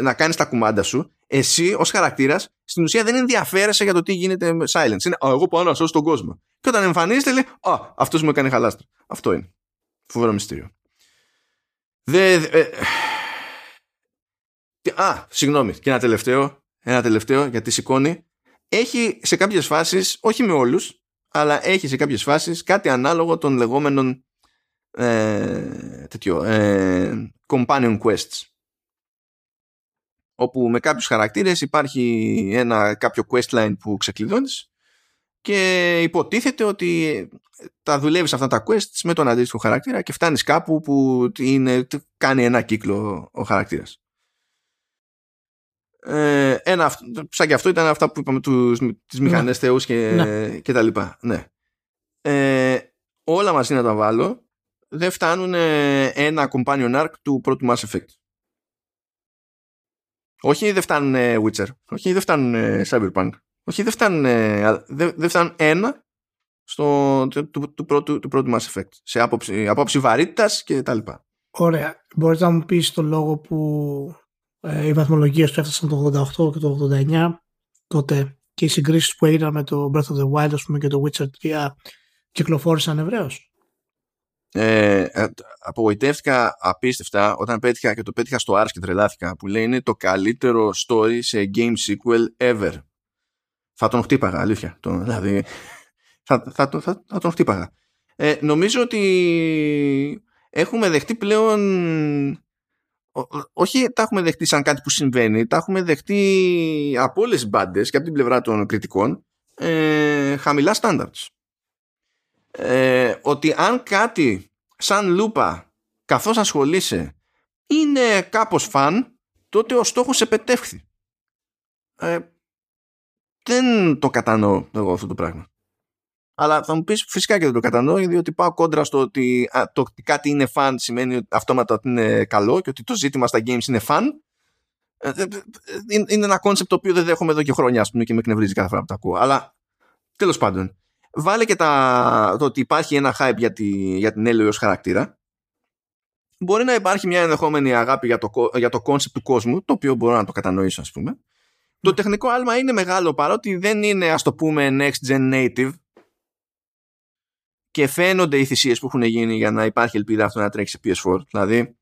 [0.00, 4.12] να κάνεις τα κουμάντα σου εσύ ως χαρακτήρας στην ουσία δεν ενδιαφέρεσαι για το τι
[4.12, 5.04] γίνεται με silence.
[5.04, 6.42] Είναι, Α, εγώ πάω να σώσω τον κόσμο.
[6.60, 8.86] Και όταν εμφανίζεται, λέει, Α, αυτός μου έκανε χαλάστρο.
[9.06, 9.52] Αυτό είναι.
[10.06, 10.70] Φοβερό μυστήριο.
[12.04, 12.70] Δε, ε,
[14.94, 15.72] α, συγγνώμη.
[15.72, 18.26] Και ένα τελευταίο, ένα τελευταίο γιατί σηκώνει.
[18.68, 23.56] Έχει σε κάποιες φάσεις, όχι με όλους, αλλά έχει σε κάποιες φάσεις κάτι ανάλογο των
[23.56, 24.24] λεγόμενων
[24.90, 28.48] ε, τέτοιο, ε, companion quests
[30.34, 34.70] όπου με κάποιους χαρακτήρες υπάρχει ένα κάποιο questline που ξεκλειδώνεις
[35.40, 37.28] και υποτίθεται ότι
[37.82, 41.86] τα δουλεύεις αυτά τα quests με τον αντίστοιχο χαρακτήρα και φτάνεις κάπου που είναι,
[42.16, 44.00] κάνει ένα κύκλο ο χαρακτήρας.
[46.00, 46.92] Ε, ένα,
[47.30, 49.28] σαν και αυτό ήταν αυτά που είπαμε τους, τις ναι.
[49.28, 50.58] μηχανές θεούς και, ναι.
[50.58, 51.18] και τα λοιπά.
[51.20, 51.46] Ναι.
[52.20, 52.78] Ε,
[53.24, 54.46] όλα μαζί να τα βάλω
[54.88, 58.08] δεν φτάνουν ένα companion arc του πρώτου Mass Effect.
[60.40, 61.66] Όχι δεν φτάνουν Witcher.
[61.88, 63.30] Όχι δεν φτάνουν Cyberpunk.
[63.68, 64.22] Όχι δεν φτάνουν,
[64.86, 66.04] δεν, δεν φτάνουν ένα
[66.64, 68.88] στο, του, του, του, πρώτου, του πρώτου Mass Effect.
[69.02, 71.26] Σε άποψη, άποψη βαρύτητας και τα λοιπά.
[71.50, 71.94] Ωραία.
[72.16, 74.14] Μπορείς να μου πεις το λόγο που
[74.60, 77.32] ε, οι βαθμολογίες του έφτασαν το 88 και το 89
[77.86, 80.88] τότε και οι συγκρίσεις που έγιναν με το Breath of the Wild ας πούμε, και
[80.88, 81.66] το Witcher 3
[82.30, 83.52] κυκλοφόρησαν ευρέως;
[84.52, 85.28] Ε, ε,
[85.58, 89.94] απογοητεύτηκα απίστευτα όταν πέτυχα και το πέτυχα στο Ars και τρελάθηκα που λέει είναι το
[89.94, 92.72] καλύτερο story σε game sequel ever.
[93.80, 94.76] Θα τον χτύπαγα, αλήθεια.
[94.80, 95.44] Τον, δηλαδή,
[96.22, 97.72] θα, θα, θα, θα τον χτύπαγα.
[98.16, 101.60] Ε, νομίζω ότι έχουμε δεχτεί πλέον
[103.52, 107.90] όχι τα έχουμε δεχτεί σαν κάτι που συμβαίνει, τα έχουμε δεχτεί από όλες τις μπάντες
[107.90, 111.26] και από την πλευρά των κριτικών ε, χαμηλά standards.
[112.50, 115.72] Ε, ότι αν κάτι σαν λούπα
[116.04, 117.16] καθώς ασχολείσαι
[117.66, 119.18] είναι κάπως fun,
[119.48, 120.88] τότε ο στόχος επετεύχθη.
[121.96, 122.18] Ε,
[123.48, 125.46] δεν το κατανοώ εγώ αυτό το πράγμα.
[126.34, 129.80] Αλλά θα μου πεις φυσικά και δεν το κατανοώ, διότι πάω κόντρα στο ότι το
[129.80, 133.68] ότι κάτι είναι fun σημαίνει αυτόματα ότι είναι καλό και ότι το ζήτημα στα games
[133.68, 134.02] είναι fun.
[134.96, 135.26] Ε, ε, ε,
[135.86, 138.52] είναι ένα concept το οποίο δεν δέχομαι εδώ και χρόνια, ας πούμε, και με εκνευρίζει
[138.52, 139.14] κάθε φορά που το ακούω.
[139.14, 139.56] Αλλά
[140.16, 140.76] τέλος πάντων,
[141.12, 145.18] βάλε και τα, το ότι υπάρχει ένα hype για, τη, για την Έλλη χαρακτήρα.
[146.38, 149.94] Μπορεί να υπάρχει μια ενδεχόμενη αγάπη για το, για το concept του κόσμου, το οποίο
[149.94, 151.18] μπορώ να το κατανοήσω, ας πούμε.
[151.80, 155.72] Το τεχνικό άλμα είναι μεγάλο παρότι δεν είναι, ας το πούμε, next gen native
[157.70, 160.94] και φαίνονται οι θυσίες που έχουν γίνει για να υπάρχει ελπίδα αυτό να τρέξει σε
[161.04, 161.20] PS4.
[161.30, 161.76] Δηλαδή,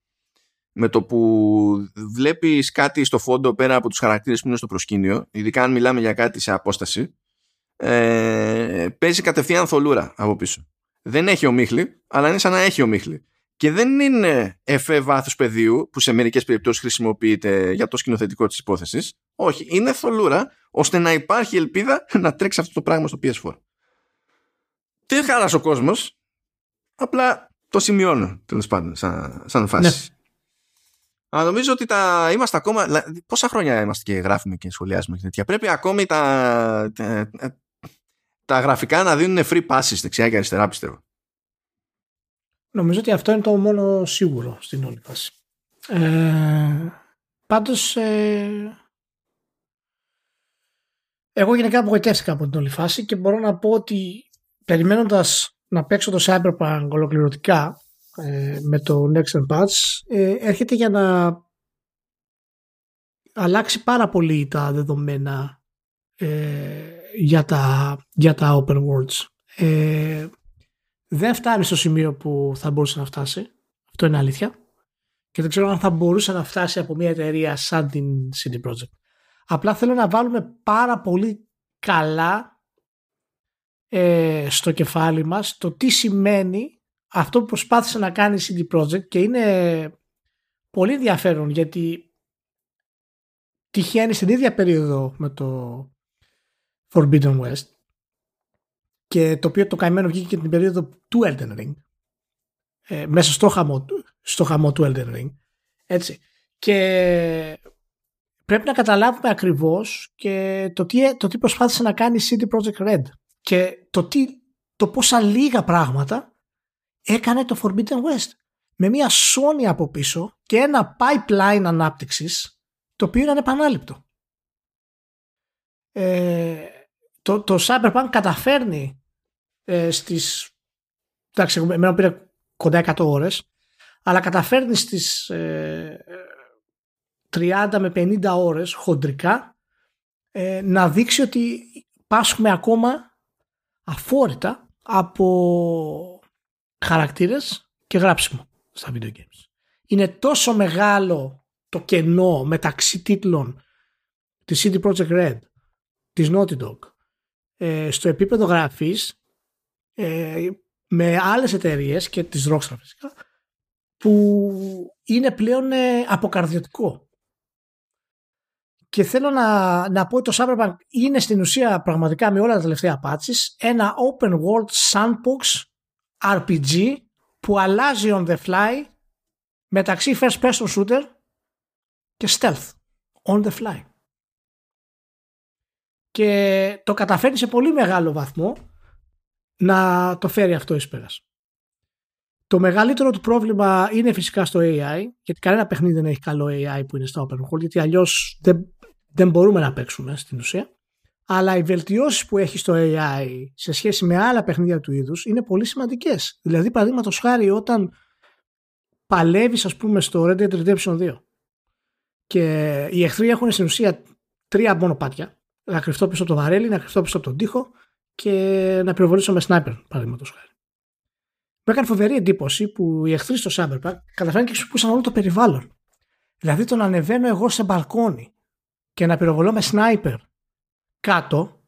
[0.73, 5.27] με το που βλέπεις κάτι στο φόντο πέρα από τους χαρακτήρες που είναι στο προσκήνιο,
[5.31, 7.14] ειδικά αν μιλάμε για κάτι σε απόσταση,
[7.77, 10.66] ε, παίζει κατευθείαν θολούρα από πίσω.
[11.02, 13.24] Δεν έχει ομίχλη, αλλά είναι σαν να έχει ομίχλη.
[13.57, 18.59] Και δεν είναι εφέ βάθου πεδίου που σε μερικές περιπτώσεις χρησιμοποιείται για το σκηνοθετικό της
[18.59, 19.12] υπόθεσης.
[19.35, 23.53] Όχι, είναι θολούρα ώστε να υπάρχει ελπίδα να τρέξει αυτό το πράγμα στο PS4
[25.07, 26.19] δεν χάλασε ο κόσμος.
[26.95, 29.83] Απλά το σημειώνω τέλος πάντων σαν, σαν φάση.
[29.83, 30.15] Ναι.
[31.28, 32.87] Αλλά νομίζω ότι τα είμαστε ακόμα.
[33.27, 35.45] Πόσα χρόνια είμαστε και γράφουμε και σχολιάζουμε και τέτοια.
[35.45, 37.31] Πρέπει ακόμη τα, τα,
[38.45, 41.05] τα γραφικά να δίνουν free passes δεξιά και αριστερά, πιστεύω.
[42.77, 45.32] Νομίζω ότι αυτό είναι το μόνο σίγουρο στην όλη φάση.
[45.89, 46.93] Ε,
[47.47, 48.78] πάντως ε,
[51.32, 54.24] εγώ γενικά απογοητεύτηκα από την όλη φάση και μπορώ να πω ότι
[54.65, 57.81] περιμένοντας να παίξω το Cyberpunk ολοκληρωτικά
[58.16, 61.35] ε, με το Next Gen Patch ε, έρχεται για να
[63.35, 65.62] αλλάξει πάρα πολύ τα δεδομένα
[66.16, 69.24] ε, για, τα, για τα open worlds.
[71.09, 73.41] Ε, δεν φτάνει στο σημείο που θα μπορούσε να φτάσει.
[73.91, 74.59] Αυτό είναι αλήθεια.
[75.31, 78.93] Και δεν ξέρω αν θα μπορούσε να φτάσει από μια εταιρεία σαν την CD Projekt.
[79.47, 82.61] Απλά θέλω να βάλουμε πάρα πολύ καλά
[83.89, 89.09] ε, στο κεφάλι μας το τι σημαίνει αυτό που προσπάθησε να κάνει η CD Projekt
[89.09, 89.99] και είναι
[90.70, 92.15] πολύ ενδιαφέρον γιατί
[93.70, 95.78] τυχαίνει στην ίδια περίοδο με το
[96.95, 97.76] Forbidden West
[99.07, 101.74] και το οποίο το καημένο βγήκε και την περίοδο του Elden Ring.
[102.89, 103.85] Ε, μέσα στο χαμό,
[104.20, 105.35] στο χαμό του Elden Ring.
[105.87, 106.19] Έτσι.
[106.59, 107.61] Και
[108.45, 112.89] πρέπει να καταλάβουμε ακριβώς και το τι, το τι προσπάθησε να κάνει η CD Projekt
[112.89, 113.03] Red.
[113.41, 114.27] Και το, τι,
[114.77, 116.37] το πόσα λίγα πράγματα
[117.03, 118.31] έκανε το Forbidden West.
[118.77, 122.61] Με μια Sony από πίσω και ένα pipeline ανάπτυξης
[122.97, 124.05] το οποίο ήταν επανάληπτο.
[125.93, 126.76] Ε,
[127.27, 129.03] το, το Cyberpunk καταφέρνει
[129.65, 130.51] ε, στις
[131.35, 133.43] εντάξει, εμένα πήρε κοντά 100 ώρες
[134.03, 136.05] αλλά καταφέρνει στις ε,
[137.36, 139.57] 30 με 50 ώρες χοντρικά
[140.31, 141.62] ε, να δείξει ότι
[142.07, 143.19] πάσχουμε ακόμα
[143.85, 146.20] αφόρητα από
[146.85, 149.44] χαρακτήρες και γράψιμο στα video games.
[149.86, 153.62] Είναι τόσο μεγάλο το κενό μεταξύ τίτλων
[154.44, 155.39] της CD Projekt Red,
[156.12, 156.78] της Naughty Dog,
[157.57, 159.20] ε, στο επίπεδο γραφής
[159.95, 160.49] ε,
[160.89, 163.12] με άλλες εταιρείες και της Rockstar φυσικά,
[163.97, 167.09] που είναι πλέον ε, αποκαρδιωτικό.
[168.89, 172.61] Και θέλω να, να πω ότι το Cyberpunk είναι στην ουσία πραγματικά με όλα τα
[172.61, 175.62] τελευταία patches ένα open world sandbox
[176.24, 176.97] RPG
[177.41, 178.85] που αλλάζει on the fly
[179.69, 181.03] μεταξύ first person shooter
[182.16, 182.70] και stealth
[183.23, 183.83] on the fly.
[186.16, 188.56] Και το καταφέρνει σε πολύ μεγάλο βαθμό
[189.56, 191.26] να το φέρει αυτό εις πέρας.
[192.47, 196.84] Το μεγαλύτερο του πρόβλημα είναι φυσικά στο AI, γιατί κανένα παιχνίδι δεν έχει καλό AI
[196.88, 198.74] που είναι στο open world, γιατί αλλιώς δεν,
[199.09, 200.70] δεν μπορούμε να παίξουμε στην ουσία.
[201.26, 205.43] Αλλά οι βελτιώσεις που έχει στο AI σε σχέση με άλλα παιχνίδια του είδους είναι
[205.43, 206.40] πολύ σημαντικές.
[206.43, 207.93] Δηλαδή, παραδείγματος χάρη, όταν
[209.06, 211.22] παλεύεις, ας πούμε, στο Red Dead Redemption 2
[212.26, 212.43] και
[212.90, 214.02] οι εχθροί έχουν στην ουσία
[214.48, 215.36] τρία μονοπάτια.
[215.68, 217.70] Να κρυφτώ πίσω από το βαρέλι, να κρυφτώ πίσω από τον τοίχο
[218.14, 218.32] και
[218.84, 220.48] να πυροβολήσω με σνάιπερ, παραδείγματος χάρη.
[221.64, 225.76] Μου έκανε φοβερή εντύπωση που οι εχθροί στο Cyberpunk καταφέραν και χρησιμοποιούσαν όλο το περιβάλλον.
[226.38, 228.34] Δηλαδή το να ανεβαίνω εγώ σε μπαλκόνι
[228.93, 230.16] και να πυροβολώ με σνάιπερ
[231.01, 231.60] κάτω,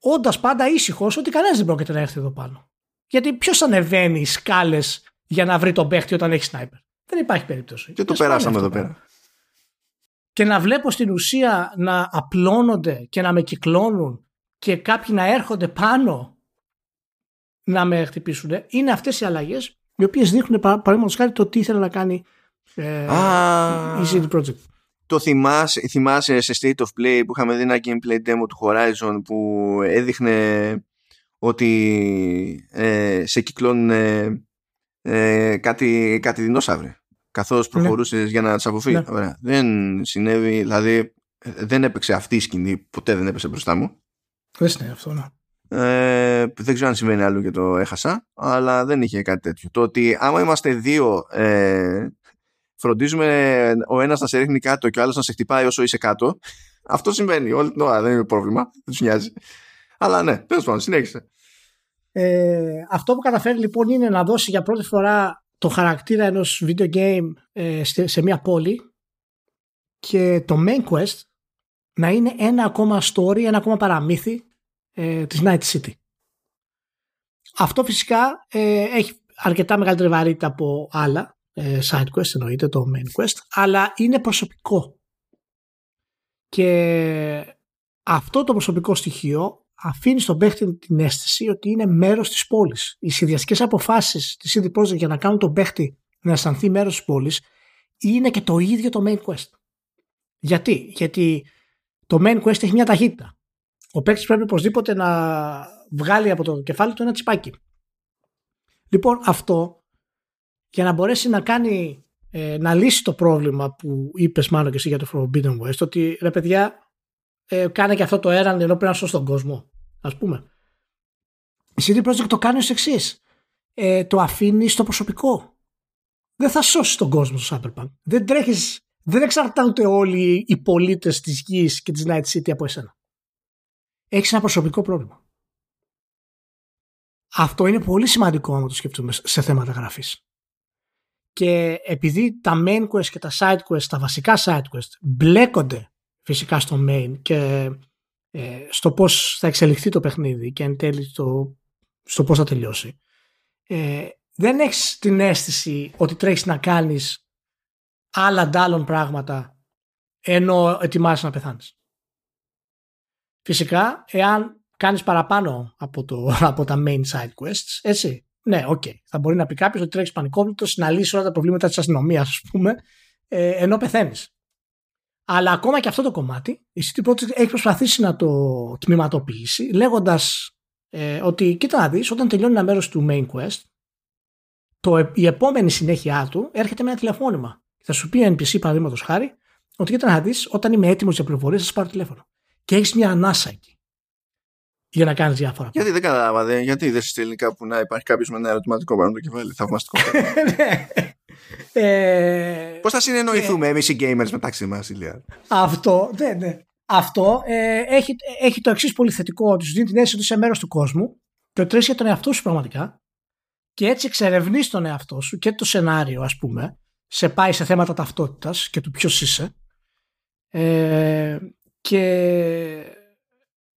[0.00, 2.70] όντας πάντα ήσυχος ότι κανένας δεν πρόκειται να έρθει εδώ πάνω.
[3.06, 6.78] Γιατί ποιος ανεβαίνει σκάλες για να βρει τον παίχτη όταν έχει σνάιπερ.
[7.04, 7.92] Δεν υπάρχει περίπτωση.
[7.92, 9.02] Και το περάσαμε εδώ πέρα.
[10.32, 14.24] Και να βλέπω στην ουσία να απλώνονται και να με κυκλώνουν
[14.58, 16.36] και κάποιοι να έρχονται πάνω
[17.64, 21.78] να με χτυπήσουν είναι αυτές οι αλλαγές οι οποίες δείχνουν παραδείγματος χάρη το τι ήθελε
[21.78, 22.24] να κάνει
[22.74, 23.04] ε,
[24.02, 24.56] η CD Projekt.
[25.06, 29.20] Το θυμάσαι, θυμάσαι σε State of Play που είχαμε δει ένα gameplay demo του Horizon
[29.24, 30.84] που έδειχνε
[31.38, 33.90] ότι ε, σε κυκλώνουν
[35.02, 36.96] ε, κάτι, κάτι δεινόσαυροι
[37.32, 37.80] καθώς ναι.
[37.80, 39.04] προχωρούσες για να τις αποφύγει.
[39.10, 39.32] Ναι.
[39.40, 39.66] Δεν
[40.04, 41.14] συνέβη, δηλαδή
[41.44, 43.96] δεν έπαιξε αυτή η σκηνή, ποτέ δεν έπεσε μπροστά μου.
[44.58, 45.24] Δεν συνέβη αυτό, ναι.
[45.74, 49.68] Ε, δεν ξέρω αν σημαίνει άλλο και το έχασα, αλλά δεν είχε κάτι τέτοιο.
[49.72, 52.06] Το ότι άμα είμαστε δύο, ε,
[52.76, 55.98] φροντίζουμε ο ένας να σε ρίχνει κάτω και ο άλλος να σε χτυπάει όσο είσαι
[55.98, 56.38] κάτω,
[56.84, 59.32] αυτό συμβαίνει όλη την ώρα, δεν είναι πρόβλημα, δεν τους νοιάζει.
[59.98, 61.26] Αλλά ναι, τέλος πάντων, συνέχισε.
[62.12, 66.94] Ε, αυτό που καταφέρει λοιπόν είναι να δώσει για πρώτη φορά το χαρακτήρα ενός video
[66.94, 68.80] game ε, σε μια πόλη
[69.98, 71.20] και το main quest
[71.98, 74.44] να είναι ένα ακόμα story, ένα ακόμα παραμύθι
[74.92, 75.92] ε, της Night City.
[77.56, 83.22] Αυτό φυσικά ε, έχει αρκετά μεγαλύτερη βαρύτητα από άλλα ε, side quest εννοείται το main
[83.22, 85.00] quest αλλά είναι προσωπικό
[86.48, 87.58] και
[88.02, 92.96] αυτό το προσωπικό στοιχείο αφήνει στον παίχτη την αίσθηση ότι είναι μέρος της πόλης.
[92.98, 97.04] Οι συνδυαστικές αποφάσεις της CD Projekt για να κάνουν τον παίχτη να αισθανθεί μέρος της
[97.04, 97.40] πόλης
[97.98, 99.48] είναι και το ίδιο το main quest.
[100.38, 101.46] Γιατί, Γιατί
[102.06, 103.36] το main quest έχει μια ταχύτητα
[103.92, 107.52] ο παίκτης πρέπει οπωσδήποτε να βγάλει από το κεφάλι του ένα τσιπάκι.
[108.88, 109.84] Λοιπόν, αυτό
[110.70, 114.88] για να μπορέσει να κάνει ε, να λύσει το πρόβλημα που είπες μάλλον και εσύ
[114.88, 116.78] για το Forbidden West, ότι ρε παιδιά,
[117.46, 119.70] ε, κάνε και αυτό το έραν ενώ πρέπει να σώσει τον κόσμο.
[120.02, 120.52] Α πούμε.
[121.74, 123.20] Η CD Projekt το κάνει ως εξής.
[123.74, 125.56] Ε, το αφήνει στο προσωπικό.
[126.36, 127.90] Δεν θα σώσεις τον κόσμο στο Cyberpunk.
[128.02, 132.96] Δεν τρέχεις, δεν εξαρτάται όλοι οι πολίτες της γης και της Night City από εσένα
[134.12, 135.24] έχεις ένα προσωπικό πρόβλημα.
[137.34, 140.26] Αυτό είναι πολύ σημαντικό άμα το σκεφτούμε σε θέματα γραφής.
[141.32, 145.92] Και επειδή τα main quest και τα side quest, τα βασικά side quest μπλέκονται
[146.22, 147.70] φυσικά στο main και
[148.34, 151.56] ε, στο πώς θα εξελιχθεί το παιχνίδι και εν τέλει στο,
[152.02, 153.00] στο πώς θα τελειώσει
[153.66, 157.26] ε, δεν έχεις την αίσθηση ότι τρέχεις να κάνεις
[158.10, 159.56] άλλα ντάλλον πράγματα
[160.20, 161.76] ενώ ετοιμάζεις να πεθάνεις.
[163.42, 168.82] Φυσικά, εάν κάνεις παραπάνω από, το, από τα main side quests, έτσι, ναι, οκ.
[168.86, 168.94] Okay.
[169.04, 172.28] Θα μπορεί να πει κάποιος ότι τρέχεις πανικόβλητο να λύσει όλα τα προβλήματα της αστυνομίας,
[172.28, 172.74] ας πούμε,
[173.28, 174.31] ε, ενώ πεθαίνεις.
[175.34, 178.28] Αλλά ακόμα και αυτό το κομμάτι, η CD Projekt έχει προσπαθήσει να το
[178.78, 180.50] τμηματοποιήσει, λέγοντας
[180.88, 183.60] ε, ότι, κοίτα να δεις, όταν τελειώνει ένα μέρος του main quest,
[184.80, 187.62] το, η επόμενη συνέχεια του έρχεται με ένα τηλεφώνημα.
[187.84, 189.34] Θα σου πει NPC, παραδείγματος χάρη,
[189.76, 192.26] ότι κοίτα να δεις, όταν είμαι έτοιμος για πληροφορίες, θα σα πάρω τηλέφωνο
[192.64, 193.78] και έχεις μια ανάσα εκεί
[194.88, 195.70] για να κάνεις διάφορα.
[195.72, 199.20] Γιατί δεν κατάλαβα, γιατί δεν στείλει κάπου να υπάρχει κάποιος με ένα ερωτηματικό πάνω το
[199.20, 199.52] κεφάλι.
[199.52, 199.98] Θαυμαστικό.
[201.72, 201.82] Ναι.
[201.82, 205.24] ε, Πώς θα συνεννοηθούμε ε, εμείς οι gamers μεταξύ μας, Ηλία.
[205.48, 206.58] Αυτό, ναι, ναι.
[206.86, 210.36] Αυτό ε, έχει, έχει το εξής πολύ θετικό, ότι σου δίνει την αίσθηση ότι είσαι
[210.36, 211.20] μέρος του κόσμου
[211.52, 213.00] και ότι για τον εαυτό σου πραγματικά
[213.74, 217.94] και έτσι εξερευνείς τον εαυτό σου και το σενάριο, ας πούμε, σε πάει σε θέματα
[217.94, 219.54] ταυτότητας και του ποιος είσαι.
[220.48, 221.38] Ε,
[221.80, 222.02] και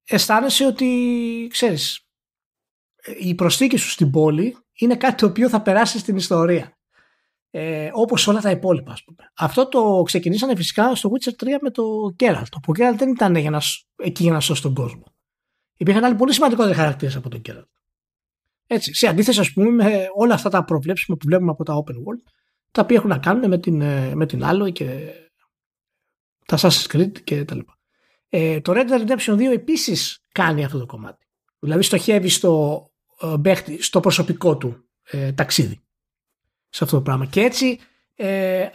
[0.06, 2.00] αισθάνεσαι ότι, ξέρεις,
[3.20, 6.75] η προσθήκη σου στην πόλη είναι κάτι το οποίο θα περάσει στην ιστορία.
[7.58, 9.32] Ε, όπως όλα τα υπόλοιπα ας πούμε.
[9.38, 11.84] Αυτό το ξεκινήσανε φυσικά στο Witcher 3 με το
[12.20, 12.44] Geralt.
[12.50, 13.62] Το Geralt δεν ήταν για να,
[13.96, 15.04] εκεί για να σώσει τον κόσμο.
[15.78, 17.70] Υπήρχαν άλλοι πολύ σημαντικότεροι χαρακτήρες από τον Geralt.
[18.68, 21.94] Έτσι, σε αντίθεση ας πούμε με όλα αυτά τα προβλέψιμα που βλέπουμε από τα open
[21.94, 22.32] world
[22.72, 25.10] τα οποία έχουν να κάνουν με την, ε, με την άλλο και
[26.46, 27.78] τα Assassin's Creed και τα λοιπά.
[28.30, 31.26] Ε, το Red Dead Redemption 2 επίσης κάνει αυτό το κομμάτι.
[31.60, 32.86] Δηλαδή στοχεύει στο,
[33.44, 35.85] ε, στο προσωπικό του ε, ταξίδι
[36.76, 37.26] σε αυτό το πράγμα.
[37.26, 37.80] Και έτσι
[38.16, 38.68] ε,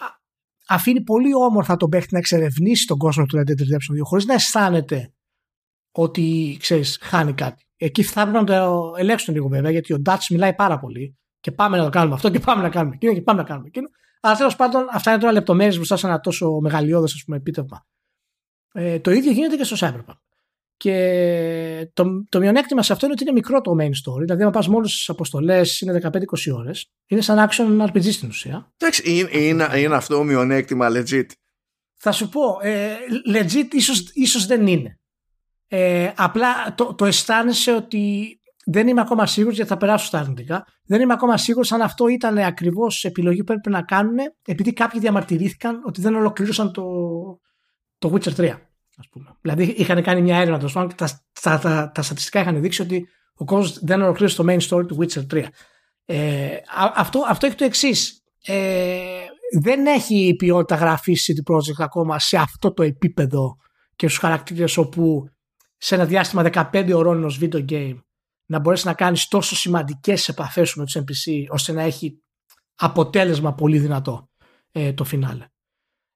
[0.68, 4.24] αφήνει πολύ όμορφα τον παίχτη να εξερευνήσει τον κόσμο του Red Dead Redemption 2 χωρίς
[4.24, 5.12] να αισθάνεται
[5.92, 7.64] ότι ξέρεις, χάνει κάτι.
[7.76, 11.52] Εκεί θα έπρεπε να το ελέγξουν λίγο βέβαια γιατί ο Dutch μιλάει πάρα πολύ και
[11.52, 13.88] πάμε να το κάνουμε αυτό και πάμε να κάνουμε εκείνο και πάμε να κάνουμε εκείνο.
[14.20, 17.86] Αλλά τέλος πάντων αυτά είναι τώρα λεπτομέρειες μπροστά σε ένα τόσο μεγαλειώδες επίτευγμα.
[18.72, 20.20] Ε, το ίδιο γίνεται και στο Cyberpunk.
[20.80, 24.20] Και το, το μειονέκτημα σε αυτό είναι ότι είναι μικρό το main story.
[24.20, 26.18] Δηλαδή, αν πας μόνο στις αποστολές είναι 15-20
[26.54, 26.90] ώρες.
[27.06, 28.72] Είναι σαν action RPG στην ουσία.
[28.76, 31.26] Εντάξει, είναι, είναι, είναι αυτό μειονέκτημα legit;
[31.96, 32.96] Θα σου πω, ε,
[33.32, 34.98] legit ίσως, ίσως δεν είναι.
[35.68, 38.34] Ε, απλά το, το αισθάνεσαι ότι
[38.64, 40.66] δεν είμαι ακόμα σίγουρος γιατί θα περάσω στα αρνητικά.
[40.84, 44.16] Δεν είμαι ακόμα σίγουρος αν αυτό ήταν ακριβώς επιλογή που έπρεπε να κάνουν
[44.46, 46.84] επειδή κάποιοι διαμαρτυρήθηκαν ότι δεν ολοκλήρωσαν το,
[47.98, 48.54] το Witcher 3.
[49.00, 49.36] Ας πούμε.
[49.40, 53.08] Δηλαδή είχαν κάνει μια έρευνα τόσο και τα, τα, τα, τα, στατιστικά είχαν δείξει ότι
[53.34, 55.44] ο κόσμος δεν ολοκλήρωσε το main story του Witcher 3.
[56.04, 56.56] Ε,
[56.94, 58.22] αυτό, αυτό έχει το εξής.
[58.44, 59.24] Ε,
[59.60, 63.56] δεν έχει ποιότητα γραφής CD Projekt ακόμα σε αυτό το επίπεδο
[63.96, 65.28] και στους χαρακτήρες όπου
[65.76, 67.98] σε ένα διάστημα 15 ωρών ενός video game
[68.46, 72.22] να μπορέσεις να κάνεις τόσο σημαντικές επαφές με τους NPC ώστε να έχει
[72.74, 74.30] αποτέλεσμα πολύ δυνατό
[74.72, 75.46] ε, το φινάλε.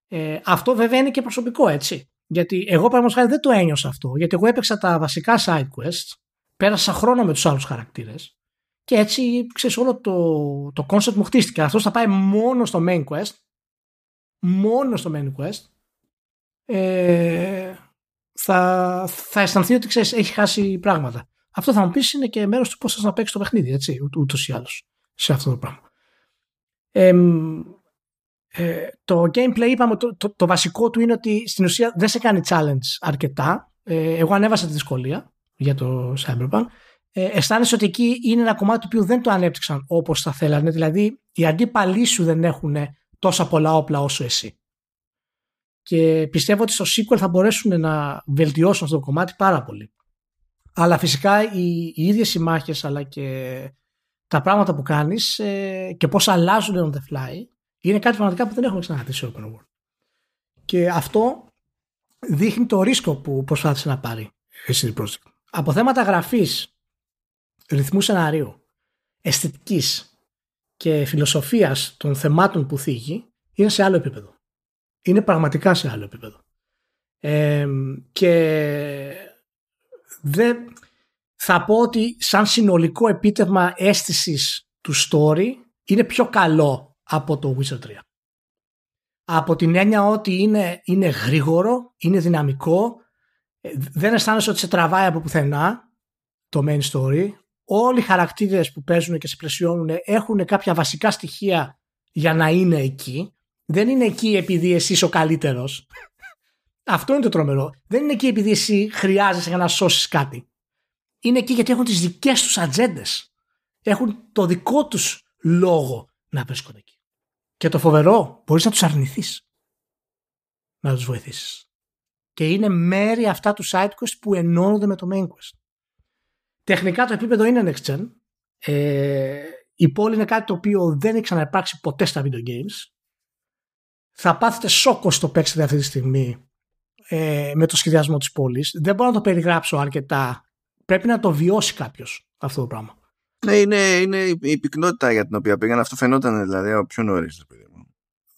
[0.09, 2.14] Ε, αυτό βέβαια είναι και προσωπικό έτσι.
[2.27, 4.13] Γιατί εγώ παραδείγματος δεν το ένιωσα αυτό.
[4.17, 6.13] Γιατί εγώ έπαιξα τα βασικά side quests,
[6.57, 8.39] πέρασα χρόνο με τους άλλους χαρακτήρες
[8.85, 11.63] και έτσι ξέρεις όλο το, το concept μου χτίστηκε.
[11.63, 13.33] Αυτός θα πάει μόνο στο main quest.
[14.39, 15.61] Μόνο στο main quest.
[16.65, 17.75] Ε,
[18.33, 21.29] θα, θα αισθανθεί ότι ξέρεις, έχει χάσει πράγματα.
[21.51, 23.99] Αυτό θα μου πεις είναι και μέρος του πώς θα να παίξεις το παιχνίδι, έτσι,
[24.17, 25.91] ούτω ή άλλως σε αυτό το πράγμα.
[26.91, 27.13] Ε,
[29.05, 32.41] το gameplay είπαμε το, το, το, βασικό του είναι ότι στην ουσία δεν σε κάνει
[32.49, 33.73] challenge αρκετά.
[33.83, 36.65] Ε, εγώ ανέβασα τη δυσκολία για το Cyberpunk.
[37.11, 40.71] Ε, αισθάνεσαι ότι εκεί είναι ένα κομμάτι το οποίο δεν το ανέπτυξαν όπως θα θέλανε.
[40.71, 42.77] Δηλαδή οι αντίπαλοι σου δεν έχουν
[43.19, 44.59] τόσα πολλά όπλα όσο εσύ.
[45.83, 49.93] Και πιστεύω ότι στο sequel θα μπορέσουν να βελτιώσουν αυτό το κομμάτι πάρα πολύ.
[50.75, 53.69] Αλλά φυσικά οι, οι ίδιες οι μάχες αλλά και
[54.27, 57.54] τα πράγματα που κάνεις ε, και πώς αλλάζουν on the fly
[57.89, 59.67] είναι κάτι πραγματικά που δεν έχουμε ξαναδεί σε open world.
[60.65, 61.49] Και αυτό
[62.19, 64.31] δείχνει το ρίσκο που προσπάθησε να πάρει
[64.67, 65.31] η CD Projekt.
[65.51, 66.77] Από θέματα γραφής,
[67.71, 68.69] ρυθμού σενάριου,
[69.21, 70.19] αισθητικής
[70.77, 74.35] και φιλοσοφίας των θεμάτων που θίγει είναι σε άλλο επίπεδο.
[75.03, 76.41] Είναι πραγματικά σε άλλο επίπεδο.
[77.19, 77.67] Ε,
[78.13, 79.15] και
[80.23, 80.73] δεν,
[81.35, 85.53] θα πω ότι σαν συνολικό επίτευγμα αίσθησης του story
[85.85, 87.91] είναι πιο καλό από το Witcher 3.
[89.25, 93.01] Από την έννοια ότι είναι, είναι γρήγορο, είναι δυναμικό,
[93.61, 95.93] ε, δεν αισθάνεσαι ότι σε τραβάει από πουθενά
[96.49, 97.31] το main story.
[97.65, 101.79] Όλοι οι χαρακτήρες που παίζουν και σε πλαισιώνουν έχουν κάποια βασικά στοιχεία
[102.13, 103.35] για να είναι εκεί.
[103.65, 105.87] Δεν είναι εκεί επειδή εσύ είσαι ο καλύτερος.
[106.85, 107.71] Αυτό είναι το τρομερό.
[107.87, 110.49] Δεν είναι εκεί επειδή εσύ χρειάζεσαι για να σώσεις κάτι.
[111.21, 113.33] Είναι εκεί γιατί έχουν τις δικές τους ατζέντες.
[113.83, 116.94] Έχουν το δικό τους λόγο να βρίσκονται εκεί.
[117.57, 119.45] Και το φοβερό, μπορείς να τους αρνηθείς
[120.85, 121.69] να τους βοηθήσεις.
[122.33, 125.59] Και είναι μέρη αυτά του side quest που ενώνονται με το main quest.
[126.63, 128.11] Τεχνικά το επίπεδο είναι next gen.
[128.59, 129.43] Ε,
[129.75, 132.93] η πόλη είναι κάτι το οποίο δεν έχει ξαναυπάρξει ποτέ στα video games.
[134.11, 136.49] Θα πάθετε σόκο στο παίξετε αυτή τη στιγμή
[137.09, 138.79] ε, με το σχεδιασμό της πόλης.
[138.83, 140.45] Δεν μπορώ να το περιγράψω αρκετά.
[140.85, 142.99] Πρέπει να το βιώσει κάποιος αυτό το πράγμα.
[143.45, 145.79] Ναι, είναι, είναι η πυκνότητα για την οποία πήγαν.
[145.79, 147.45] Αυτό φαινόταν δηλαδή από πιο νωρίς.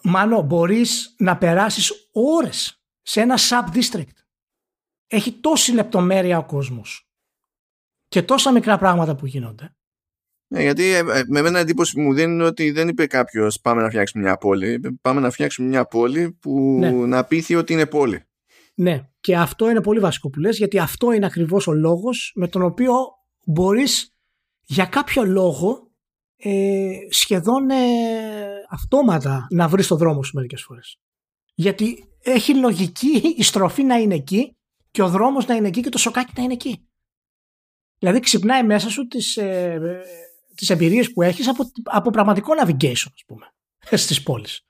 [0.02, 4.16] Μάνο, μπορείς να περάσεις ώρες σε ένα sub-district.
[5.06, 7.08] Έχει τόση λεπτομέρεια ο κόσμος.
[8.08, 9.76] Και τόσα μικρά πράγματα που γίνονται.
[10.48, 13.88] Ναι, γιατί ε, ε, με εμένα εντύπωση μου δίνει ότι δεν είπε κάποιος πάμε να
[13.88, 14.80] φτιάξουμε μια πόλη.
[15.00, 16.90] Πάμε να φτιάξουμε μια πόλη που ναι.
[16.90, 18.24] να πείθει ότι είναι πόλη.
[18.74, 22.48] Ναι, και αυτό είναι πολύ βασικό που λες, γιατί αυτό είναι ακριβώς ο λόγος με
[22.48, 22.92] τον οποίο
[23.44, 24.15] μπορείς
[24.66, 25.90] για κάποιο λόγο
[26.36, 27.76] ε, σχεδόν ε,
[28.70, 30.98] αυτόματα να βρεις το δρόμο σου μερικές φορές.
[31.55, 34.56] Γιατί έχει λογική η στροφή να είναι εκεί
[34.90, 36.88] και ο δρόμος να είναι εκεί και το σοκάκι να είναι εκεί.
[37.98, 39.80] Δηλαδή ξυπνάει μέσα σου τις, ε,
[40.55, 43.47] τις εμπειρίες που έχεις από, από πραγματικό navigation ας πούμε.
[44.05, 44.66] στις πόλεις.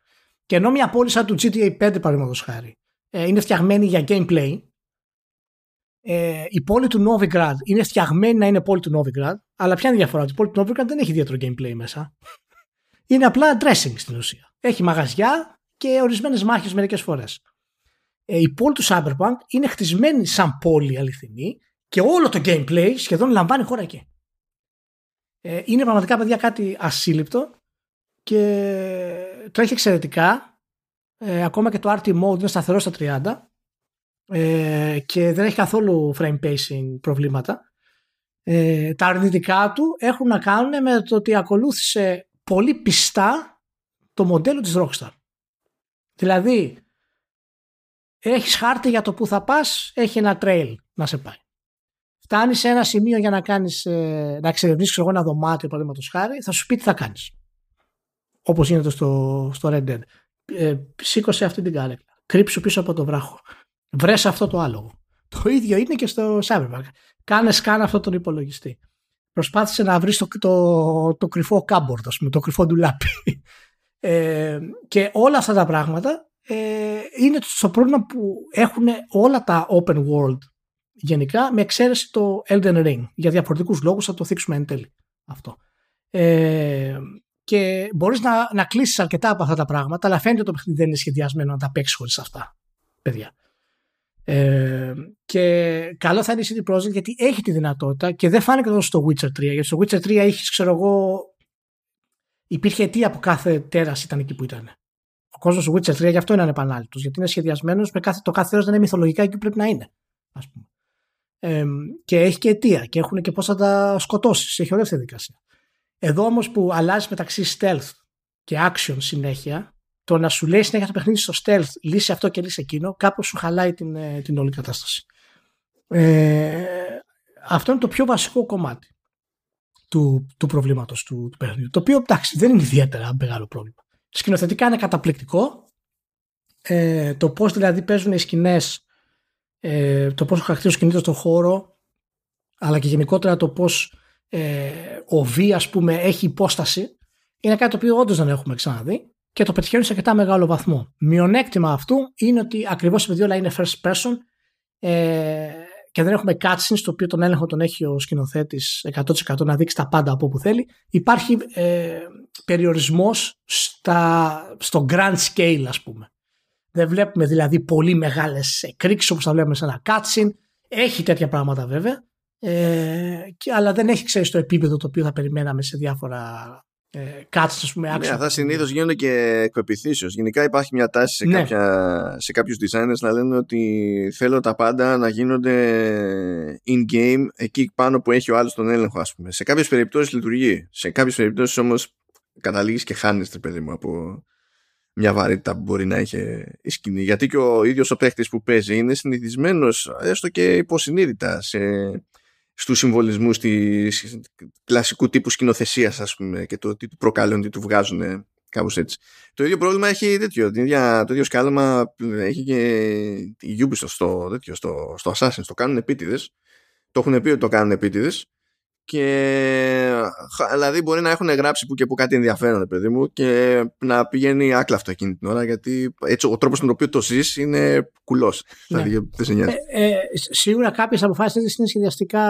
[0.47, 2.77] Και ενώ μια πόλη σαν του GTA 5 παραδείγματος χάρη
[3.11, 4.63] ε, είναι φτιαγμένη για gameplay,
[6.09, 9.99] ε, η πόλη του Novigrad είναι φτιαγμένη να είναι πόλη του Novigrad, αλλά ποια είναι
[9.99, 12.15] η διαφορά, η πόλη του Novigrad δεν έχει ιδιαίτερο gameplay μέσα.
[13.07, 14.53] Είναι απλά dressing στην ουσία.
[14.61, 17.41] Έχει μαγαζιά και ορισμένες μάχες μερικές φορές.
[18.25, 21.59] Ε, η πόλη του Cyberpunk είναι χτισμένη σαν πόλη αληθινή
[21.89, 24.09] και όλο το gameplay σχεδόν λαμβάνει χώρα εκεί.
[25.41, 27.51] Ε, είναι πραγματικά παιδιά κάτι ασύλληπτο
[28.23, 28.39] και
[29.53, 30.59] τρέχει εξαιρετικά.
[31.19, 33.21] Ε, ακόμα και το RT mode είναι σταθερό στα 30
[34.27, 37.73] ε, και δεν έχει καθόλου frame pacing προβλήματα.
[38.43, 43.61] Ε, τα αρνητικά του έχουν να κάνουν με το ότι ακολούθησε πολύ πιστά
[44.15, 45.11] το μοντέλο της Rockstar.
[46.15, 46.79] Δηλαδή,
[48.19, 51.37] έχεις χάρτη για το που θα πας, έχει ένα trail να σε πάει.
[52.19, 56.41] Φτάνεις σε ένα σημείο για να κάνεις, ε, να εξερευνήσεις εγώ ένα δωμάτιο, παραδείγματος χάρη,
[56.43, 57.31] θα σου πει τι θα κάνεις.
[58.43, 60.01] Όπως γίνεται στο, στο Red Dead.
[60.45, 62.21] Ε, σήκωσε αυτή την κάρεκλα.
[62.27, 63.41] Κρύψου πίσω από το βράχο.
[63.91, 64.93] Βρες αυτό το άλογο.
[65.29, 66.83] Το ίδιο είναι και στο Cyberpunk.
[67.25, 68.79] Κάνε σκάν αυτό τον υπολογιστή.
[69.33, 73.07] Προσπάθησε να βρεις το, το, το κρυφό κάμπορτ, πούμε, το κρυφό ντουλάπι.
[74.01, 74.59] Ε,
[74.89, 80.39] και όλα αυτά τα πράγματα ε, είναι στο πρόβλημα που έχουν όλα τα open world
[80.93, 83.05] γενικά με εξαίρεση το Elden Ring.
[83.15, 84.95] Για διαφορετικούς λόγους θα το θίξουμε εν τέλει
[85.25, 85.57] αυτό.
[86.11, 86.99] Ε,
[87.45, 90.79] και μπορείς να, να κλείσεις αρκετά από αυτά τα πράγματα αλλά φαίνεται ότι το παιχνίδι
[90.79, 92.57] δεν είναι σχεδιασμένο να τα παίξεις χωρίς αυτά
[93.11, 93.35] παιδιά.
[94.29, 94.95] Ε,
[95.25, 98.87] και καλό θα είναι η CD Projekt γιατί έχει τη δυνατότητα και δεν φάνηκε τόσο
[98.87, 99.31] στο Witcher 3.
[99.39, 101.21] Γιατί στο Witcher 3 έχει, ξέρω εγώ,
[102.47, 104.71] υπήρχε αιτία που κάθε τέρας ήταν εκεί που ήταν.
[105.31, 107.03] Ο κόσμος του Witcher 3 γι' αυτό είναι ανεπανάληπτος.
[107.03, 109.65] Γιατί είναι σχεδιασμένος με κάθε, το κάθε τέρα να είναι μυθολογικά εκεί που πρέπει να
[109.65, 109.91] είναι.
[110.33, 110.67] Ας πούμε.
[111.39, 111.65] Ε,
[112.05, 114.59] και έχει και αιτία και έχουν και πώς θα τα σκοτώσεις.
[114.59, 115.41] Έχει ωραία αυτή διαδικασία.
[115.99, 117.91] Εδώ όμως που αλλάζει μεταξύ stealth
[118.45, 119.76] και action συνέχεια,
[120.07, 123.27] το να σου λέει συνέχεια το παιχνίδι στο stealth, λύσει αυτό και λύσει εκείνο, κάπως
[123.27, 125.07] σου χαλάει την, ε, την όλη κατάσταση.
[125.89, 126.65] Ε,
[127.49, 128.95] αυτό είναι το πιο βασικό κομμάτι
[129.89, 131.71] του, του προβλήματος του, του παιχνιδιού.
[131.71, 133.85] Το οποίο εντάξει δεν είναι ιδιαίτερα μεγάλο πρόβλημα.
[134.09, 135.65] Σκηνοθετικά είναι καταπληκτικό.
[136.63, 138.87] Ε, το πώς δηλαδή παίζουν οι σκηνές,
[139.61, 141.79] ε, το πώς ο χαρακτήρας κινείται στον χώρο,
[142.59, 143.95] αλλά και γενικότερα το πώς
[144.29, 144.71] ε,
[145.07, 146.99] ο Β, ας πούμε, έχει υπόσταση,
[147.41, 150.93] είναι κάτι το οποίο όντως δεν έχουμε ξαναδεί και το πετυχαίνουν σε αρκετά μεγάλο βαθμό.
[150.99, 154.11] Μειονέκτημα αυτού είναι ότι ακριβώς επειδή όλα είναι first person
[154.79, 155.49] ε,
[155.93, 158.87] και δεν έχουμε cutscenes, το οποίο τον έλεγχο τον έχει ο σκηνοθέτης
[159.27, 161.99] 100% να δείξει τα πάντα από όπου θέλει, υπάρχει ε,
[162.45, 163.41] περιορισμός
[164.59, 166.11] στο grand scale, ας πούμε.
[166.71, 170.31] Δεν βλέπουμε δηλαδή πολύ μεγάλες εκρήξεις όπως θα βλέπουμε σε ένα cutscene.
[170.69, 172.05] Έχει τέτοια πράγματα βέβαια,
[172.39, 176.66] ε, και, αλλά δεν έχει ξέρεις το επίπεδο το οποίο θα περιμέναμε σε διάφορα
[176.97, 178.09] ε, κάτσε, ας πούμε, άξιο.
[178.09, 180.09] Ναι, αυτά συνήθως γίνονται και εκπεπιθήσεω.
[180.09, 181.39] Γενικά υπάρχει μια τάση σε, ναι.
[181.39, 188.01] κάποια, σε κάποιους designers να λένε ότι θέλω τα πάντα να γίνονται in-game εκεί πάνω
[188.01, 189.33] που έχει ο άλλος τον έλεγχο, ας πούμε.
[189.33, 190.69] Σε κάποιες περιπτώσεις λειτουργεί.
[190.71, 191.95] Σε κάποιες περιπτώσεις όμως
[192.41, 194.23] καταλήγεις και χάνεις, παιδί μου, από
[194.93, 196.19] μια βαρύτητα που μπορεί να έχει
[196.63, 197.03] η σκηνή.
[197.03, 201.59] Γιατί και ο ίδιος ο παίχτη που παίζει είναι συνηθισμένος, έστω και υποσυνείδητα, σε
[202.59, 204.19] στους συμβολισμούς της
[204.65, 208.99] κλασικού τύπου σκηνοθεσίας, ας πούμε και το τι του προκαλούν, τι του βγάζουν κάπως έτσι.
[209.35, 212.69] Το ίδιο πρόβλημα έχει τέτοιο, το ίδιο σκάλωμα έχει και
[213.41, 216.35] η Ubisoft στο, τέτοιο, στο, στο Assassin's, το κάνουν επίτηδες,
[216.91, 218.27] το έχουν πει ότι το κάνουν επίτηδες
[218.87, 220.03] και
[220.53, 224.55] δηλαδή μπορεί να έχουν γράψει που και που κάτι ενδιαφέρον παιδί μου και να πηγαίνει
[224.55, 228.45] άκλαυτο εκείνη την ώρα γιατί έτσι ο τρόπος με τον οποίο το ζεις είναι κουλός.
[228.69, 228.83] Ναι.
[228.83, 229.11] δηλαδή,
[229.69, 232.23] ε, ε, σίγουρα κάποιες αποφάσεις είναι σχεδιαστικά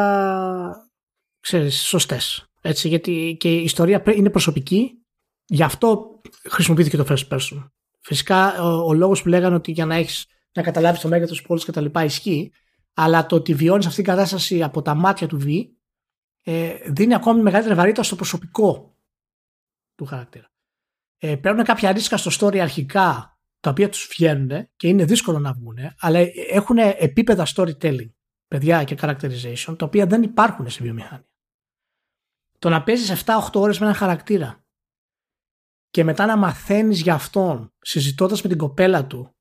[1.40, 2.46] ξέρεις, σωστές.
[2.60, 4.90] Έτσι, γιατί και η ιστορία είναι προσωπική
[5.46, 7.70] γι' αυτό χρησιμοποιήθηκε το first person.
[8.00, 11.46] Φυσικά ο, ο λόγος που λέγανε ότι για να έχεις να καταλάβεις το μέγεθος της
[11.46, 12.52] πόλης και τα λοιπά ισχύει
[12.94, 15.46] αλλά το ότι βιώνεις αυτή την κατάσταση από τα μάτια του Β
[16.48, 18.96] ε, δίνει ακόμη μεγαλύτερη βαρύτητα στο προσωπικό
[19.94, 20.50] του χαρακτήρα.
[21.18, 25.52] Ε, παίρνουν κάποια ρίσκα στο story αρχικά τα οποία τους βγαίνουν και είναι δύσκολο να
[25.52, 26.18] βγουν αλλά
[26.50, 28.10] έχουν επίπεδα storytelling
[28.46, 31.28] παιδιά και characterization τα οποία δεν υπάρχουν σε βιομηχανία.
[32.58, 34.64] Το να παίζεις 7-8 ώρες με έναν χαρακτήρα
[35.90, 39.36] και μετά να μαθαίνεις για αυτόν συζητώντας με την κοπέλα του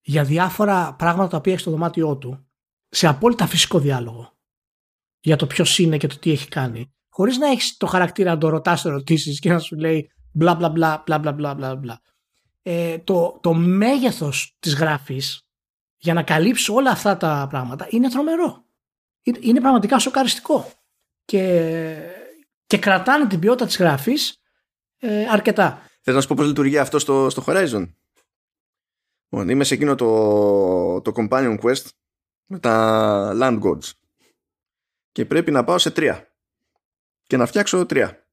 [0.00, 2.48] για διάφορα πράγματα τα οποία έχει στο δωμάτιό του
[2.88, 4.33] σε απόλυτα φυσικό διάλογο
[5.24, 6.92] για το ποιος είναι και το τι έχει κάνει.
[7.08, 10.68] Χωρίς να έχεις το χαρακτήρα να το ρωτάς ερωτήσει και να σου λέει μπλα μπλα
[10.68, 12.00] μπλα μπλα μπλα μπλα μπλα.
[12.62, 15.46] Ε, το, το μέγεθος της γράφης
[15.96, 18.64] για να καλύψει όλα αυτά τα πράγματα είναι τρομερό.
[19.22, 20.70] Είναι, πραγματικά σοκαριστικό.
[21.24, 21.96] Και,
[22.66, 24.42] και κρατάνε την ποιότητα της γράφης
[24.98, 25.82] ε, αρκετά.
[26.00, 27.88] Θέλω να σου πω πώς λειτουργεί αυτό στο, στο Horizon;
[29.28, 31.84] λοιπόν, Είμαι σε εκείνο το, το Companion Quest
[32.46, 33.90] με τα Land Gods
[35.14, 36.36] και πρέπει να πάω σε τρία.
[37.22, 38.28] Και να φτιάξω τρία.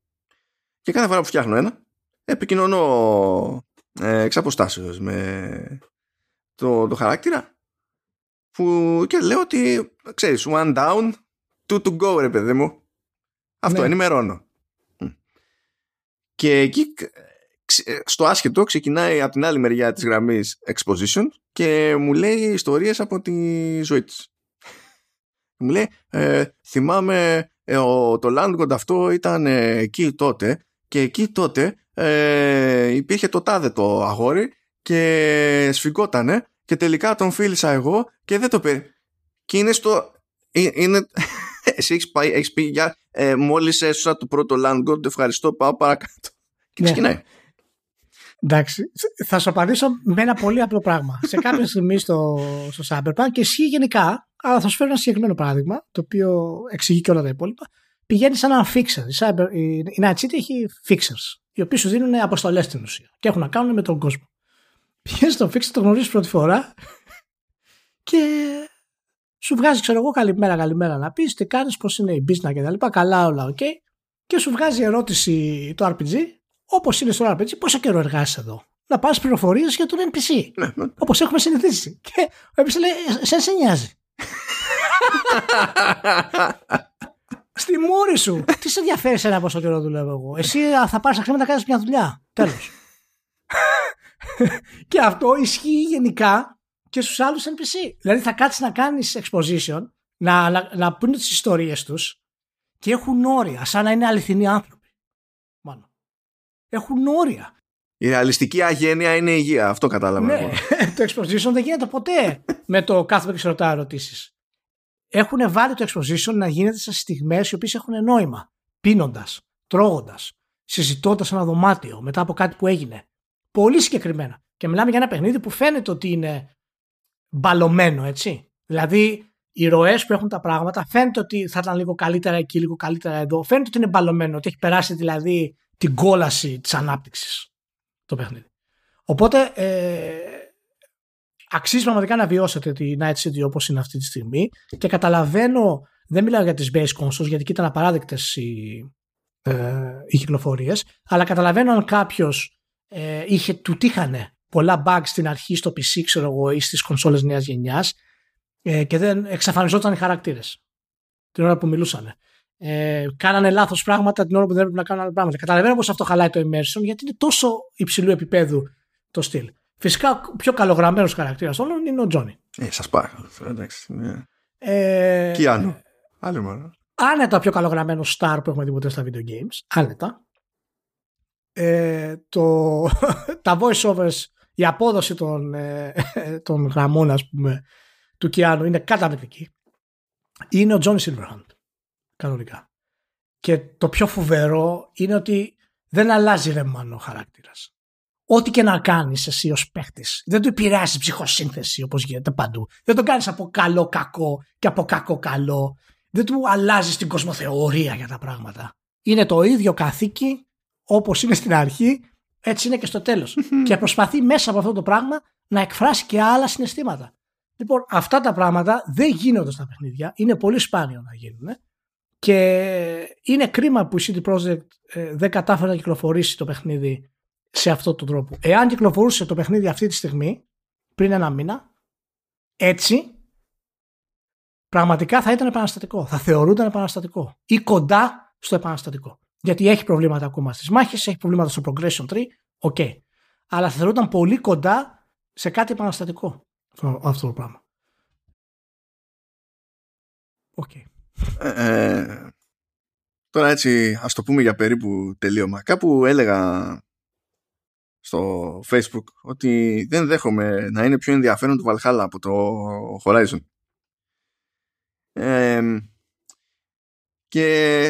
[0.82, 1.82] Και κάθε φορά που φτιάχνω ένα,
[2.26, 3.66] επικοινωνώ
[4.00, 5.80] ε, εξ αποστάσεως με
[6.56, 7.56] το, το χαρακτήρα
[8.52, 11.12] που και λέω ότι ξέρεις one down
[11.66, 12.82] two to go ρε παιδί μου
[13.60, 13.86] αυτό ναι.
[13.86, 14.46] ενημερώνω
[16.36, 16.94] και εκεί
[17.84, 23.00] ε, στο άσχετο ξεκινάει από την άλλη μεριά της γραμμής exposition και μου λέει ιστορίες
[23.00, 24.31] από τη ζωή της
[25.64, 31.28] μου λέει ε, θυμάμαι ε, ο, το Landgod αυτό ήταν ε, εκεί τότε και εκεί
[31.28, 38.38] τότε ε, υπήρχε το τάδε το αγόρι και σφιγγότανε και τελικά τον φίλησα εγώ και
[38.38, 38.86] δεν το πήρε.
[39.46, 40.12] Και είναι στο...
[40.52, 41.06] Ε, είναι...
[41.76, 45.76] Εσύ έχεις, πάει, έχεις πει για ε, μόλις έσωσα το πρώτο Land God, ευχαριστώ, πάω
[45.76, 46.30] παρακάτω.
[46.74, 46.86] Και ναι.
[46.86, 47.22] ξεκινάει.
[48.44, 48.84] Εντάξει,
[49.26, 51.20] θα σου απαντήσω με ένα πολύ απλό πράγμα.
[51.22, 52.40] Σε κάποια στιγμή στο,
[52.72, 57.02] στο Cyberpunk και ισχύει γενικά, αλλά θα σου φέρω ένα συγκεκριμένο παράδειγμα, το οποίο εξηγεί
[57.02, 57.68] και όλα τα υπόλοιπα.
[58.06, 59.08] Πηγαίνει σαν ένα fixer.
[59.08, 63.28] Η, Cyber, η Night City έχει fixers, οι οποίοι σου δίνουν αποστολές στην ουσία και
[63.28, 64.30] έχουν να κάνουν με τον κόσμο.
[65.02, 66.74] Πηγαίνεις στο fixer, το γνωρίζεις πρώτη φορά
[68.10, 68.18] και
[69.40, 72.62] σου βγάζει, ξέρω εγώ, καλημέρα, καλημέρα να πεις τι κάνεις, πώς είναι η business και
[72.62, 72.90] τα λοιπά.
[72.90, 73.58] Καλά, όλα, οκ.
[73.60, 73.72] Okay.
[74.26, 76.16] Και σου βγάζει ερώτηση το RPG,
[76.66, 78.64] όπως είναι στο RPG, πόσο καιρό εργάζεσαι εδώ.
[78.88, 80.52] Να πάρεις πληροφορίες για τον NPC.
[80.58, 80.92] Ναι, ναι.
[80.98, 82.00] Όπως έχουμε συνηθίσει.
[82.02, 82.92] Και ο NPC λέει,
[83.22, 84.01] σε σε νοιάζει.
[87.54, 88.44] Στη μούρη σου.
[88.60, 91.50] Τι σε ενδιαφέρει σε ένα πόσο καιρό δουλεύω εγώ; Εσύ θα πάρεις τα χρήματα να
[91.50, 92.24] κάνεις μια δουλειά.
[92.34, 92.72] Τέλος.
[94.88, 96.60] και αυτό ισχύει γενικά
[96.90, 97.96] και στους άλλους NPC.
[98.02, 99.82] Δηλαδή θα κάτσεις να κάνεις exposition,
[100.18, 102.22] να, να, να πούνε τις ιστορίες τους
[102.80, 104.88] και έχουν όρια, σαν να είναι αληθινοί άνθρωποι.
[105.62, 105.92] Μάλλον.
[106.70, 107.61] Έχουν όρια.
[108.02, 109.70] Η ρεαλιστική αγένεια είναι υγεία.
[109.70, 110.26] Αυτό κατάλαβα.
[110.26, 110.50] Ναι,
[110.96, 114.36] το exposition δεν γίνεται ποτέ με το κάθομαι και σε ρωτάω ερωτήσεις.
[115.08, 118.52] Έχουν βάλει το exposition να γίνεται σε στιγμές οι οποίες έχουν νόημα.
[118.80, 120.32] Πίνοντας, τρώγοντας,
[120.64, 123.04] συζητώντας ένα δωμάτιο μετά από κάτι που έγινε.
[123.52, 124.42] Πολύ συγκεκριμένα.
[124.58, 126.56] Και μιλάμε για ένα παιχνίδι που φαίνεται ότι είναι
[127.30, 128.52] μπαλωμένο, έτσι.
[128.66, 132.76] Δηλαδή, οι ροές που έχουν τα πράγματα φαίνεται ότι θα ήταν λίγο καλύτερα εκεί, λίγο
[132.76, 133.44] καλύτερα εδώ.
[133.44, 137.51] Φαίνεται ότι είναι μπαλωμένο, ότι έχει περάσει δηλαδή την κόλαση της ανάπτυξης
[138.16, 138.46] το παιχνίδι.
[139.06, 140.12] Οπότε, ε,
[141.50, 146.24] αξίζει πραγματικά να βιώσετε τη Night City όπως είναι αυτή τη στιγμή και καταλαβαίνω, δεν
[146.24, 148.82] μιλάω για τις base consoles γιατί εκεί ήταν απαράδεκτες οι,
[149.42, 155.56] ε, οι κυκλοφορίες, αλλά καταλαβαίνω αν κάποιος ε, είχε, του τύχανε πολλά bugs στην αρχή
[155.56, 157.94] στο PC, ξέρω εγώ, ή στις κονσόλες νέας γενιάς
[158.62, 160.64] ε, και δεν εξαφανιζόταν οι χαρακτήρες
[161.32, 162.16] την ώρα που μιλούσαν.
[162.64, 165.38] Ε, κάνανε λάθος πράγματα την ώρα που δεν έπρεπε να κάνουν άλλα πράγματα.
[165.38, 168.64] Καταλαβαίνω πως αυτό χαλάει το immersion γιατί είναι τόσο υψηλού επίπεδου
[169.12, 169.54] το στυλ.
[169.78, 172.38] Φυσικά, ο πιο καλογραμμένος χαρακτήρας όλων είναι ο Τζόνι.
[172.58, 173.04] Ε, σας πάω.
[173.48, 173.94] Εντάξει.
[173.94, 174.24] Ναι.
[174.58, 175.82] Ε, και άλλο.
[176.20, 176.70] Άλλο μόνο.
[176.96, 179.58] Άνετα πιο καλογραμμένο star που έχουμε δει ποτέ στα video games.
[179.68, 180.26] Άνετα.
[181.54, 182.82] Ε, το,
[183.42, 184.24] τα voice overs
[184.54, 185.94] η απόδοση των, ε,
[186.44, 187.62] των γραμμών ας πούμε
[188.18, 189.50] του Κιάνου είναι καταπληκτική
[190.50, 191.51] είναι ο Τζόνι Σίλβερχαντ
[192.22, 192.70] κανονικά
[193.40, 195.56] και το πιο φοβερό είναι ότι
[195.90, 197.74] δεν αλλάζει ρε μάνο ο χαρακτήρας
[198.26, 202.96] ό,τι και να κάνεις εσύ ως παίχτης δεν του επηρεάζει ψυχοσύνθεση όπως γίνεται παντού δεν
[202.96, 205.78] το κάνεις από καλό κακό και από κακό καλό
[206.10, 210.48] δεν του αλλάζεις την κοσμοθεωρία για τα πράγματα είναι το ίδιο καθήκη
[210.84, 212.00] όπως είναι στην αρχή
[212.42, 213.38] έτσι είναι και στο τέλος.
[213.66, 217.14] και προσπαθεί μέσα από αυτό το πράγμα να εκφράσει και άλλα συναισθήματα.
[217.56, 220.14] Λοιπόν, αυτά τα πράγματα δεν γίνονται στα παιχνίδια.
[220.16, 221.58] Είναι πολύ σπάνιο να γίνουν.
[222.22, 227.12] Και είναι κρίμα που η CD Projekt ε, δεν κατάφερε να κυκλοφορήσει το παιχνίδι
[227.50, 228.38] σε αυτόν τον τρόπο.
[228.42, 230.44] Εάν κυκλοφορούσε το παιχνίδι αυτή τη στιγμή,
[230.96, 231.72] πριν ένα μήνα,
[232.56, 233.16] έτσι,
[234.70, 236.06] πραγματικά θα ήταν επαναστατικό.
[236.06, 237.38] Θα θεωρούνταν επαναστατικό.
[237.46, 239.20] Ή κοντά στο επαναστατικό.
[239.42, 242.26] Γιατί έχει προβλήματα ακόμα στις μάχες, έχει προβλήματα στο progression tree.
[242.58, 242.76] Οκ.
[242.80, 242.98] Okay.
[243.48, 246.46] Αλλά θεωρούνταν πολύ κοντά σε κάτι επαναστατικό
[247.02, 247.64] αυτό, το πράγμα.
[250.56, 250.70] Οκ.
[250.74, 250.91] Okay.
[251.40, 252.32] Ε, ε,
[253.30, 255.62] τώρα έτσι ας το πούμε για περίπου τελείωμα.
[255.62, 256.82] Κάπου έλεγα
[258.00, 262.32] στο facebook ότι δεν δέχομαι να είναι πιο ενδιαφέρον το Valhalla από το
[263.04, 263.40] Horizon.
[265.14, 265.78] Ε,
[267.28, 267.46] και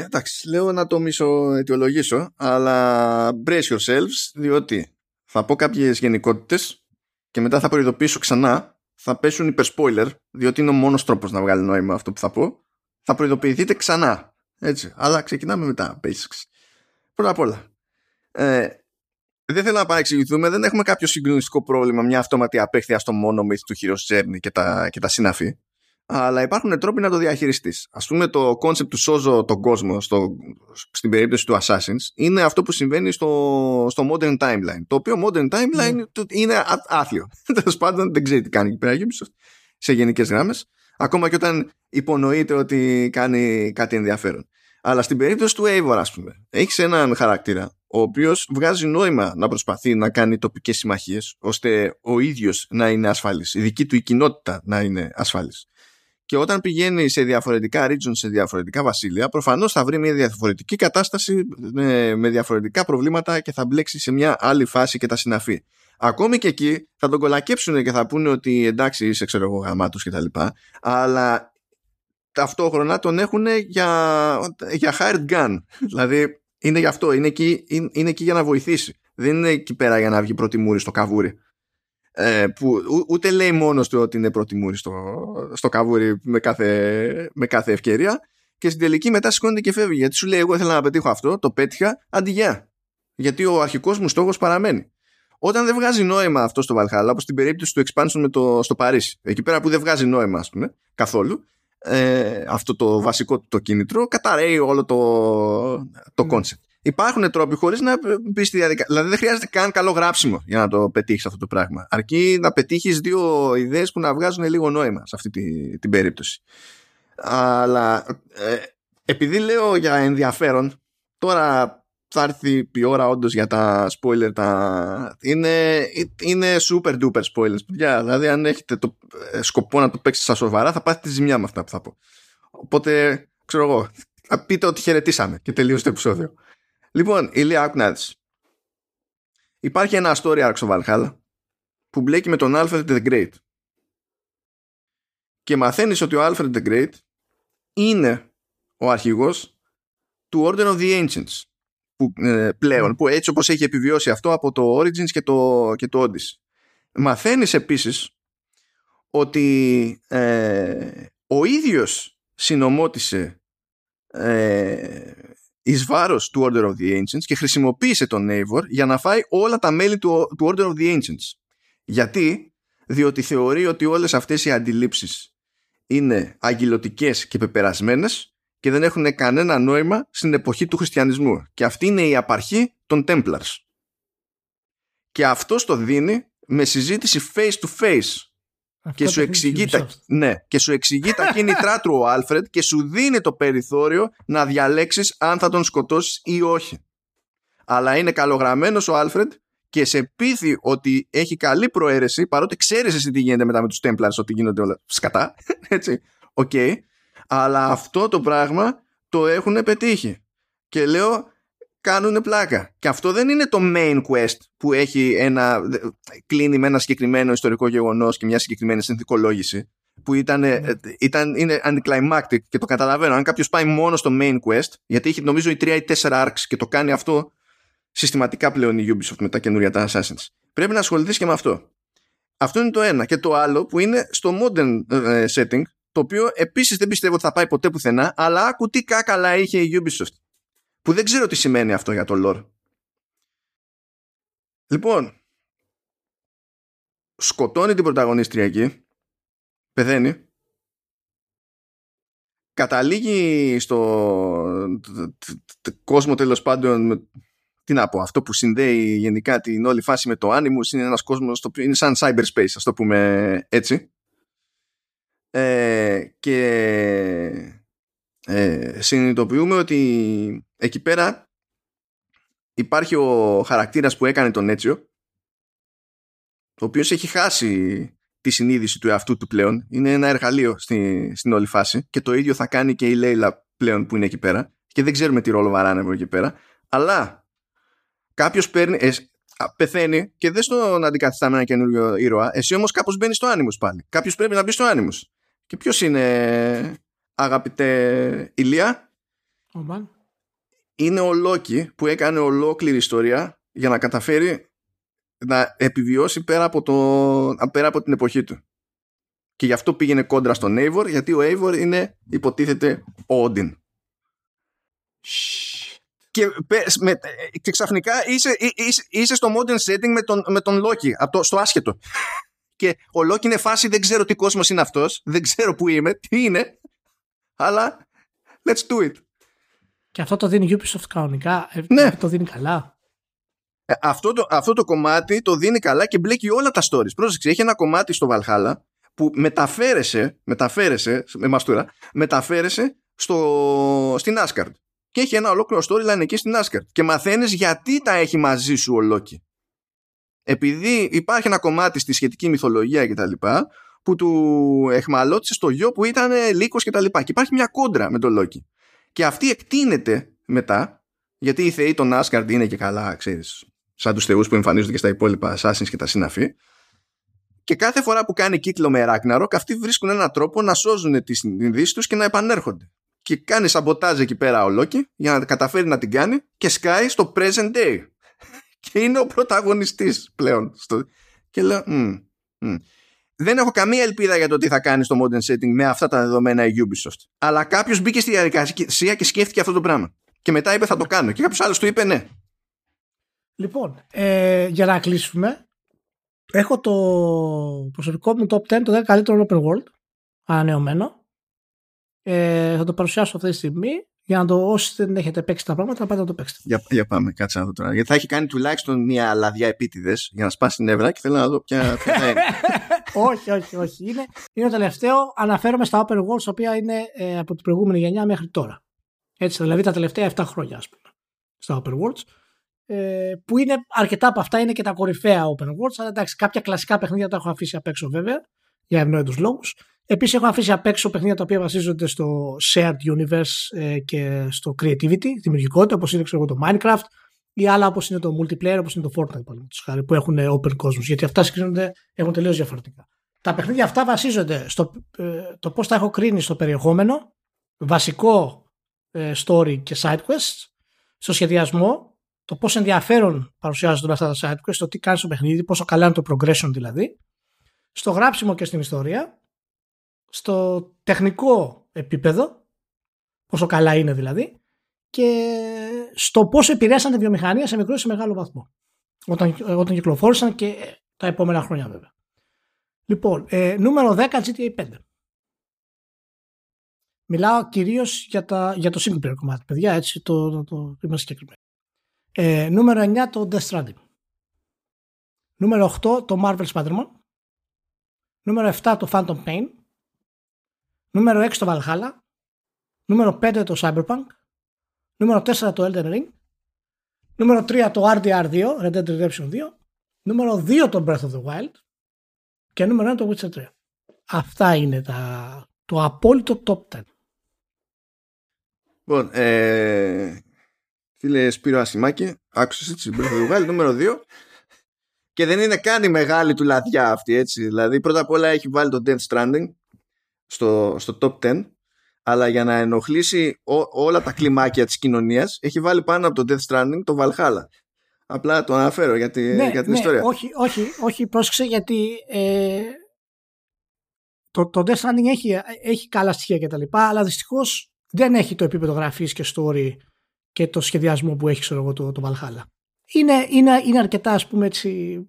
[0.06, 4.96] εντάξει, λέω να το μισοαιτιολογήσω, αλλά brace yourselves, διότι
[5.26, 6.86] θα πω κάποιες γενικότητες
[7.32, 11.62] και μετά θα προειδοποιήσω ξανά, θα πέσουν υπερ-spoiler, διότι είναι ο μόνος τρόπος να βγάλει
[11.62, 12.66] νόημα αυτό που θα πω.
[13.12, 14.34] Θα προειδοποιηθείτε ξανά.
[14.60, 14.94] Έτσι.
[14.96, 16.44] Αλλά ξεκινάμε με τα basics.
[17.14, 17.66] Πρώτα απ' όλα.
[18.32, 18.68] Ε,
[19.46, 23.60] δεν θέλω να παρεξηγηθούμε, δεν έχουμε κάποιο συγκλονιστικό πρόβλημα, μια αυτόματη απέχθεια στο μόνο myth
[23.66, 25.58] του Heroes Journey και τα, και τα συναφή.
[26.06, 27.88] Αλλά υπάρχουν τρόποι να το διαχειριστείς.
[27.92, 30.36] Α πούμε, το concept του σώζω τον κόσμο στο,
[30.92, 34.84] στην περίπτωση του Assassins είναι αυτό που συμβαίνει στο, στο Modern Timeline.
[34.88, 36.32] Το οποίο Modern Timeline mm.
[36.32, 37.28] είναι άθλιο.
[37.54, 38.98] Τέλος πάντων, δεν ξέρει τι κάνει εκεί πέρα
[39.78, 40.70] σε γενικές γράμμες.
[41.02, 44.50] Ακόμα και όταν υπονοείται ότι κάνει κάτι ενδιαφέρον.
[44.82, 49.48] Αλλά στην περίπτωση του Eivor, ας πούμε, έχεις έναν χαρακτήρα ο οποίος βγάζει νόημα να
[49.48, 54.02] προσπαθεί να κάνει τοπικές συμμαχίες, ώστε ο ίδιος να είναι ασφαλή, η δική του η
[54.02, 55.52] κοινότητα να είναι ασφαλή.
[56.26, 61.44] Και όταν πηγαίνει σε διαφορετικά regions, σε διαφορετικά βασίλεια, προφανώς θα βρει μια διαφορετική κατάσταση
[61.74, 65.64] με, με διαφορετικά προβλήματα και θα μπλέξει σε μια άλλη φάση και τα συναφή.
[66.04, 70.04] Ακόμη και εκεί θα τον κολακέψουν και θα πούνε ότι εντάξει είσαι ξέρω εγώ γαμάτος
[70.04, 71.54] και τα λοιπά, αλλά
[72.32, 74.40] ταυτόχρονα τον έχουν για,
[74.72, 75.58] για hired gun.
[75.90, 78.94] δηλαδή είναι γι' αυτό, είναι εκεί, είναι, εκεί για να βοηθήσει.
[79.16, 81.40] Δεν είναι εκεί πέρα για να βγει πρώτη μούρη στο καβούρι.
[82.12, 84.94] Ε, που ούτε λέει μόνος του ότι είναι πρώτη μούρη στο,
[85.54, 88.20] στο καβούρι με κάθε, με κάθε ευκαιρία
[88.58, 91.40] και στην τελική μετά σηκώνεται και φεύγει γιατί σου λέει εγώ ήθελα να πετύχω αυτό,
[91.40, 92.70] το πέτυχα, αντιγεια.
[93.16, 94.92] Γιατί ο αρχικός μου στόχος παραμένει.
[95.44, 98.76] Όταν δεν βγάζει νόημα αυτό στο Valhalla, όπως στην περίπτωση του expansion με το, στο
[98.76, 101.44] Παρίσι, εκεί πέρα που δεν βγάζει νόημα, ας πούμε, καθόλου,
[101.80, 104.98] ε, αυτό το βασικό το κίνητρο, καταραίει όλο το,
[106.14, 106.38] το ναι.
[106.38, 106.60] concept.
[106.82, 107.94] Υπάρχουν τρόποι χωρίς να
[108.32, 108.86] μπεις στη διαδικασία.
[108.90, 111.88] Δηλαδή δεν χρειάζεται καν καλό γράψιμο για να το πετύχεις αυτό το πράγμα.
[111.90, 116.42] Αρκεί να πετύχεις δύο ιδέες που να βγάζουν λίγο νόημα σε αυτή τη, την περίπτωση.
[117.16, 118.58] Αλλά ε,
[119.06, 120.82] επειδή λέω για ενδιαφέρον,
[121.18, 121.81] τώρα
[122.14, 124.34] θα έρθει η ώρα όντως για τα spoiler.
[124.34, 125.18] Τα...
[125.22, 125.86] Είναι,
[126.22, 127.66] είναι super duper spoilers.
[127.66, 128.04] Παιδιά.
[128.04, 128.98] Δηλαδή, αν έχετε το
[129.32, 131.82] ε, σκοπό να το παίξετε στα σοβαρά, θα πάθετε τη ζημιά με αυτά που θα
[131.82, 131.98] πω.
[132.52, 133.90] Οπότε, ξέρω εγώ,
[134.22, 136.34] θα πείτε ότι χαιρετήσαμε και τελείωσε το επεισόδιο.
[136.92, 137.96] Λοιπόν, ηλία, άκου να
[139.60, 141.16] Υπάρχει ένα story arc στο Valhalla
[141.90, 143.32] που μπλέκει με τον Alfred the Great.
[145.44, 146.92] Και μαθαίνεις ότι ο Alfred the Great
[147.74, 148.32] είναι
[148.78, 149.58] ο αρχηγός
[150.30, 151.51] του Order of the Ancients
[152.02, 152.96] που, ε, πλέον, ναι.
[152.96, 156.40] που έτσι όπως έχει επιβιώσει αυτό από το Origins και το, και το Odyssey.
[156.94, 158.10] Μαθαίνεις επίσης
[159.10, 163.42] ότι ε, ο ίδιος συνομότησε
[164.08, 165.12] ε,
[165.62, 169.58] εις βάρος του Order of the Ancients και χρησιμοποίησε τον Eivor για να φάει όλα
[169.58, 171.32] τα μέλη του, του Order of the Ancients.
[171.84, 172.54] Γιατί;
[172.88, 175.36] Διότι θεωρεί ότι όλες αυτές οι αντιλήψεις
[175.88, 178.31] είναι αγγυλωτικές και πεπερασμένες
[178.62, 181.46] και δεν έχουν κανένα νόημα στην εποχή του χριστιανισμού.
[181.54, 183.56] Και αυτή είναι η απαρχή των Templars.
[185.12, 188.16] Και αυτό το δίνει με συζήτηση face to face.
[188.96, 192.90] και σου, εξηγεί τα, ναι, και σου εξηγεί τα κίνητρά του ο Άλφρεντ και σου
[192.90, 196.78] δίνει το περιθώριο να διαλέξεις αν θα τον σκοτώσεις ή όχι.
[197.66, 199.32] Αλλά είναι καλογραμμένος ο Άλφρεντ
[199.70, 203.80] και σε πείθει ότι έχει καλή προαίρεση παρότι ξέρεις εσύ τι γίνεται μετά με τους
[203.84, 205.36] Templars ότι γίνονται όλα σκατά.
[205.68, 206.02] Έτσι,
[206.34, 206.50] οκ.
[206.54, 206.76] Okay
[207.34, 210.24] αλλά αυτό το πράγμα το έχουν πετύχει.
[210.70, 211.28] Και λέω,
[211.82, 212.76] κάνουν πλάκα.
[212.80, 215.62] Και αυτό δεν είναι το main quest που έχει ένα,
[216.26, 219.70] κλείνει με ένα συγκεκριμένο ιστορικό γεγονός και μια συγκεκριμένη συνθηκολόγηση
[220.04, 220.60] που ήταν, ναι.
[221.00, 223.14] ήταν, είναι anticlimactic και το καταλαβαίνω.
[223.14, 226.40] Αν κάποιος πάει μόνο στο main quest, γιατί έχει νομίζω οι 3 ή 4 arcs
[226.48, 227.32] και το κάνει αυτό
[227.92, 230.26] συστηματικά πλέον η Ubisoft με τα καινούρια τα Assassins.
[230.54, 231.70] Πρέπει να ασχοληθείς και με αυτό.
[232.38, 233.06] Αυτό είναι το ένα.
[233.06, 237.24] Και το άλλο που είναι στο modern ε, setting, το οποίο επίσης δεν πιστεύω ότι
[237.24, 240.16] θα πάει ποτέ πουθενά, αλλά άκου τι κάκαλα είχε η Ubisoft.
[240.82, 242.46] Που δεν ξέρω τι σημαίνει αυτό για το lore.
[244.68, 245.22] Λοιπόν,
[247.16, 248.86] σκοτώνει την πρωταγωνίστρια εκεί,
[249.74, 250.26] πεθαίνει,
[252.54, 254.78] καταλήγει στο
[255.84, 257.08] κόσμο τέλος πάντων
[257.64, 261.02] τι να πω, αυτό που συνδέει γενικά την όλη φάση με το Animus είναι ένας
[261.02, 263.92] κόσμος το οποίο είναι σαν cyberspace, ας το πούμε έτσι
[265.32, 266.38] ε, και
[268.26, 271.30] ε, συνειδητοποιούμε ότι εκεί πέρα
[272.54, 274.90] υπάρχει ο χαρακτήρας που έκανε τον Έτσιο
[276.62, 277.92] ο οποίος έχει χάσει
[278.22, 279.68] τη συνείδηση του εαυτού του πλέον.
[279.70, 283.46] Είναι ένα εργαλείο στη, στην όλη φάση και το ίδιο θα κάνει και η Λέιλα
[283.58, 284.54] πλέον που είναι εκεί πέρα.
[284.68, 286.34] Και δεν ξέρουμε τι ρόλο βαράνε από εκεί πέρα.
[286.70, 287.26] Αλλά
[288.14, 288.92] κάποιος παίρνει, ε,
[289.56, 292.30] πεθαίνει και δεν στον αντικαθιστά με ένα καινούριο ήρωα.
[292.34, 293.86] Εσύ όμως κάπως μπαίνεις στο άνιμους πάλι.
[293.90, 295.12] Κάποιος πρέπει να μπει στο άνιμους
[295.52, 296.78] και ποιος είναι
[297.16, 298.92] αγαπητέ Ηλία;
[299.54, 299.60] Ο
[300.76, 304.50] Είναι ο Λόκι που έκανε ολόκληρη ιστορία για να καταφέρει
[305.18, 308.40] να επιβιώσει πέρα από, το, πέρα από την εποχή του.
[309.36, 313.58] Και γι' αυτό πήγαινε κόντρα στον Eivor, γιατί ο Eivor είναι υποτίθεται ο Όντιν.
[316.12, 316.28] και,
[316.80, 317.00] με,
[317.42, 321.24] και ξαφνικά είσαι, είσαι, είσαι στο modern setting με τον, με τον Loki, από το,
[321.24, 321.78] στο άσχετο.
[322.62, 325.94] Και ο Loki είναι φάση, δεν ξέρω τι κόσμος είναι αυτός, δεν ξέρω που είμαι,
[325.94, 326.60] τι είναι,
[327.36, 327.88] αλλά
[328.50, 328.92] let's do it.
[329.92, 331.92] Και αυτό το δίνει Ubisoft κανονικά, ε, ναι.
[331.92, 332.78] το δίνει καλά.
[333.66, 336.94] Ε, αυτό, το, αυτό το κομμάτι το δίνει καλά και μπλέκει όλα τα stories.
[336.96, 338.54] Πρόσεξε, έχει ένα κομμάτι στο Valhalla
[338.94, 344.52] που μεταφέρεσε, μεταφέρεσε, με μαστούρα, μεταφέρεσε στο, στην Asgard.
[344.92, 346.66] Και έχει ένα ολόκληρο storyline εκεί στην Asgard.
[346.72, 349.16] Και μαθαίνεις γιατί τα έχει μαζί σου ο Loki.
[350.24, 353.12] Επειδή υπάρχει ένα κομμάτι στη σχετική μυθολογία κτλ.
[353.84, 356.86] που του εχμαλώτησε στο γιο που ήταν λύκος κτλ.
[356.86, 358.40] Και, και υπάρχει μια κόντρα με τον Loki.
[358.94, 360.84] Και αυτή εκτείνεται μετά,
[361.18, 363.46] γιατί οι θεοί των Asgard είναι και καλά, ξέρεις,
[363.76, 366.36] σαν τους θεούς που εμφανίζονται και στα υπόλοιπα Assassins και τα συναφή.
[367.44, 371.20] Και κάθε φορά που κάνει κύκλο με Ragnarok, αυτοί βρίσκουν έναν τρόπο να σώζουν τις
[371.20, 372.70] συνειδήσει τους και να επανέρχονται
[373.02, 376.90] και κάνει σαμποτάζ εκεί πέρα ο Λόκι για να καταφέρει να την κάνει και σκάει
[376.90, 377.86] στο present day.
[378.62, 380.54] Και είναι ο πρωταγωνιστής πλέον.
[380.56, 380.84] Στο...
[381.30, 381.64] Και λέω,
[383.16, 386.02] δεν έχω καμία ελπίδα για το τι θα κάνει στο modern setting με αυτά τα
[386.02, 387.06] δεδομένα η Ubisoft.
[387.18, 389.94] Αλλά κάποιος μπήκε στη διαδικασία και σκέφτηκε αυτό το πράγμα.
[390.22, 391.12] Και μετά είπε θα το κάνω.
[391.12, 392.08] Και κάποιος άλλος του είπε ναι.
[393.36, 395.48] Λοιπόν, ε, για να κλείσουμε,
[396.34, 396.72] έχω το
[397.72, 399.66] προσωπικό μου top 10 το 10 καλύτερο open world
[400.24, 401.06] ανανεωμένο
[402.04, 405.56] ε, θα το παρουσιάσω αυτή τη στιγμή για να το όσοι δεν έχετε παίξει τα
[405.56, 406.40] πράγματα να πάτε να το παίξετε.
[406.44, 407.74] Για, για πάμε, κάτσε να δω τώρα.
[407.74, 411.16] Γιατί θα έχει κάνει τουλάχιστον μία λαδιά επίτηδες για να σπάσει την νεύρα και θέλω
[411.16, 412.22] να δω ποια, ποια θα είναι.
[413.10, 413.90] όχι, όχι, όχι.
[413.90, 414.96] Είναι, είναι το τελευταίο.
[415.16, 418.64] Αναφέρομαι στα open worlds, τα οποία είναι ε, από την προηγούμενη γενιά μέχρι τώρα.
[419.18, 420.94] Έτσι, δηλαδή τα τελευταία 7 χρόνια, ας πούμε,
[421.38, 422.02] στα open worlds.
[422.66, 425.76] Ε, που είναι αρκετά από αυτά είναι και τα κορυφαία open worlds.
[425.78, 428.22] Αλλά εντάξει, κάποια κλασικά παιχνίδια τα έχω αφήσει απ' έξω βέβαια,
[428.68, 429.56] για ευνόητου λόγους.
[429.92, 434.56] Επίσης, έχω αφήσει απ' έξω παιχνίδια τα οποία βασίζονται στο shared universe ε, και στο
[434.62, 436.84] creativity, δημιουργικότητα, όπως είναι ξέρω, το Minecraft
[437.34, 439.24] ή άλλα όπως είναι το multiplayer, όπως είναι το Fortnite,
[439.64, 440.88] χάρη, που έχουν open κόσμους.
[440.88, 442.88] Γιατί αυτά συγκρίνονται, έχουν τελείως διαφορετικά.
[443.22, 447.14] Τα παιχνίδια αυτά βασίζονται στο ε, το πώς τα έχω κρίνει στο περιεχόμενο,
[447.58, 448.46] βασικό
[448.92, 450.46] ε, story και side quests,
[450.98, 455.44] στο σχεδιασμό, το πώς ενδιαφέρον παρουσιάζονται αυτά τα side quests, το τι κάνει στο παιχνίδι,
[455.44, 456.98] πόσο καλά είναι το progression δηλαδή,
[457.72, 459.21] στο γράψιμο και στην ιστορία
[460.12, 462.46] στο τεχνικό επίπεδο,
[463.26, 464.42] πόσο καλά είναι δηλαδή,
[464.90, 468.52] και στο πόσο επηρέασαν τη βιομηχανία σε μικρό ή σε μεγάλο βαθμό.
[469.06, 471.94] Όταν, όταν κυκλοφόρησαν και τα επόμενα χρόνια βέβαια.
[472.86, 474.70] Λοιπόν, ε, νούμερο 10 GTA 5.
[477.06, 478.26] Μιλάω κυρίως για,
[478.58, 481.40] για το single player κομμάτι, παιδιά, έτσι το, το, το είμαστε συγκεκριμένοι.
[482.12, 483.82] Ε, νούμερο 9 το Death Stranding.
[485.36, 486.88] Νούμερο 8 το Marvel Spider-Man.
[488.22, 489.48] Νούμερο 7 το Phantom Pain.
[490.92, 491.92] Νούμερο 6 το Valhalla.
[492.86, 494.06] Νούμερο 5 το Cyberpunk.
[494.96, 496.08] Νούμερο 4 το Elden Ring.
[497.16, 499.38] Νούμερο 3 το RDR2, Red Dead Redemption 2.
[500.02, 501.52] Νούμερο 2 το Breath of the Wild.
[502.54, 503.46] Και νούμερο 1 το Witcher 3.
[504.06, 506.82] Αυτά είναι τα, το απόλυτο top 10.
[508.86, 510.24] Λοιπόν, ε,
[510.98, 514.02] φίλε Σπύρο Ασημάκη, άκουσες έτσι Breath of the Wild νούμερο 2
[515.14, 517.44] και δεν είναι καν η μεγάλη του λαδιά αυτή έτσι.
[517.44, 519.46] Δηλαδή πρώτα απ' όλα έχει βάλει το Death Stranding
[520.32, 521.46] στο, στο top 10
[522.04, 523.40] αλλά για να ενοχλήσει
[523.72, 527.42] όλα τα κλιμάκια της κοινωνίας έχει βάλει πάνω από το Death Stranding το Valhalla.
[528.06, 530.04] Απλά το αναφέρω για, τη, ναι, για την ναι, ιστορία.
[530.04, 532.62] Όχι, όχι, όχι, πρόσεξε γιατί ε,
[534.32, 538.36] το, το Death Stranding έχει, έχει καλά στοιχεία και τα λοιπά, αλλά δυστυχώς δεν έχει
[538.36, 539.72] το επίπεδο γραφής και story
[540.32, 542.42] και το σχεδιασμό που έχει ξέρω εγώ, το, το Valhalla.
[542.94, 545.00] Είναι, είναι, είναι αρκετά ας πούμε έτσι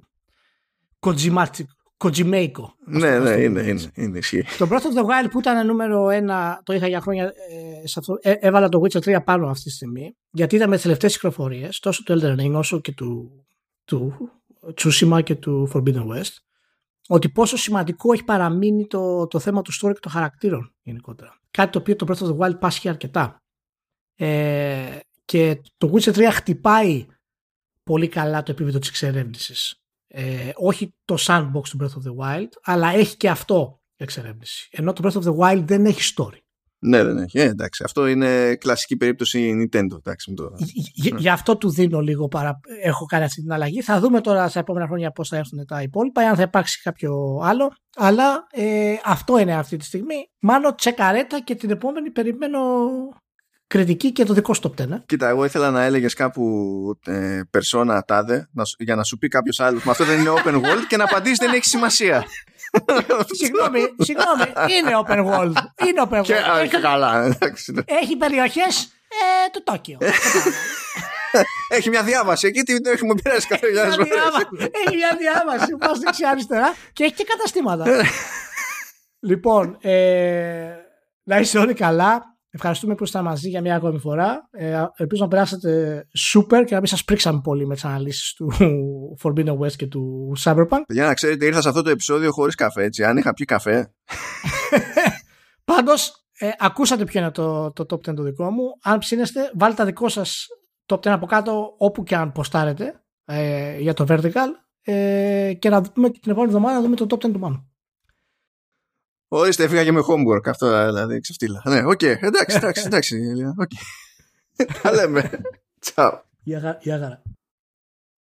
[2.02, 2.74] Κοτζιμέικο.
[2.86, 4.44] Ναι, ναι, είναι, είναι, είναι ισχύει.
[4.58, 8.18] Το Breath of the Wild που ήταν νούμερο ένα, το είχα για χρόνια, ε, αυτό,
[8.20, 11.78] ε, έβαλα το Witcher 3 πάνω αυτή τη στιγμή, γιατί ήταν με τις τελευταίες κυκλοφορίες,
[11.78, 13.44] τόσο του Elden Ring όσο και του,
[13.84, 14.30] του
[14.76, 16.36] Tsushima και του Forbidden West,
[17.08, 21.40] ότι πόσο σημαντικό έχει παραμείνει το, το θέμα του story και των χαρακτήρων γενικότερα.
[21.50, 23.42] Κάτι το οποίο το Breath of the Wild πάσχει αρκετά.
[24.16, 27.06] Ε, και το Witcher 3 χτυπάει
[27.82, 29.81] πολύ καλά το επίπεδο της εξερεύνησης
[30.14, 34.68] ε, όχι το sandbox του Breath of the Wild, αλλά έχει και αυτό εξερεύνηση.
[34.70, 36.38] Ενώ το Breath of the Wild δεν έχει story.
[36.84, 37.38] Ναι, δεν έχει.
[37.38, 39.96] Ε, εντάξει, αυτό είναι κλασική περίπτωση Nintendo.
[39.96, 40.50] Εντάξει, το...
[40.92, 42.60] Γι' γι' αυτό του δίνω λίγο παρα...
[42.82, 43.82] Έχω κάνει αυτή την αλλαγή.
[43.82, 47.40] Θα δούμε τώρα στα επόμενα χρόνια πώς θα έρθουν τα υπόλοιπα, αν θα υπάρξει κάποιο
[47.42, 47.72] άλλο.
[47.96, 50.30] Αλλά ε, αυτό είναι αυτή τη στιγμή.
[50.40, 52.58] Μάλλον τσεκαρέτα και την επόμενη περιμένω
[53.72, 54.86] κριτική και το δικό στο top 10.
[55.06, 56.42] Κοίτα, εγώ ήθελα να έλεγες κάπου
[57.06, 59.84] ε, περσόνα τάδε να, για να σου πει κάποιος άλλος.
[59.84, 62.24] Μα αυτό δεν είναι open world και να απαντήσεις δεν έχει σημασία.
[63.40, 64.42] συγγνώμη, συγγνώμη,
[64.78, 65.86] είναι open world.
[65.86, 66.24] Είναι open world.
[66.24, 67.36] Και, έχει, καλά,
[67.84, 69.98] έχει περιοχές ε, του Τόκιο.
[71.68, 72.46] Έχει μια διάβαση.
[72.46, 73.66] Εκεί τι έχουμε πειράσει κάθε
[74.86, 75.76] Έχει μια διάβαση.
[75.76, 77.84] Πας δεξιά-αριστερά και έχει και καταστήματα.
[79.28, 80.74] λοιπόν, ε,
[81.22, 82.31] να είστε όλοι καλά.
[82.54, 84.48] Ευχαριστούμε που ήσασταν μαζί για μια ακόμη φορά.
[84.50, 86.02] Ε, ελπίζω να περάσετε
[86.32, 88.52] super και να μην σας πρίξαμε πολύ με τις αναλύσεις του
[89.22, 90.82] Forbidden West και του Cyberpunk.
[90.88, 93.04] Για να ξέρετε, ήρθα σε αυτό το επεισόδιο χωρίς καφέ, έτσι.
[93.04, 93.94] Αν είχα πιει καφέ.
[95.64, 98.64] Πάντως, ε, ακούσατε ποιο είναι το, το top 10 το δικό μου.
[98.82, 100.46] Αν ψήνεστε, βάλτε τα δικό σας
[100.86, 104.48] top 10 από κάτω όπου και αν ποστάρετε ε, για το Vertical
[104.82, 107.71] ε, και να δούμε την επόμενη εβδομάδα να δούμε το top 10 του Μάνου.
[109.34, 111.62] Ορίστε, έφυγα και με homework αυτό, δηλαδή, ξεφτίλα.
[111.64, 113.16] Ναι, οκ, okay, εντάξει, εντάξει, εντάξει.
[113.60, 114.66] Okay.
[114.82, 115.30] Τα λέμε.
[115.80, 116.20] Τσάου.
[116.42, 117.22] Γεια χαρά.